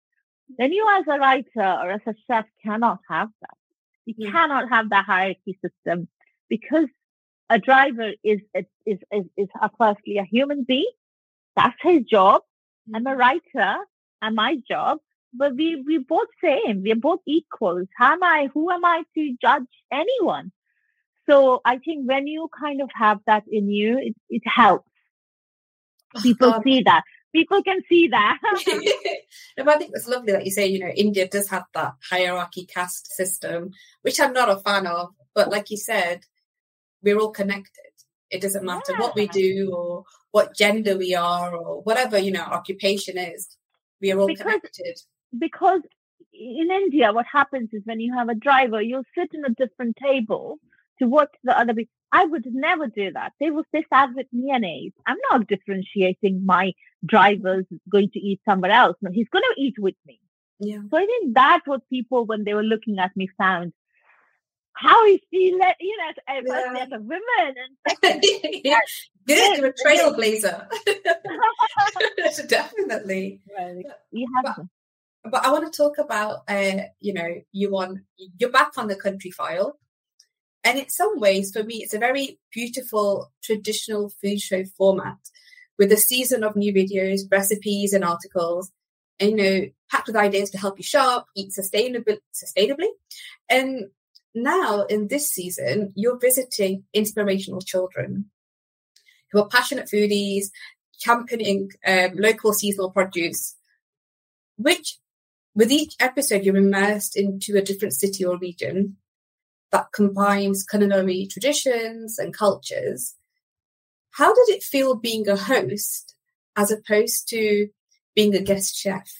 then 0.58 0.72
you 0.72 0.86
as 0.98 1.04
a 1.08 1.18
writer 1.18 1.44
or 1.56 1.90
as 1.90 2.00
a 2.06 2.14
chef 2.26 2.46
cannot 2.64 3.00
have 3.08 3.30
that. 3.40 3.56
You 4.04 4.30
cannot 4.30 4.68
have 4.68 4.90
that 4.90 5.04
hierarchy 5.04 5.58
system 5.60 6.08
because 6.48 6.86
a 7.50 7.58
driver 7.58 8.12
is 8.22 8.40
is 8.54 8.98
is 9.10 9.24
is, 9.36 9.48
firstly 9.78 10.18
a 10.18 10.24
human 10.24 10.62
being. 10.62 10.90
That's 11.56 11.76
his 11.82 12.04
job. 12.04 12.42
I'm 12.94 13.06
a 13.06 13.10
mm. 13.10 13.18
writer, 13.18 13.76
and 14.22 14.36
my 14.36 14.58
job. 14.68 14.98
But 15.38 15.54
we 15.54 15.82
we 15.86 15.98
both 15.98 16.28
same. 16.42 16.82
We're 16.82 16.96
both 16.96 17.20
equals. 17.26 17.88
How 17.96 18.12
am 18.14 18.22
I? 18.22 18.48
Who 18.54 18.70
am 18.70 18.84
I 18.84 19.02
to 19.14 19.36
judge 19.40 19.68
anyone? 19.92 20.52
So 21.28 21.60
I 21.64 21.78
think 21.78 22.08
when 22.08 22.26
you 22.26 22.48
kind 22.58 22.80
of 22.80 22.90
have 22.94 23.18
that 23.26 23.44
in 23.50 23.68
you, 23.68 23.98
it, 23.98 24.14
it 24.30 24.42
helps. 24.46 24.88
People 26.22 26.54
oh, 26.54 26.60
see 26.62 26.82
that. 26.82 27.02
People 27.34 27.62
can 27.62 27.80
see 27.88 28.08
that. 28.08 28.38
no, 29.58 29.72
I 29.72 29.76
think 29.76 29.90
it's 29.92 30.08
lovely 30.08 30.32
that 30.32 30.44
you 30.44 30.50
say, 30.50 30.66
you 30.66 30.78
know, 30.78 30.92
India 30.96 31.28
does 31.28 31.50
have 31.50 31.64
that 31.74 31.94
hierarchy 32.08 32.64
caste 32.64 33.12
system, 33.12 33.72
which 34.02 34.20
I'm 34.20 34.32
not 34.32 34.48
a 34.48 34.56
fan 34.56 34.86
of. 34.86 35.10
But 35.34 35.50
like 35.50 35.70
you 35.70 35.76
said, 35.76 36.24
we're 37.02 37.18
all 37.18 37.30
connected. 37.30 37.82
It 38.30 38.40
doesn't 38.40 38.64
matter 38.64 38.92
yeah. 38.92 39.00
what 39.00 39.14
we 39.14 39.26
do 39.28 39.72
or 39.74 40.04
what 40.30 40.56
gender 40.56 40.96
we 40.96 41.14
are 41.14 41.54
or 41.54 41.82
whatever, 41.82 42.18
you 42.18 42.32
know, 42.32 42.42
occupation 42.42 43.18
is. 43.18 43.56
We 44.00 44.12
are 44.12 44.18
all 44.18 44.26
because, 44.26 44.42
connected. 44.42 44.98
Because 45.36 45.80
in 46.32 46.70
India, 46.70 47.12
what 47.12 47.26
happens 47.30 47.70
is 47.72 47.82
when 47.84 48.00
you 48.00 48.14
have 48.14 48.28
a 48.28 48.34
driver, 48.34 48.80
you'll 48.80 49.04
sit 49.16 49.30
in 49.32 49.44
a 49.44 49.50
different 49.50 49.96
table 49.96 50.58
to 50.98 51.06
what 51.06 51.30
the 51.44 51.58
other 51.58 51.74
people. 51.74 51.92
I 52.12 52.24
would 52.24 52.46
never 52.46 52.86
do 52.86 53.12
that. 53.12 53.32
They 53.40 53.50
will 53.50 53.64
say 53.72 53.84
me 53.90 54.26
mayonnaise. 54.32 54.92
I'm 55.06 55.16
not 55.30 55.48
differentiating 55.48 56.46
my 56.46 56.72
drivers 57.04 57.66
going 57.88 58.10
to 58.12 58.20
eat 58.20 58.40
somewhere 58.48 58.70
else. 58.70 58.96
No, 59.02 59.10
he's 59.10 59.28
going 59.28 59.42
to 59.42 59.60
eat 59.60 59.74
with 59.78 59.96
me. 60.06 60.20
Yeah. 60.60 60.80
So 60.90 60.96
I 60.96 61.04
think 61.04 61.34
that's 61.34 61.66
what 61.66 61.88
people, 61.90 62.24
when 62.24 62.44
they 62.44 62.54
were 62.54 62.62
looking 62.62 62.98
at 62.98 63.14
me, 63.16 63.28
found 63.36 63.72
how 64.72 65.06
is 65.06 65.20
she 65.32 65.56
let 65.58 65.76
you 65.80 65.96
know 65.96 66.12
eh, 66.28 66.38
as, 66.38 66.44
yeah. 66.46 66.82
as 66.82 66.92
a 66.92 67.00
woman 67.00 67.20
and 68.02 68.24
yeah. 68.64 68.78
Good, 69.26 69.58
you're 69.58 69.66
a 69.68 69.72
trailblazer. 69.72 70.68
Definitely. 72.48 73.40
You 74.12 74.26
have 74.36 74.56
but, 74.56 74.66
but, 75.30 75.44
I 75.44 75.52
want 75.52 75.70
to 75.70 75.76
talk 75.76 75.98
about 75.98 76.42
uh, 76.48 76.84
you 77.00 77.12
know, 77.12 77.42
you 77.52 77.76
on 77.76 78.04
you're 78.38 78.50
back 78.50 78.72
on 78.76 78.88
the 78.88 78.96
Countryfile. 78.96 79.72
And 80.64 80.80
in 80.80 80.88
some 80.88 81.20
ways, 81.20 81.52
for 81.52 81.62
me, 81.62 81.76
it's 81.76 81.94
a 81.94 81.98
very 81.98 82.40
beautiful 82.52 83.30
traditional 83.42 84.10
food 84.20 84.40
show 84.40 84.64
format 84.76 85.18
with 85.78 85.92
a 85.92 85.96
season 85.96 86.42
of 86.42 86.56
new 86.56 86.72
videos, 86.72 87.20
recipes, 87.30 87.92
and 87.92 88.02
articles, 88.02 88.72
and 89.20 89.30
you 89.30 89.36
know, 89.36 89.66
packed 89.90 90.08
with 90.08 90.16
ideas 90.16 90.50
to 90.50 90.58
help 90.58 90.78
you 90.78 90.82
shop, 90.82 91.26
eat 91.36 91.52
sustainably, 91.52 92.18
sustainably. 92.34 92.88
And 93.48 93.90
now 94.34 94.82
in 94.82 95.08
this 95.08 95.30
season, 95.30 95.92
you're 95.94 96.18
visiting 96.18 96.84
inspirational 96.92 97.60
children 97.60 98.30
who 99.30 99.40
are 99.40 99.48
passionate 99.48 99.88
foodies, 99.88 100.46
championing 100.98 101.70
um, 101.86 102.12
local 102.14 102.52
seasonal 102.52 102.90
produce, 102.90 103.56
which 104.56 104.98
with 105.56 105.72
each 105.72 105.94
episode, 105.98 106.44
you're 106.44 106.56
immersed 106.56 107.16
into 107.16 107.56
a 107.56 107.62
different 107.62 107.94
city 107.94 108.24
or 108.24 108.38
region 108.38 108.98
that 109.72 109.86
combines 109.92 110.64
culinary 110.64 111.26
traditions 111.30 112.18
and 112.18 112.36
cultures. 112.36 113.14
How 114.12 114.34
did 114.34 114.54
it 114.54 114.62
feel 114.62 114.94
being 114.94 115.26
a 115.28 115.36
host 115.36 116.14
as 116.56 116.70
opposed 116.70 117.28
to 117.30 117.68
being 118.14 118.34
a 118.34 118.42
guest 118.42 118.76
chef? 118.76 119.10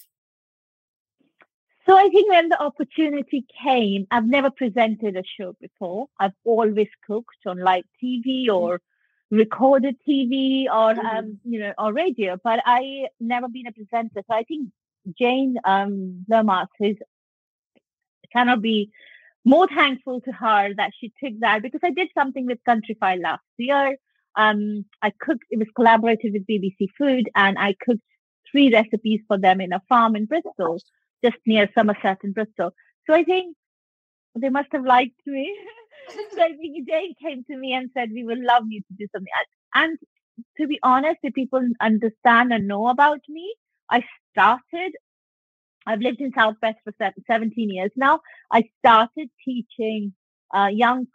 So 1.86 1.96
I 1.96 2.08
think 2.08 2.30
when 2.30 2.48
the 2.50 2.60
opportunity 2.60 3.46
came, 3.62 4.06
I've 4.10 4.26
never 4.26 4.50
presented 4.50 5.16
a 5.16 5.22
show 5.38 5.56
before. 5.60 6.08
I've 6.18 6.34
always 6.44 6.88
cooked 7.06 7.46
on 7.46 7.58
live 7.58 7.84
TV 8.02 8.48
or 8.48 8.80
recorded 9.30 9.96
TV 10.06 10.64
or 10.66 10.94
mm-hmm. 10.94 11.06
um, 11.06 11.40
you 11.44 11.60
know 11.60 11.72
or 11.78 11.92
radio, 11.92 12.36
but 12.42 12.60
I 12.66 13.06
never 13.20 13.48
been 13.48 13.68
a 13.68 13.72
presenter. 13.72 14.22
So 14.28 14.34
I 14.34 14.42
think 14.42 14.70
Jane 15.18 15.56
um, 15.64 16.24
Lomas 16.28 16.68
is 16.80 16.96
cannot 18.32 18.60
be 18.60 18.90
more 19.44 19.68
thankful 19.68 20.20
to 20.22 20.32
her 20.32 20.74
that 20.74 20.90
she 20.98 21.12
took 21.22 21.38
that 21.40 21.62
because 21.62 21.80
I 21.84 21.90
did 21.90 22.08
something 22.14 22.46
with 22.46 22.58
Countryfile 22.68 23.22
last 23.22 23.44
year. 23.58 23.96
Um, 24.34 24.84
I 25.00 25.12
cooked, 25.18 25.44
it 25.50 25.58
was 25.58 25.68
collaborated 25.74 26.32
with 26.32 26.46
BBC 26.46 26.88
Food 26.98 27.30
and 27.34 27.56
I 27.58 27.74
cooked 27.80 28.02
three 28.50 28.72
recipes 28.72 29.20
for 29.28 29.38
them 29.38 29.60
in 29.60 29.72
a 29.72 29.80
farm 29.88 30.16
in 30.16 30.26
Bristol, 30.26 30.80
just 31.24 31.36
near 31.46 31.70
Somerset 31.74 32.18
in 32.24 32.32
Bristol. 32.32 32.72
So 33.06 33.14
I 33.14 33.22
think 33.22 33.56
they 34.38 34.50
must 34.50 34.68
have 34.72 34.84
liked 34.84 35.20
me. 35.26 35.56
so 36.32 36.42
I 36.42 36.56
think 36.56 36.88
Jane 36.88 37.14
came 37.20 37.44
to 37.44 37.56
me 37.56 37.72
and 37.72 37.90
said, 37.94 38.10
we 38.12 38.24
would 38.24 38.38
love 38.38 38.64
you 38.68 38.80
to 38.80 38.94
do 38.98 39.06
something. 39.12 39.32
And 39.74 39.98
to 40.58 40.66
be 40.66 40.78
honest, 40.82 41.18
if 41.22 41.34
people 41.34 41.66
understand 41.80 42.52
and 42.52 42.68
know 42.68 42.88
about 42.88 43.20
me, 43.28 43.54
I 43.90 44.04
started 44.32 44.92
I've 45.86 46.00
lived 46.00 46.20
in 46.20 46.32
Southwest 46.34 46.78
for 46.84 46.92
17 46.98 47.70
years 47.70 47.92
now. 47.96 48.20
I 48.50 48.64
started 48.80 49.30
teaching 49.44 50.12
uh, 50.52 50.68
young 50.72 51.06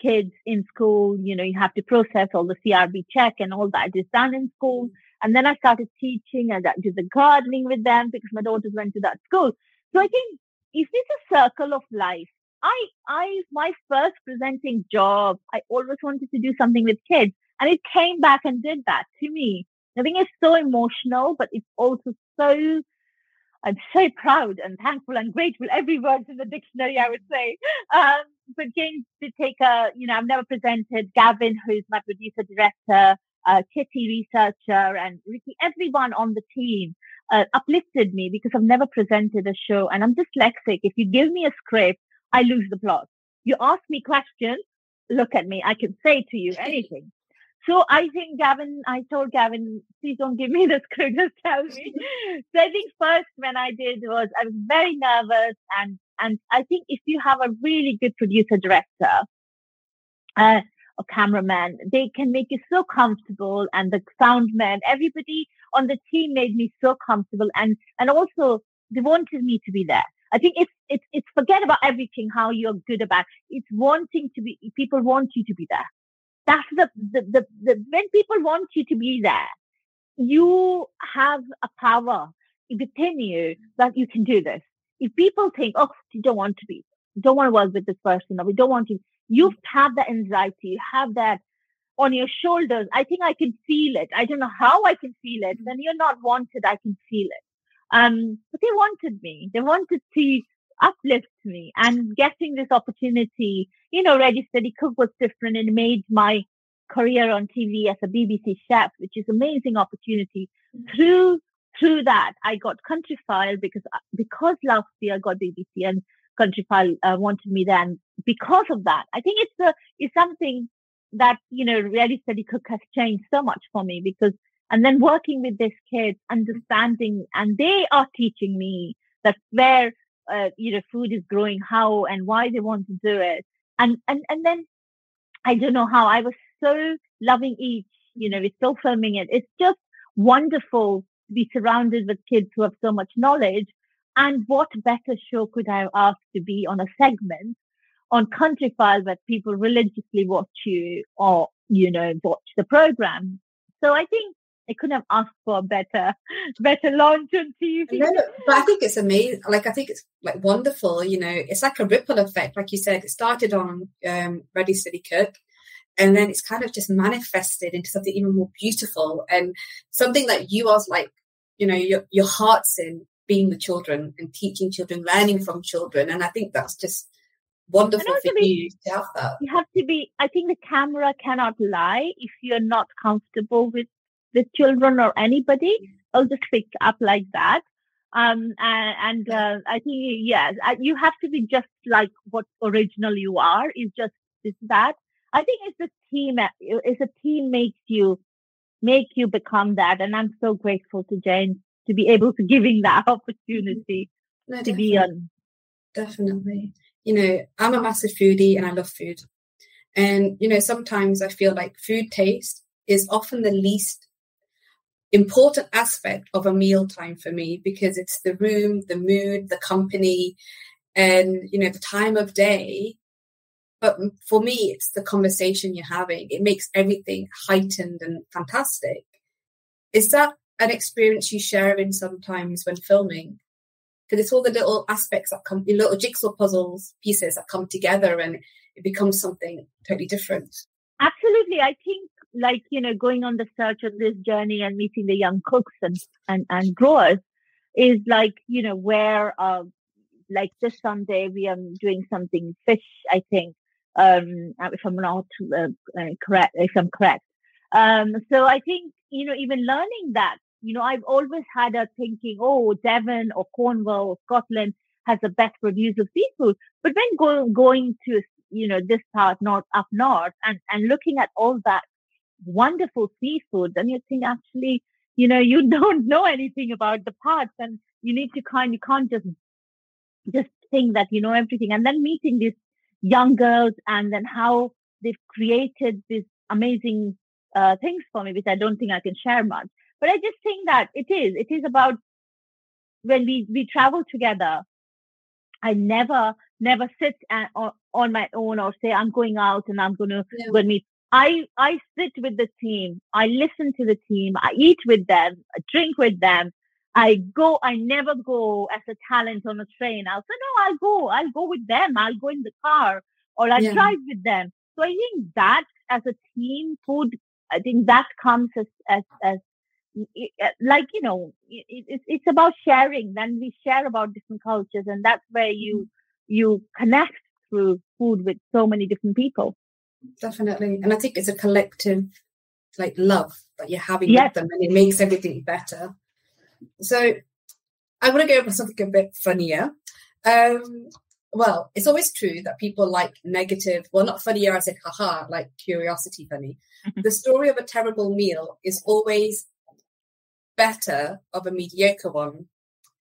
kids 0.00 0.32
in 0.46 0.64
school. 0.64 1.18
You 1.18 1.36
know, 1.36 1.44
you 1.44 1.58
have 1.58 1.74
to 1.74 1.82
process 1.82 2.28
all 2.34 2.46
the 2.46 2.56
CRB 2.64 3.04
check 3.10 3.34
and 3.38 3.52
all 3.52 3.68
that 3.70 3.90
is 3.94 4.06
done 4.12 4.34
in 4.34 4.50
school. 4.56 4.88
And 5.22 5.34
then 5.34 5.46
I 5.46 5.54
started 5.56 5.88
teaching 6.00 6.50
and 6.50 6.66
I 6.66 6.74
did 6.80 6.96
the 6.96 7.02
gardening 7.02 7.64
with 7.64 7.84
them 7.84 8.10
because 8.10 8.30
my 8.32 8.42
daughters 8.42 8.72
went 8.74 8.94
to 8.94 9.00
that 9.00 9.18
school. 9.26 9.52
So 9.94 10.00
I 10.00 10.08
think 10.08 10.40
if 10.72 10.88
it's 10.92 11.10
a 11.10 11.34
circle 11.36 11.74
of 11.74 11.82
life, 11.92 12.28
I, 12.62 12.86
I, 13.08 13.42
my 13.52 13.72
first 13.88 14.14
presenting 14.24 14.84
job, 14.90 15.38
I 15.52 15.60
always 15.68 15.98
wanted 16.02 16.30
to 16.30 16.38
do 16.38 16.54
something 16.58 16.84
with 16.84 16.98
kids 17.10 17.32
and 17.60 17.70
it 17.70 17.80
came 17.92 18.20
back 18.20 18.40
and 18.44 18.62
did 18.62 18.82
that 18.86 19.04
to 19.22 19.30
me. 19.30 19.66
I 19.98 20.02
think 20.02 20.18
it's 20.18 20.30
so 20.42 20.54
emotional, 20.54 21.34
but 21.38 21.48
it's 21.52 21.66
also 21.76 22.14
so 22.38 22.82
I'm 23.64 23.76
so 23.92 24.08
proud 24.16 24.60
and 24.64 24.78
thankful 24.78 25.16
and 25.16 25.34
grateful. 25.34 25.66
Every 25.70 25.98
word's 25.98 26.28
in 26.28 26.36
the 26.36 26.44
dictionary, 26.44 26.98
I 26.98 27.08
would 27.08 27.22
say. 27.30 27.58
Um, 27.94 28.22
but 28.56 28.66
James 28.76 29.04
did 29.20 29.32
take 29.40 29.56
a, 29.60 29.88
you 29.96 30.06
know, 30.06 30.14
I've 30.14 30.26
never 30.26 30.44
presented 30.44 31.12
Gavin, 31.14 31.58
who's 31.66 31.82
my 31.90 32.00
producer 32.00 32.44
director, 32.48 33.16
uh, 33.46 33.62
Kitty 33.74 34.26
researcher, 34.34 34.96
and 34.96 35.18
Ricky, 35.26 35.56
everyone 35.60 36.12
on 36.12 36.34
the 36.34 36.42
team 36.54 36.94
uh, 37.32 37.44
uplifted 37.54 38.14
me 38.14 38.28
because 38.30 38.52
I've 38.54 38.62
never 38.62 38.86
presented 38.86 39.46
a 39.48 39.54
show 39.54 39.88
and 39.88 40.04
I'm 40.04 40.14
dyslexic. 40.14 40.80
If 40.84 40.92
you 40.96 41.06
give 41.06 41.32
me 41.32 41.44
a 41.44 41.50
script, 41.58 42.00
I 42.32 42.42
lose 42.42 42.66
the 42.70 42.76
plot. 42.76 43.08
You 43.44 43.56
ask 43.60 43.82
me 43.88 44.00
questions, 44.00 44.62
look 45.10 45.34
at 45.34 45.46
me, 45.46 45.62
I 45.64 45.74
can 45.74 45.96
say 46.04 46.24
to 46.30 46.36
you 46.36 46.54
anything. 46.58 47.10
So 47.68 47.84
I 47.90 48.08
think 48.10 48.38
Gavin, 48.38 48.82
I 48.86 49.04
told 49.10 49.32
Gavin, 49.32 49.82
please 50.00 50.16
don't 50.18 50.36
give 50.36 50.50
me 50.50 50.66
the 50.66 50.80
script, 50.84 51.16
just 51.16 51.34
tell 51.44 51.64
me. 51.64 51.94
so 52.54 52.62
I 52.62 52.70
think 52.70 52.92
first 53.00 53.26
when 53.36 53.56
I 53.56 53.72
did 53.72 54.02
was 54.02 54.28
I 54.40 54.44
was 54.44 54.54
very 54.66 54.94
nervous 54.96 55.56
and 55.80 55.98
and 56.20 56.38
I 56.50 56.62
think 56.62 56.84
if 56.88 57.00
you 57.06 57.20
have 57.20 57.40
a 57.42 57.50
really 57.62 57.98
good 58.00 58.16
producer 58.16 58.56
director, 58.56 59.20
uh, 60.36 60.60
a 60.98 61.04
cameraman, 61.10 61.78
they 61.90 62.10
can 62.14 62.32
make 62.32 62.46
you 62.50 62.58
so 62.72 62.84
comfortable 62.84 63.66
and 63.72 63.92
the 63.92 64.00
sound 64.18 64.50
man, 64.54 64.80
everybody 64.86 65.48
on 65.74 65.88
the 65.88 65.98
team 66.10 66.32
made 66.32 66.56
me 66.56 66.72
so 66.82 66.96
comfortable 67.04 67.48
and 67.56 67.76
and 67.98 68.10
also 68.10 68.60
they 68.92 69.00
wanted 69.00 69.42
me 69.42 69.60
to 69.66 69.72
be 69.72 69.84
there. 69.84 70.04
I 70.32 70.38
think 70.38 70.54
it's 70.56 70.72
it's 70.88 71.04
it's 71.12 71.26
forget 71.34 71.64
about 71.64 71.78
everything 71.82 72.28
how 72.32 72.50
you're 72.50 72.80
good 72.86 73.02
about. 73.02 73.24
It's 73.50 73.66
wanting 73.72 74.30
to 74.36 74.40
be 74.40 74.56
people 74.76 75.02
want 75.02 75.30
you 75.34 75.42
to 75.44 75.54
be 75.54 75.66
there 75.68 75.86
that's 76.46 76.68
the, 76.72 76.90
the, 76.96 77.22
the, 77.22 77.46
the, 77.62 77.84
when 77.90 78.08
people 78.10 78.40
want 78.40 78.68
you 78.74 78.84
to 78.86 78.96
be 78.96 79.20
there, 79.22 79.48
you 80.16 80.86
have 81.14 81.42
a 81.62 81.68
power 81.78 82.30
within 82.70 83.20
you 83.20 83.56
that 83.78 83.96
you 83.96 84.06
can 84.06 84.24
do 84.24 84.42
this. 84.42 84.62
If 84.98 85.14
people 85.14 85.50
think, 85.50 85.74
oh, 85.76 85.90
you 86.12 86.22
don't 86.22 86.36
want 86.36 86.56
to 86.58 86.66
be, 86.66 86.84
don't 87.20 87.36
want 87.36 87.48
to 87.48 87.52
work 87.52 87.74
with 87.74 87.86
this 87.86 87.96
person, 88.04 88.40
or 88.40 88.44
we 88.44 88.52
don't 88.52 88.70
want 88.70 88.88
to, 88.88 88.98
you 89.28 89.52
have 89.64 89.96
that 89.96 90.08
anxiety, 90.08 90.68
you 90.68 90.78
have 90.92 91.14
that 91.14 91.40
on 91.98 92.12
your 92.12 92.28
shoulders. 92.28 92.86
I 92.92 93.04
think 93.04 93.20
I 93.22 93.34
can 93.34 93.54
feel 93.66 93.96
it. 93.96 94.08
I 94.14 94.24
don't 94.24 94.38
know 94.38 94.50
how 94.58 94.84
I 94.84 94.94
can 94.94 95.14
feel 95.22 95.48
it. 95.48 95.58
When 95.62 95.80
you're 95.80 95.96
not 95.96 96.22
wanted, 96.22 96.64
I 96.64 96.76
can 96.76 96.96
feel 97.08 97.26
it. 97.26 97.44
Um, 97.90 98.38
but 98.52 98.60
they 98.60 98.68
wanted 98.72 99.22
me. 99.22 99.50
They 99.52 99.60
wanted 99.60 100.00
to 100.14 100.42
uplift 100.82 101.26
me 101.44 101.72
and 101.76 102.14
getting 102.16 102.54
this 102.54 102.68
opportunity, 102.70 103.68
you 103.90 104.02
know, 104.02 104.18
Ready 104.18 104.46
Steady 104.50 104.74
Cook 104.78 104.94
was 104.96 105.08
different 105.20 105.56
and 105.56 105.74
made 105.74 106.04
my 106.10 106.44
career 106.88 107.30
on 107.30 107.48
TV 107.48 107.88
as 107.90 107.96
a 108.02 108.06
BBC 108.06 108.56
chef, 108.70 108.90
which 108.98 109.12
is 109.16 109.24
amazing 109.28 109.76
opportunity. 109.76 110.48
Mm-hmm. 110.76 110.96
Through 110.96 111.40
through 111.78 112.04
that, 112.04 112.32
I 112.42 112.56
got 112.56 112.78
Countryfile 112.88 113.60
because 113.60 113.82
because 114.14 114.56
last 114.64 114.86
year 115.00 115.14
I 115.14 115.18
got 115.18 115.38
BBC 115.38 115.66
and 115.84 116.02
Countryfile 116.40 116.96
uh, 117.02 117.16
wanted 117.18 117.50
me 117.50 117.64
then. 117.64 117.98
Because 118.24 118.66
of 118.70 118.84
that, 118.84 119.04
I 119.12 119.20
think 119.20 119.36
it's 119.40 119.60
a 119.60 119.74
it's 119.98 120.14
something 120.14 120.68
that 121.12 121.38
you 121.50 121.64
know 121.64 121.80
Ready 121.80 122.20
Steady 122.22 122.44
Cook 122.44 122.66
has 122.68 122.80
changed 122.94 123.24
so 123.32 123.42
much 123.42 123.62
for 123.72 123.84
me 123.84 124.00
because 124.02 124.32
and 124.70 124.84
then 124.84 125.00
working 125.00 125.42
with 125.42 125.58
these 125.58 125.78
kids, 125.92 126.18
understanding, 126.30 127.26
and 127.34 127.56
they 127.56 127.86
are 127.92 128.08
teaching 128.16 128.58
me 128.58 128.96
that 129.22 129.36
where 129.50 129.92
uh, 130.32 130.50
you 130.56 130.72
know 130.72 130.80
food 130.92 131.12
is 131.12 131.22
growing, 131.28 131.60
how 131.60 132.04
and 132.04 132.26
why 132.26 132.50
they 132.50 132.60
want 132.60 132.86
to 132.86 132.98
do 133.02 133.20
it, 133.20 133.44
and 133.78 133.96
and 134.08 134.24
and 134.28 134.44
then 134.44 134.66
I 135.44 135.54
don't 135.54 135.72
know 135.72 135.86
how 135.86 136.06
I 136.06 136.20
was 136.20 136.34
so 136.62 136.96
loving 137.20 137.56
each. 137.58 137.86
You 138.14 138.30
know, 138.30 138.40
we're 138.40 138.50
still 138.56 138.76
filming 138.82 139.16
it. 139.16 139.28
It's 139.30 139.48
just 139.60 139.78
wonderful 140.16 141.04
to 141.28 141.32
be 141.32 141.48
surrounded 141.52 142.06
with 142.06 142.18
kids 142.28 142.48
who 142.54 142.62
have 142.62 142.72
so 142.80 142.92
much 142.92 143.12
knowledge. 143.16 143.68
And 144.16 144.44
what 144.46 144.68
better 144.82 145.14
show 145.30 145.46
could 145.46 145.68
I 145.68 145.88
ask 145.94 146.16
to 146.34 146.40
be 146.40 146.66
on 146.66 146.80
a 146.80 146.86
segment 147.00 147.56
on 148.10 148.26
Countryfile 148.26 149.04
where 149.04 149.16
people 149.26 149.54
religiously 149.54 150.26
watch 150.26 150.48
you 150.64 151.04
or, 151.16 151.48
you 151.68 151.90
know, 151.90 152.14
watch 152.24 152.48
the 152.56 152.64
program. 152.64 153.40
So 153.84 153.92
I 153.92 154.06
think 154.06 154.34
I 154.68 154.74
couldn't 154.74 154.96
have 154.96 155.04
asked 155.10 155.34
for 155.44 155.58
a 155.58 155.62
better, 155.62 156.14
better 156.60 156.90
launch 156.90 157.30
on 157.34 157.54
TV. 157.62 157.86
No, 157.92 158.10
but 158.46 158.56
I 158.56 158.62
think 158.62 158.82
it's 158.82 158.96
amazing. 158.96 159.40
Like 159.48 159.66
I 159.66 159.72
think 159.72 159.90
it's 159.90 160.04
like 160.22 160.42
wonderful. 160.42 161.04
You 161.04 161.18
know, 161.18 161.32
it's 161.32 161.62
like 161.62 161.78
a 161.78 161.86
ripple 161.86 162.18
effect. 162.18 162.56
Like 162.56 162.72
you 162.72 162.78
said, 162.78 163.04
it 163.04 163.10
started 163.10 163.54
on 163.54 163.88
um, 164.06 164.42
Ready 164.54 164.74
Steady 164.74 165.02
Cook, 165.08 165.34
and 165.98 166.16
then 166.16 166.30
it's 166.30 166.42
kind 166.42 166.64
of 166.64 166.72
just 166.72 166.90
manifested 166.90 167.74
into 167.74 167.90
something 167.90 168.12
even 168.12 168.34
more 168.34 168.50
beautiful 168.60 169.24
and 169.30 169.54
something 169.90 170.26
that 170.26 170.50
you 170.50 170.68
are 170.68 170.80
like, 170.88 171.10
you 171.58 171.66
know, 171.66 171.74
your 171.74 172.06
your 172.10 172.26
heart's 172.26 172.78
in 172.78 173.06
being 173.26 173.48
with 173.48 173.60
children 173.60 174.14
and 174.18 174.32
teaching 174.32 174.70
children, 174.70 175.04
learning 175.04 175.44
from 175.44 175.62
children, 175.62 176.10
and 176.10 176.22
I 176.22 176.28
think 176.28 176.52
that's 176.52 176.76
just 176.76 177.08
wonderful 177.68 178.14
for 178.22 178.32
you 178.38 178.70
to 178.70 178.90
have 178.90 179.06
that. 179.14 179.32
You 179.40 179.54
have 179.54 179.66
to 179.76 179.84
be. 179.84 180.12
I 180.18 180.28
think 180.28 180.48
the 180.48 180.68
camera 180.68 181.14
cannot 181.22 181.54
lie 181.58 182.12
if 182.16 182.30
you're 182.42 182.60
not 182.60 182.88
comfortable 183.00 183.70
with 183.70 183.86
with 184.36 184.52
children 184.54 185.00
or 185.00 185.12
anybody. 185.18 185.76
I'll 186.14 186.26
just 186.26 186.42
pick 186.52 186.66
up 186.80 186.96
like 187.00 187.26
that. 187.32 187.62
Um, 188.12 188.54
and, 188.58 189.26
and 189.28 189.30
uh, 189.30 189.58
I 189.66 189.80
think 189.80 189.96
yes, 190.20 190.54
uh, 190.64 190.76
you 190.78 190.96
have 190.96 191.14
to 191.22 191.28
be 191.28 191.42
just 191.42 191.66
like 191.86 192.10
what 192.30 192.46
original 192.62 193.16
you 193.16 193.38
are. 193.38 193.70
Is 193.74 193.90
just 193.96 194.14
is 194.44 194.54
that. 194.62 194.94
I 195.32 195.42
think 195.42 195.60
it's 195.66 195.80
a 195.80 196.14
team. 196.14 196.38
Uh, 196.38 196.48
it's 196.60 197.00
a 197.00 197.08
team 197.22 197.50
makes 197.50 197.78
you 197.88 198.20
make 198.80 199.08
you 199.16 199.26
become 199.26 199.74
that, 199.74 200.00
and 200.00 200.14
I'm 200.14 200.34
so 200.40 200.54
grateful 200.54 201.04
to 201.04 201.16
Jane 201.16 201.62
to 201.88 201.94
be 201.94 202.08
able 202.08 202.32
to 202.34 202.42
giving 202.42 202.82
that 202.82 203.04
opportunity 203.08 204.08
no, 204.46 204.62
to 204.62 204.72
be 204.72 204.96
on. 204.96 205.28
Definitely 205.94 206.72
you 207.06 207.14
know, 207.14 207.46
I'm 207.56 207.72
a 207.72 207.80
massive 207.80 208.10
foodie 208.20 208.56
and 208.56 208.66
I 208.66 208.72
love 208.72 208.90
food. 208.90 209.20
And, 209.94 210.36
you 210.40 210.48
know, 210.48 210.58
sometimes 210.58 211.22
I 211.22 211.28
feel 211.28 211.54
like 211.54 211.78
food 211.78 212.10
taste 212.10 212.62
is 212.88 213.08
often 213.10 213.42
the 213.42 213.52
least 213.52 214.05
important 215.12 215.68
aspect 215.72 216.28
of 216.34 216.46
a 216.46 216.52
meal 216.52 216.86
time 216.86 217.16
for 217.16 217.30
me 217.32 217.60
because 217.62 217.96
it's 217.96 218.20
the 218.22 218.34
room, 218.36 218.82
the 218.88 218.96
mood, 218.96 219.48
the 219.48 219.58
company, 219.58 220.36
and, 220.94 221.48
you 221.50 221.58
know, 221.58 221.70
the 221.70 221.78
time 221.78 222.16
of 222.16 222.34
day. 222.34 222.96
But 223.80 223.98
for 224.26 224.40
me, 224.40 224.72
it's 224.74 224.90
the 224.90 225.02
conversation 225.02 225.74
you're 225.74 225.86
having. 225.86 226.28
It 226.30 226.42
makes 226.42 226.68
everything 226.74 227.28
heightened 227.46 228.00
and 228.00 228.24
fantastic. 228.32 229.04
Is 229.92 230.10
that 230.10 230.34
an 230.58 230.70
experience 230.70 231.32
you 231.32 231.38
share 231.38 231.74
in 231.74 231.92
sometimes 231.92 232.64
when 232.64 232.76
filming? 232.76 233.38
because 234.08 234.22
it's 234.22 234.32
all 234.32 234.42
the 234.42 234.50
little 234.50 234.84
aspects 234.88 235.30
that 235.30 235.44
come, 235.44 235.64
little 235.66 235.96
jigsaw 235.96 236.32
puzzles 236.32 236.94
pieces 237.02 237.34
that 237.34 237.48
come 237.48 237.66
together 237.66 238.18
and 238.18 238.36
it 238.76 238.84
becomes 238.84 239.20
something 239.20 239.66
totally 239.86 240.06
different. 240.06 240.54
Absolutely. 241.00 241.60
I 241.60 241.76
think 241.84 242.10
like, 242.38 242.62
you 242.70 242.80
know, 242.80 242.94
going 242.94 243.24
on 243.24 243.36
the 243.36 243.46
search 243.56 243.80
on 243.84 243.92
this 243.98 244.14
journey 244.16 244.62
and 244.62 244.76
meeting 244.76 245.06
the 245.06 245.16
young 245.16 245.42
cooks 245.44 245.74
and, 245.82 245.96
and, 246.28 246.46
and 246.50 246.74
growers 246.74 247.18
is 247.74 248.00
like, 248.06 248.34
you 248.46 248.62
know, 248.62 248.76
where, 248.76 249.34
uh, 249.38 249.62
like 250.30 250.52
this 250.60 250.78
Sunday 250.80 251.28
we 251.28 251.46
are 251.46 251.56
doing 251.80 252.04
something 252.10 252.56
fish, 252.66 252.84
I 253.10 253.22
think, 253.30 253.54
um, 253.96 254.54
if 254.72 254.80
I'm 254.84 254.96
not 254.96 255.26
uh, 255.56 255.68
uh, 255.98 256.06
correct, 256.22 256.54
if 256.54 256.72
I'm 256.76 256.90
correct. 256.90 257.22
Um, 257.72 258.14
so 258.32 258.44
I 258.44 258.60
think, 258.60 258.92
you 259.10 259.26
know, 259.26 259.34
even 259.34 259.64
learning 259.64 260.12
that 260.14 260.36
you 260.66 260.72
know, 260.72 260.82
I've 260.82 261.04
always 261.04 261.44
had 261.54 261.74
a 261.76 261.88
thinking, 261.96 262.38
oh, 262.40 262.74
Devon 262.74 263.30
or 263.36 263.46
Cornwall 263.54 264.08
or 264.08 264.16
Scotland 264.24 264.74
has 265.06 265.18
the 265.22 265.28
best 265.28 265.54
reviews 265.62 265.94
of 265.98 266.08
seafood. 266.12 266.56
But 266.82 266.92
when 266.94 267.16
go, 267.16 267.46
going 267.46 267.96
to, 268.08 268.22
you 268.50 268.66
know, 268.66 268.80
this 268.84 269.00
part, 269.14 269.38
north, 269.40 269.64
up 269.74 269.86
north, 269.92 270.32
and, 270.44 270.58
and 270.70 270.88
looking 270.88 271.18
at 271.18 271.30
all 271.36 271.60
that 271.64 271.82
wonderful 272.44 273.10
seafood, 273.20 273.74
then 273.74 273.88
you 273.88 274.00
think 274.08 274.24
actually, 274.24 274.82
you 275.16 275.28
know, 275.28 275.38
you 275.38 275.68
don't 275.78 276.06
know 276.06 276.24
anything 276.24 276.72
about 276.72 277.04
the 277.04 277.12
parts 277.12 277.52
and 277.58 277.78
you 278.02 278.14
need 278.14 278.32
to 278.34 278.42
kind, 278.42 278.72
you 278.72 278.80
can't 278.80 279.10
just, 279.10 279.26
just 280.32 280.48
think 280.70 280.94
that 280.94 281.08
you 281.10 281.20
know 281.20 281.32
everything. 281.32 281.72
And 281.72 281.84
then 281.84 282.02
meeting 282.02 282.38
these 282.38 282.54
young 283.02 283.36
girls 283.36 283.72
and 283.86 284.12
then 284.12 284.24
how 284.24 284.72
they've 285.02 285.18
created 285.28 286.02
these 286.08 286.24
amazing 286.50 287.16
uh, 287.54 287.76
things 287.76 288.02
for 288.12 288.22
me, 288.22 288.32
which 288.32 288.46
I 288.46 288.56
don't 288.56 288.76
think 288.76 288.92
I 288.92 289.00
can 289.00 289.14
share 289.14 289.44
much. 289.44 289.68
But 290.00 290.10
I 290.10 290.16
just 290.16 290.38
think 290.42 290.66
that 290.66 290.88
it 290.94 291.10
is. 291.10 291.34
It 291.36 291.52
is 291.52 291.64
about 291.64 291.94
when 293.02 293.24
we 293.24 293.46
we 293.50 293.66
travel 293.66 294.02
together. 294.10 294.62
I 295.62 295.72
never 295.72 296.34
never 296.60 296.88
sit 297.00 297.16
at, 297.30 297.50
on, 297.54 297.72
on 297.94 298.12
my 298.12 298.28
own 298.34 298.58
or 298.58 298.74
say 298.82 298.92
I'm 298.92 299.10
going 299.10 299.36
out 299.36 299.64
and 299.68 299.80
I'm 299.80 299.94
going 299.94 300.10
to 300.10 300.24
yeah. 300.38 300.46
go 300.52 300.62
meet. 300.62 300.86
I 301.16 301.46
I 301.56 301.78
sit 301.98 302.12
with 302.18 302.36
the 302.36 302.48
team. 302.60 303.00
I 303.14 303.26
listen 303.26 303.72
to 303.78 303.86
the 303.86 303.98
team. 304.08 304.34
I 304.36 304.52
eat 304.66 304.80
with 304.84 305.06
them. 305.06 305.44
I 305.56 305.60
drink 305.72 305.96
with 305.96 306.20
them. 306.20 306.52
I 306.94 307.16
go. 307.16 307.58
I 307.62 307.76
never 307.76 308.14
go 308.14 308.68
as 308.76 308.82
a 308.88 308.96
talent 309.10 309.44
on 309.46 309.60
a 309.60 309.66
train. 309.78 310.04
I'll 310.08 310.26
say 310.28 310.36
no. 310.44 310.50
I'll 310.64 310.76
go. 310.88 311.08
I'll 311.08 311.30
go 311.30 311.48
with 311.48 311.66
them. 311.66 311.96
I'll 311.96 312.20
go 312.24 312.28
in 312.28 312.42
the 312.42 312.52
car 312.64 313.02
or 313.36 313.50
I'll 313.50 313.62
yeah. 313.62 313.72
drive 313.72 313.98
with 314.06 314.22
them. 314.24 314.52
So 314.74 314.84
I 314.84 314.88
think 314.88 315.26
that 315.34 315.64
as 315.88 316.02
a 316.06 316.14
team, 316.34 316.76
food. 316.86 317.18
I 317.50 317.60
think 317.60 317.86
that 317.86 318.08
comes 318.22 318.50
as 318.56 318.66
as 318.88 319.04
as 319.22 319.38
uh, 319.98 320.48
like 320.60 320.88
you 320.92 321.00
know 321.00 321.32
it, 321.48 322.00
it's 322.06 322.26
about 322.28 322.52
sharing 322.62 323.14
then 323.14 323.38
we 323.40 323.54
share 323.64 323.86
about 323.86 324.12
different 324.12 324.42
cultures 324.42 324.86
and 324.86 325.02
that's 325.02 325.24
where 325.30 325.52
you 325.64 325.76
mm-hmm. 325.76 326.34
you 326.38 326.62
connect 326.76 327.22
through 327.48 327.80
food 327.98 328.24
with 328.26 328.36
so 328.54 328.66
many 328.66 328.86
different 328.86 329.16
people 329.16 329.56
definitely 330.20 330.78
and 330.82 330.92
i 330.92 330.96
think 330.96 331.16
it's 331.16 331.28
a 331.28 331.34
collective 331.34 332.04
like 332.78 332.94
love 332.96 333.32
that 333.58 333.70
you're 333.70 333.80
having 333.80 334.10
yes. 334.10 334.24
with 334.24 334.34
them 334.34 334.48
and 334.50 334.64
it 334.64 334.72
makes 334.72 335.00
everything 335.00 335.40
better 335.40 335.94
so 336.80 337.14
i 338.02 338.10
want 338.10 338.20
to 338.20 338.28
go 338.28 338.38
over 338.38 338.50
something 338.50 338.86
a 338.86 338.90
bit 338.90 339.14
funnier 339.14 339.70
um 340.24 340.88
well 341.32 341.70
it's 341.74 341.86
always 341.86 342.12
true 342.12 342.42
that 342.42 342.58
people 342.58 342.88
like 342.88 343.14
negative 343.24 343.86
well 343.92 344.04
not 344.04 344.22
funnier 344.22 344.56
as 344.56 344.68
in 344.68 344.76
haha 344.84 345.26
like 345.30 345.50
curiosity 345.56 346.26
funny 346.28 346.58
mm-hmm. 346.86 347.00
the 347.02 347.10
story 347.10 347.48
of 347.48 347.56
a 347.56 347.62
terrible 347.62 348.14
meal 348.14 348.58
is 348.64 348.82
always 348.84 349.46
better 350.56 351.20
of 351.32 351.46
a 351.46 351.50
mediocre 351.50 352.10
one. 352.10 352.46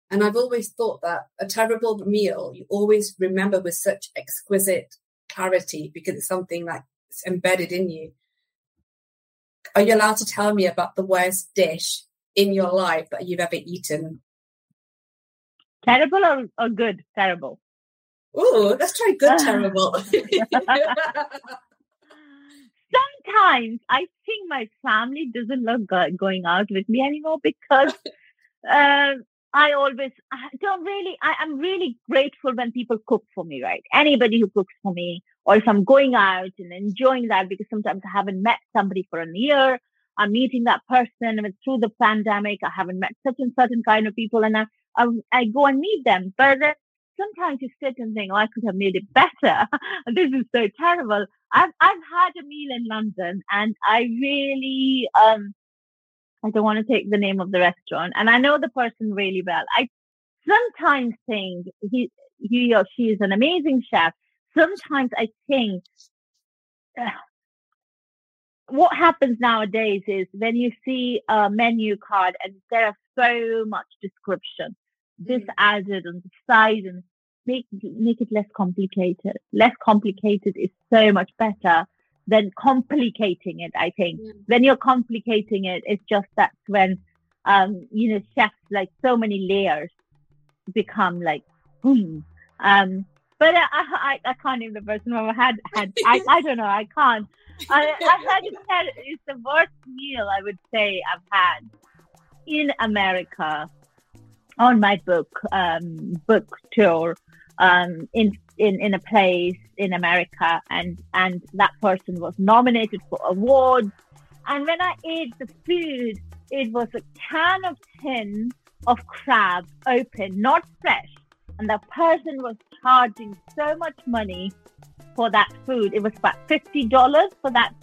And 0.10 0.24
I've 0.24 0.36
always 0.36 0.70
thought 0.70 1.02
that 1.04 1.28
a 1.40 1.46
terrible 1.46 1.98
meal 2.06 2.52
you 2.54 2.66
always 2.70 3.16
remember 3.20 3.62
with 3.62 3.76
such 3.76 4.10
exquisite 4.16 4.96
clarity 5.30 5.92
because 5.94 6.16
it's 6.16 6.28
something 6.28 6.66
that's 7.12 7.28
embedded 7.28 7.72
in 7.72 7.90
you. 7.90 8.14
Are 9.76 9.82
you 9.82 9.96
allowed 9.96 10.18
to 10.18 10.26
tell 10.26 10.54
me 10.54 10.66
about 10.66 10.96
the 10.96 11.04
worst 11.04 11.50
dish 11.54 12.04
in 12.36 12.54
your 12.54 12.72
life 12.72 13.10
that 13.12 13.28
you've 13.28 13.40
ever 13.40 13.56
eaten? 13.56 14.22
Terrible 15.84 16.24
or, 16.26 16.46
or 16.58 16.70
good? 16.70 17.04
Terrible. 17.16 17.60
Oh, 18.34 18.78
let's 18.80 18.98
try 18.98 19.14
good 19.20 19.40
terrible. 19.40 19.94
sometimes 22.94 23.80
I 23.90 24.08
think 24.26 24.48
my 24.48 24.70
family 24.82 25.32
doesn't 25.34 25.64
love 25.64 25.88
going 26.18 26.46
out 26.46 26.68
with 26.70 26.88
me 26.88 27.02
anymore 27.02 27.40
because 27.44 27.94
uh, 28.70 29.14
I 29.54 29.74
always 29.74 30.12
I 30.32 30.48
don't 30.62 30.84
really. 30.84 31.18
I, 31.22 31.36
am 31.42 31.60
really 31.60 31.98
grateful 32.10 32.54
when 32.56 32.72
people 32.72 32.98
cook 33.06 33.26
for 33.36 33.44
me, 33.44 33.62
right? 33.62 33.84
Anybody 33.94 34.40
who 34.40 34.50
cooks 34.50 34.74
for 34.82 34.94
me, 34.94 35.24
or 35.46 35.56
if 35.56 35.68
I'm 35.68 35.84
going 35.84 36.16
out 36.16 36.52
and 36.60 36.72
enjoying 36.72 37.28
that, 37.30 37.50
because 37.50 37.68
sometimes 37.70 38.02
I 38.06 38.18
haven't 38.18 38.42
met 38.42 38.60
somebody 38.76 39.08
for 39.10 39.20
a 39.20 39.28
year. 39.34 39.80
I'm 40.18 40.32
meeting 40.32 40.66
that 40.66 40.82
person, 40.88 41.40
and 41.40 41.54
through 41.64 41.80
the 41.80 41.90
pandemic, 42.02 42.60
I 42.64 42.70
haven't 42.76 43.00
met 43.00 43.14
such 43.26 43.36
and 43.40 43.54
certain 43.60 43.82
kind 43.84 44.08
of 44.08 44.16
people, 44.16 44.44
and 44.44 44.58
I 44.58 44.66
I, 44.98 45.08
I 45.32 45.46
go 45.46 45.66
and 45.66 45.80
meet 45.80 46.04
them. 46.04 46.34
But 46.38 46.60
sometimes 47.22 47.60
you 47.62 47.70
sit 47.82 47.96
and 47.98 48.14
think, 48.14 48.32
oh, 48.32 48.36
I 48.36 48.48
could 48.48 48.64
have 48.66 48.76
made 48.76 48.96
it 48.96 49.14
better. 49.14 49.68
this 50.08 50.32
is 50.32 50.46
so 50.54 50.68
terrible. 50.80 51.26
I've 51.52 51.72
I've 51.80 52.04
had 52.14 52.32
a 52.40 52.46
meal 52.46 52.76
in 52.76 52.88
London 52.88 53.42
and 53.52 53.76
I 53.86 54.02
really 54.02 55.10
um 55.22 55.54
I 56.44 56.50
don't 56.50 56.64
want 56.64 56.86
to 56.86 56.92
take 56.92 57.10
the 57.10 57.18
name 57.18 57.40
of 57.40 57.52
the 57.52 57.60
restaurant 57.60 58.14
and 58.16 58.30
I 58.30 58.38
know 58.38 58.58
the 58.58 58.70
person 58.70 59.14
really 59.14 59.44
well. 59.46 59.64
I 59.78 59.90
sometimes 60.48 61.14
think 61.28 61.68
he 61.92 62.12
he 62.40 62.74
or 62.74 62.86
she 62.96 63.04
is 63.10 63.18
an 63.22 63.32
amazing 63.32 63.84
chef. 63.90 64.14
Sometimes 64.58 65.12
I 65.18 65.30
think 65.48 65.84
uh, 67.00 67.10
what 68.68 68.96
happens 68.96 69.38
nowadays 69.40 70.04
is 70.08 70.28
when 70.34 70.56
you 70.56 70.72
see 70.86 71.22
a 71.28 71.50
menu 71.50 71.98
card 71.98 72.36
and 72.44 72.56
there 72.70 72.88
are 72.88 72.98
so 73.18 73.66
much 73.66 73.86
description, 74.02 74.76
this 75.20 75.42
mm. 75.42 75.54
added 75.58 76.06
on 76.08 76.22
the 76.24 76.30
side 76.48 76.84
and 76.86 77.04
make 77.46 77.66
make 77.82 78.22
it 78.22 78.30
less 78.32 78.46
complicated. 78.56 79.38
Less 79.52 79.74
complicated 79.84 80.56
is 80.58 80.70
so 80.92 81.12
much 81.12 81.32
better 81.38 81.86
than 82.28 82.52
complicating 82.58 83.60
it. 83.62 83.72
I 83.76 83.92
think 83.92 84.20
yeah. 84.22 84.32
when 84.46 84.64
you're 84.64 84.78
complicating 84.78 85.66
it, 85.66 85.84
it's 85.86 86.04
just 86.10 86.28
that's 86.36 86.56
when 86.68 87.00
um, 87.46 87.88
you 87.92 88.14
know 88.14 88.22
chefs 88.36 88.54
like 88.70 88.90
so 89.02 89.18
many 89.18 89.48
layers 89.50 89.92
become 90.74 91.22
like 91.22 91.44
hmm. 91.84 92.20
Um, 92.64 93.06
but 93.42 93.56
I, 93.56 93.68
I, 93.72 94.20
I 94.24 94.34
can't 94.36 94.62
even 94.62 94.76
the 94.76 94.82
person. 94.84 95.14
Who 95.14 95.34
had 95.34 95.56
had 95.74 95.92
I, 96.06 96.22
I 96.30 96.42
don't 96.42 96.58
know. 96.58 96.64
I 96.64 96.88
can't. 96.96 97.28
I, 97.72 97.92
I 98.00 98.18
had 98.70 98.86
it's 98.98 99.22
the 99.28 99.36
worst 99.44 99.72
meal 99.88 100.30
I 100.30 100.44
would 100.44 100.60
say 100.72 101.02
I've 101.12 101.24
had 101.32 101.62
in 102.46 102.72
America 102.80 103.68
on 104.60 104.80
my 104.80 105.02
book 105.08 105.40
um, 105.52 106.22
book 106.28 106.56
tour 106.72 107.18
um, 107.58 108.08
in 108.14 108.38
in 108.60 108.80
in 108.80 108.94
a 108.94 109.00
place 109.00 109.58
in 109.76 109.94
America, 109.94 110.62
and 110.70 111.02
and 111.16 111.42
that 111.54 111.72
person 111.82 112.20
was 112.20 112.36
nominated 112.38 113.02
for 113.10 113.20
awards. 113.26 113.90
And 114.46 114.68
when 114.68 114.80
I 114.84 114.94
ate 115.04 115.34
the 115.40 115.48
food, 115.66 116.20
it 116.52 116.72
was 116.72 116.90
a 116.94 117.02
can 117.32 117.66
of 117.66 117.78
tin 118.04 118.52
of 118.86 119.04
crab 119.08 119.66
open, 119.88 120.40
not 120.40 120.64
fresh, 120.80 121.14
and 121.62 121.70
the 121.70 121.80
person 121.92 122.42
was 122.42 122.56
charging 122.82 123.38
so 123.56 123.76
much 123.78 123.98
money 124.08 124.52
for 125.16 125.30
that 125.30 125.50
food. 125.68 125.94
It 125.94 126.02
was 126.02 126.14
about 126.18 126.36
fifty 126.48 126.86
dollars 126.86 127.30
for 127.40 127.52
that 127.52 127.74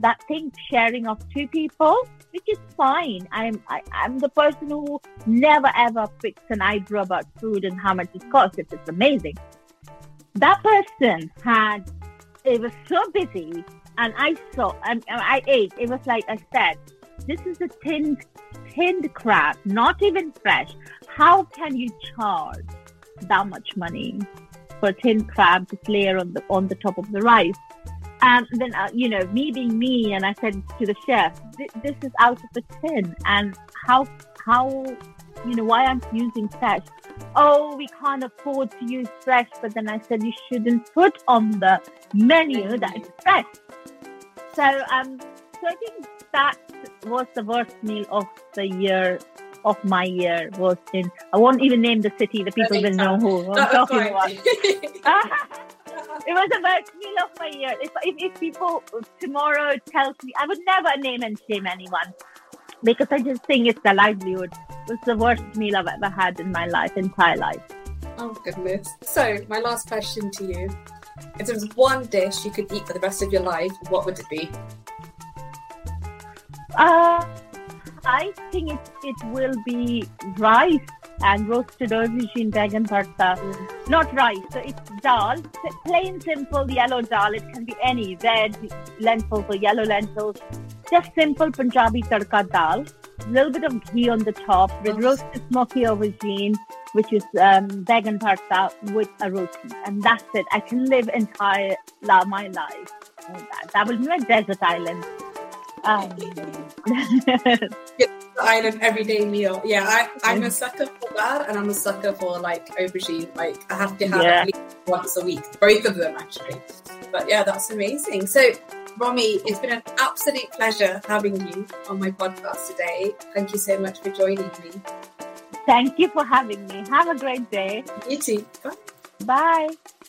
that 0.00 0.22
thing 0.28 0.52
sharing 0.70 1.06
of 1.06 1.18
two 1.34 1.48
people, 1.48 1.96
which 2.32 2.44
is 2.46 2.58
fine. 2.76 3.26
I'm 3.32 3.62
I, 3.68 3.78
am 3.78 3.84
i 3.92 4.04
am 4.04 4.18
the 4.18 4.28
person 4.28 4.68
who 4.68 5.00
never 5.26 5.70
ever 5.74 6.06
picks 6.22 6.42
an 6.50 6.60
eyebrow 6.60 7.02
about 7.02 7.24
food 7.40 7.64
and 7.64 7.80
how 7.80 7.94
much 7.94 8.10
it 8.12 8.30
costs. 8.30 8.58
It's 8.58 8.88
amazing, 8.88 9.38
that 10.34 10.62
person 10.62 11.32
had 11.42 11.90
it 12.44 12.60
was 12.60 12.72
so 12.86 13.00
busy, 13.12 13.64
and 13.96 14.12
I 14.18 14.36
saw 14.54 14.74
and 14.84 15.02
I 15.08 15.40
ate. 15.46 15.72
It 15.78 15.88
was 15.88 16.00
like 16.04 16.24
I 16.28 16.36
said, 16.54 16.76
this 17.26 17.40
is 17.46 17.62
a 17.62 17.68
tinned 17.82 18.26
tinned 18.74 19.14
crab, 19.14 19.56
not 19.64 20.02
even 20.02 20.32
fresh. 20.32 20.72
How 21.08 21.44
can 21.44 21.76
you 21.76 21.88
charge 22.14 22.66
that 23.28 23.48
much 23.48 23.76
money 23.76 24.18
for 24.80 24.90
a 24.90 24.92
tinned 24.92 25.28
crab 25.28 25.68
to 25.68 25.78
layer 25.88 26.18
on 26.18 26.32
the 26.32 26.42
on 26.50 26.68
the 26.68 26.74
top 26.76 26.98
of 26.98 27.10
the 27.12 27.20
rice? 27.20 27.54
And 28.22 28.46
then, 28.52 28.72
uh, 28.74 28.88
you 28.94 29.08
know, 29.08 29.26
me 29.32 29.50
being 29.50 29.76
me, 29.76 30.12
and 30.14 30.24
I 30.24 30.34
said 30.40 30.62
to 30.78 30.86
the 30.86 30.94
chef, 31.06 31.40
"This 31.82 31.96
is 32.02 32.12
out 32.20 32.38
of 32.42 32.50
the 32.54 32.62
tin, 32.80 33.16
and 33.24 33.56
how 33.84 34.06
how 34.44 34.84
you 35.44 35.54
know 35.54 35.64
why 35.64 35.86
aren't 35.86 36.04
you 36.12 36.24
using 36.26 36.48
fresh?" 36.48 36.86
Oh, 37.34 37.74
we 37.76 37.88
can't 37.88 38.22
afford 38.22 38.70
to 38.72 38.84
use 38.86 39.08
fresh. 39.20 39.48
But 39.60 39.74
then 39.74 39.88
I 39.88 39.98
said 40.00 40.22
you 40.22 40.32
shouldn't 40.48 40.92
put 40.94 41.22
on 41.26 41.50
the 41.50 41.80
menu 42.14 42.78
that 42.78 42.96
it's 42.96 43.10
fresh. 43.22 43.46
So 44.54 44.62
um, 44.62 45.18
so 45.62 45.66
I 45.66 45.74
think 45.76 46.06
that 46.32 46.56
was 47.06 47.26
the 47.34 47.44
worst 47.44 47.76
meal 47.82 48.06
of 48.10 48.26
the 48.54 48.66
year 48.66 49.18
of 49.64 49.82
my 49.84 50.04
year 50.04 50.50
was 50.58 50.76
in 50.92 51.10
I 51.32 51.38
won't 51.38 51.62
even 51.62 51.80
name 51.80 52.00
the 52.00 52.12
city, 52.18 52.42
the 52.42 52.52
people 52.52 52.80
will 52.80 52.92
know 52.92 53.18
who 53.18 53.52
I'm 53.52 53.70
talking 53.78 54.00
about. 54.00 54.30
it 56.26 56.34
was 56.34 56.48
the 56.50 56.60
worst 56.62 56.92
meal 56.98 57.14
of 57.24 57.30
my 57.38 57.48
year. 57.48 57.74
If, 57.80 57.90
if, 58.02 58.14
if 58.18 58.40
people 58.40 58.82
tomorrow 59.20 59.76
tells 59.90 60.16
me, 60.22 60.32
I 60.40 60.46
would 60.46 60.58
never 60.66 60.96
name 60.98 61.22
and 61.22 61.40
shame 61.48 61.66
anyone 61.66 62.14
because 62.82 63.08
I 63.10 63.20
just 63.20 63.44
think 63.44 63.68
it's 63.68 63.80
the 63.84 63.94
livelihood. 63.94 64.52
It 64.88 64.90
was 64.90 64.98
the 65.06 65.16
worst 65.16 65.44
meal 65.56 65.76
I've 65.76 65.86
ever 65.86 66.08
had 66.08 66.40
in 66.40 66.50
my 66.52 66.66
life, 66.66 66.96
entire 66.96 67.36
life. 67.36 67.62
Oh 68.18 68.34
goodness! 68.44 68.88
So 69.02 69.38
my 69.48 69.58
last 69.58 69.88
question 69.88 70.30
to 70.32 70.44
you: 70.44 70.70
If 71.38 71.46
there 71.46 71.54
was 71.54 71.68
one 71.74 72.06
dish 72.06 72.44
you 72.44 72.50
could 72.50 72.70
eat 72.72 72.86
for 72.86 72.92
the 72.92 73.00
rest 73.00 73.22
of 73.22 73.32
your 73.32 73.42
life, 73.42 73.72
what 73.88 74.04
would 74.04 74.18
it 74.18 74.28
be? 74.28 74.50
Uh, 76.76 77.24
I 78.04 78.32
think 78.50 78.72
it 78.72 78.90
it 79.04 79.16
will 79.26 79.54
be 79.64 80.04
rice 80.38 80.88
and 81.20 81.48
roasted 81.48 81.90
aubergine 81.90 82.50
baigan 82.50 82.86
bharta. 82.86 83.28
Not 83.88 84.12
rice, 84.14 84.38
so 84.50 84.60
it's 84.60 84.90
dal, 85.02 85.42
plain 85.84 86.20
simple 86.20 86.70
yellow 86.70 87.00
dal. 87.02 87.34
It 87.34 87.44
can 87.52 87.64
be 87.64 87.76
any 87.82 88.16
red 88.24 88.56
lentils 89.00 89.44
or 89.48 89.56
yellow 89.56 89.84
lentils. 89.84 90.36
Just 90.90 91.10
simple 91.14 91.50
Punjabi 91.50 92.02
tadka 92.02 92.50
dal. 92.50 92.84
A 93.24 93.30
little 93.30 93.52
bit 93.52 93.64
of 93.64 93.80
ghee 93.92 94.08
on 94.08 94.18
the 94.18 94.32
top 94.32 94.70
with 94.84 94.96
roasted 94.96 95.42
smoky 95.48 95.82
aubergine, 95.82 96.56
which 96.92 97.12
is 97.12 97.24
um, 97.40 97.68
baigan 97.90 98.18
bharta 98.18 98.72
with 98.92 99.08
a 99.20 99.30
roti, 99.30 99.74
and 99.86 100.02
that's 100.02 100.24
it. 100.34 100.44
I 100.50 100.58
can 100.58 100.86
live 100.86 101.08
entire 101.14 101.76
my 102.26 102.48
life. 102.48 102.90
That. 103.28 103.70
that 103.72 103.86
will 103.86 103.98
be 103.98 104.08
my 104.08 104.18
desert 104.18 104.58
island. 104.60 105.04
Um, 105.84 106.10
island 108.40 108.78
everyday 108.82 109.24
meal. 109.24 109.60
Yeah, 109.64 109.84
I, 109.86 110.08
I'm 110.22 110.42
a 110.44 110.50
sucker 110.50 110.86
for 110.86 111.12
that, 111.16 111.48
and 111.48 111.58
I'm 111.58 111.68
a 111.68 111.74
sucker 111.74 112.12
for 112.12 112.38
like 112.38 112.68
aubergine. 112.76 113.34
Like 113.36 113.70
I 113.70 113.76
have 113.76 113.98
to 113.98 114.06
have 114.06 114.22
yeah. 114.22 114.40
at 114.40 114.46
least 114.46 114.76
once 114.86 115.16
a 115.16 115.24
week, 115.24 115.42
both 115.60 115.84
of 115.84 115.96
them 115.96 116.16
actually. 116.16 116.60
But 117.10 117.28
yeah, 117.28 117.42
that's 117.42 117.70
amazing. 117.70 118.26
So, 118.26 118.52
Romy, 118.98 119.40
it's 119.44 119.58
been 119.58 119.72
an 119.72 119.82
absolute 119.98 120.50
pleasure 120.52 121.02
having 121.06 121.36
you 121.48 121.66
on 121.88 121.98
my 121.98 122.10
podcast 122.10 122.68
today. 122.68 123.12
Thank 123.34 123.52
you 123.52 123.58
so 123.58 123.78
much 123.78 124.00
for 124.00 124.10
joining 124.10 124.50
me. 124.62 124.70
Thank 125.66 125.98
you 125.98 126.08
for 126.08 126.24
having 126.24 126.66
me. 126.68 126.84
Have 126.88 127.08
a 127.08 127.18
great 127.18 127.50
day. 127.50 127.84
You 128.08 128.18
too. 128.18 128.46
Bye. 128.62 128.74
Bye. 129.24 130.08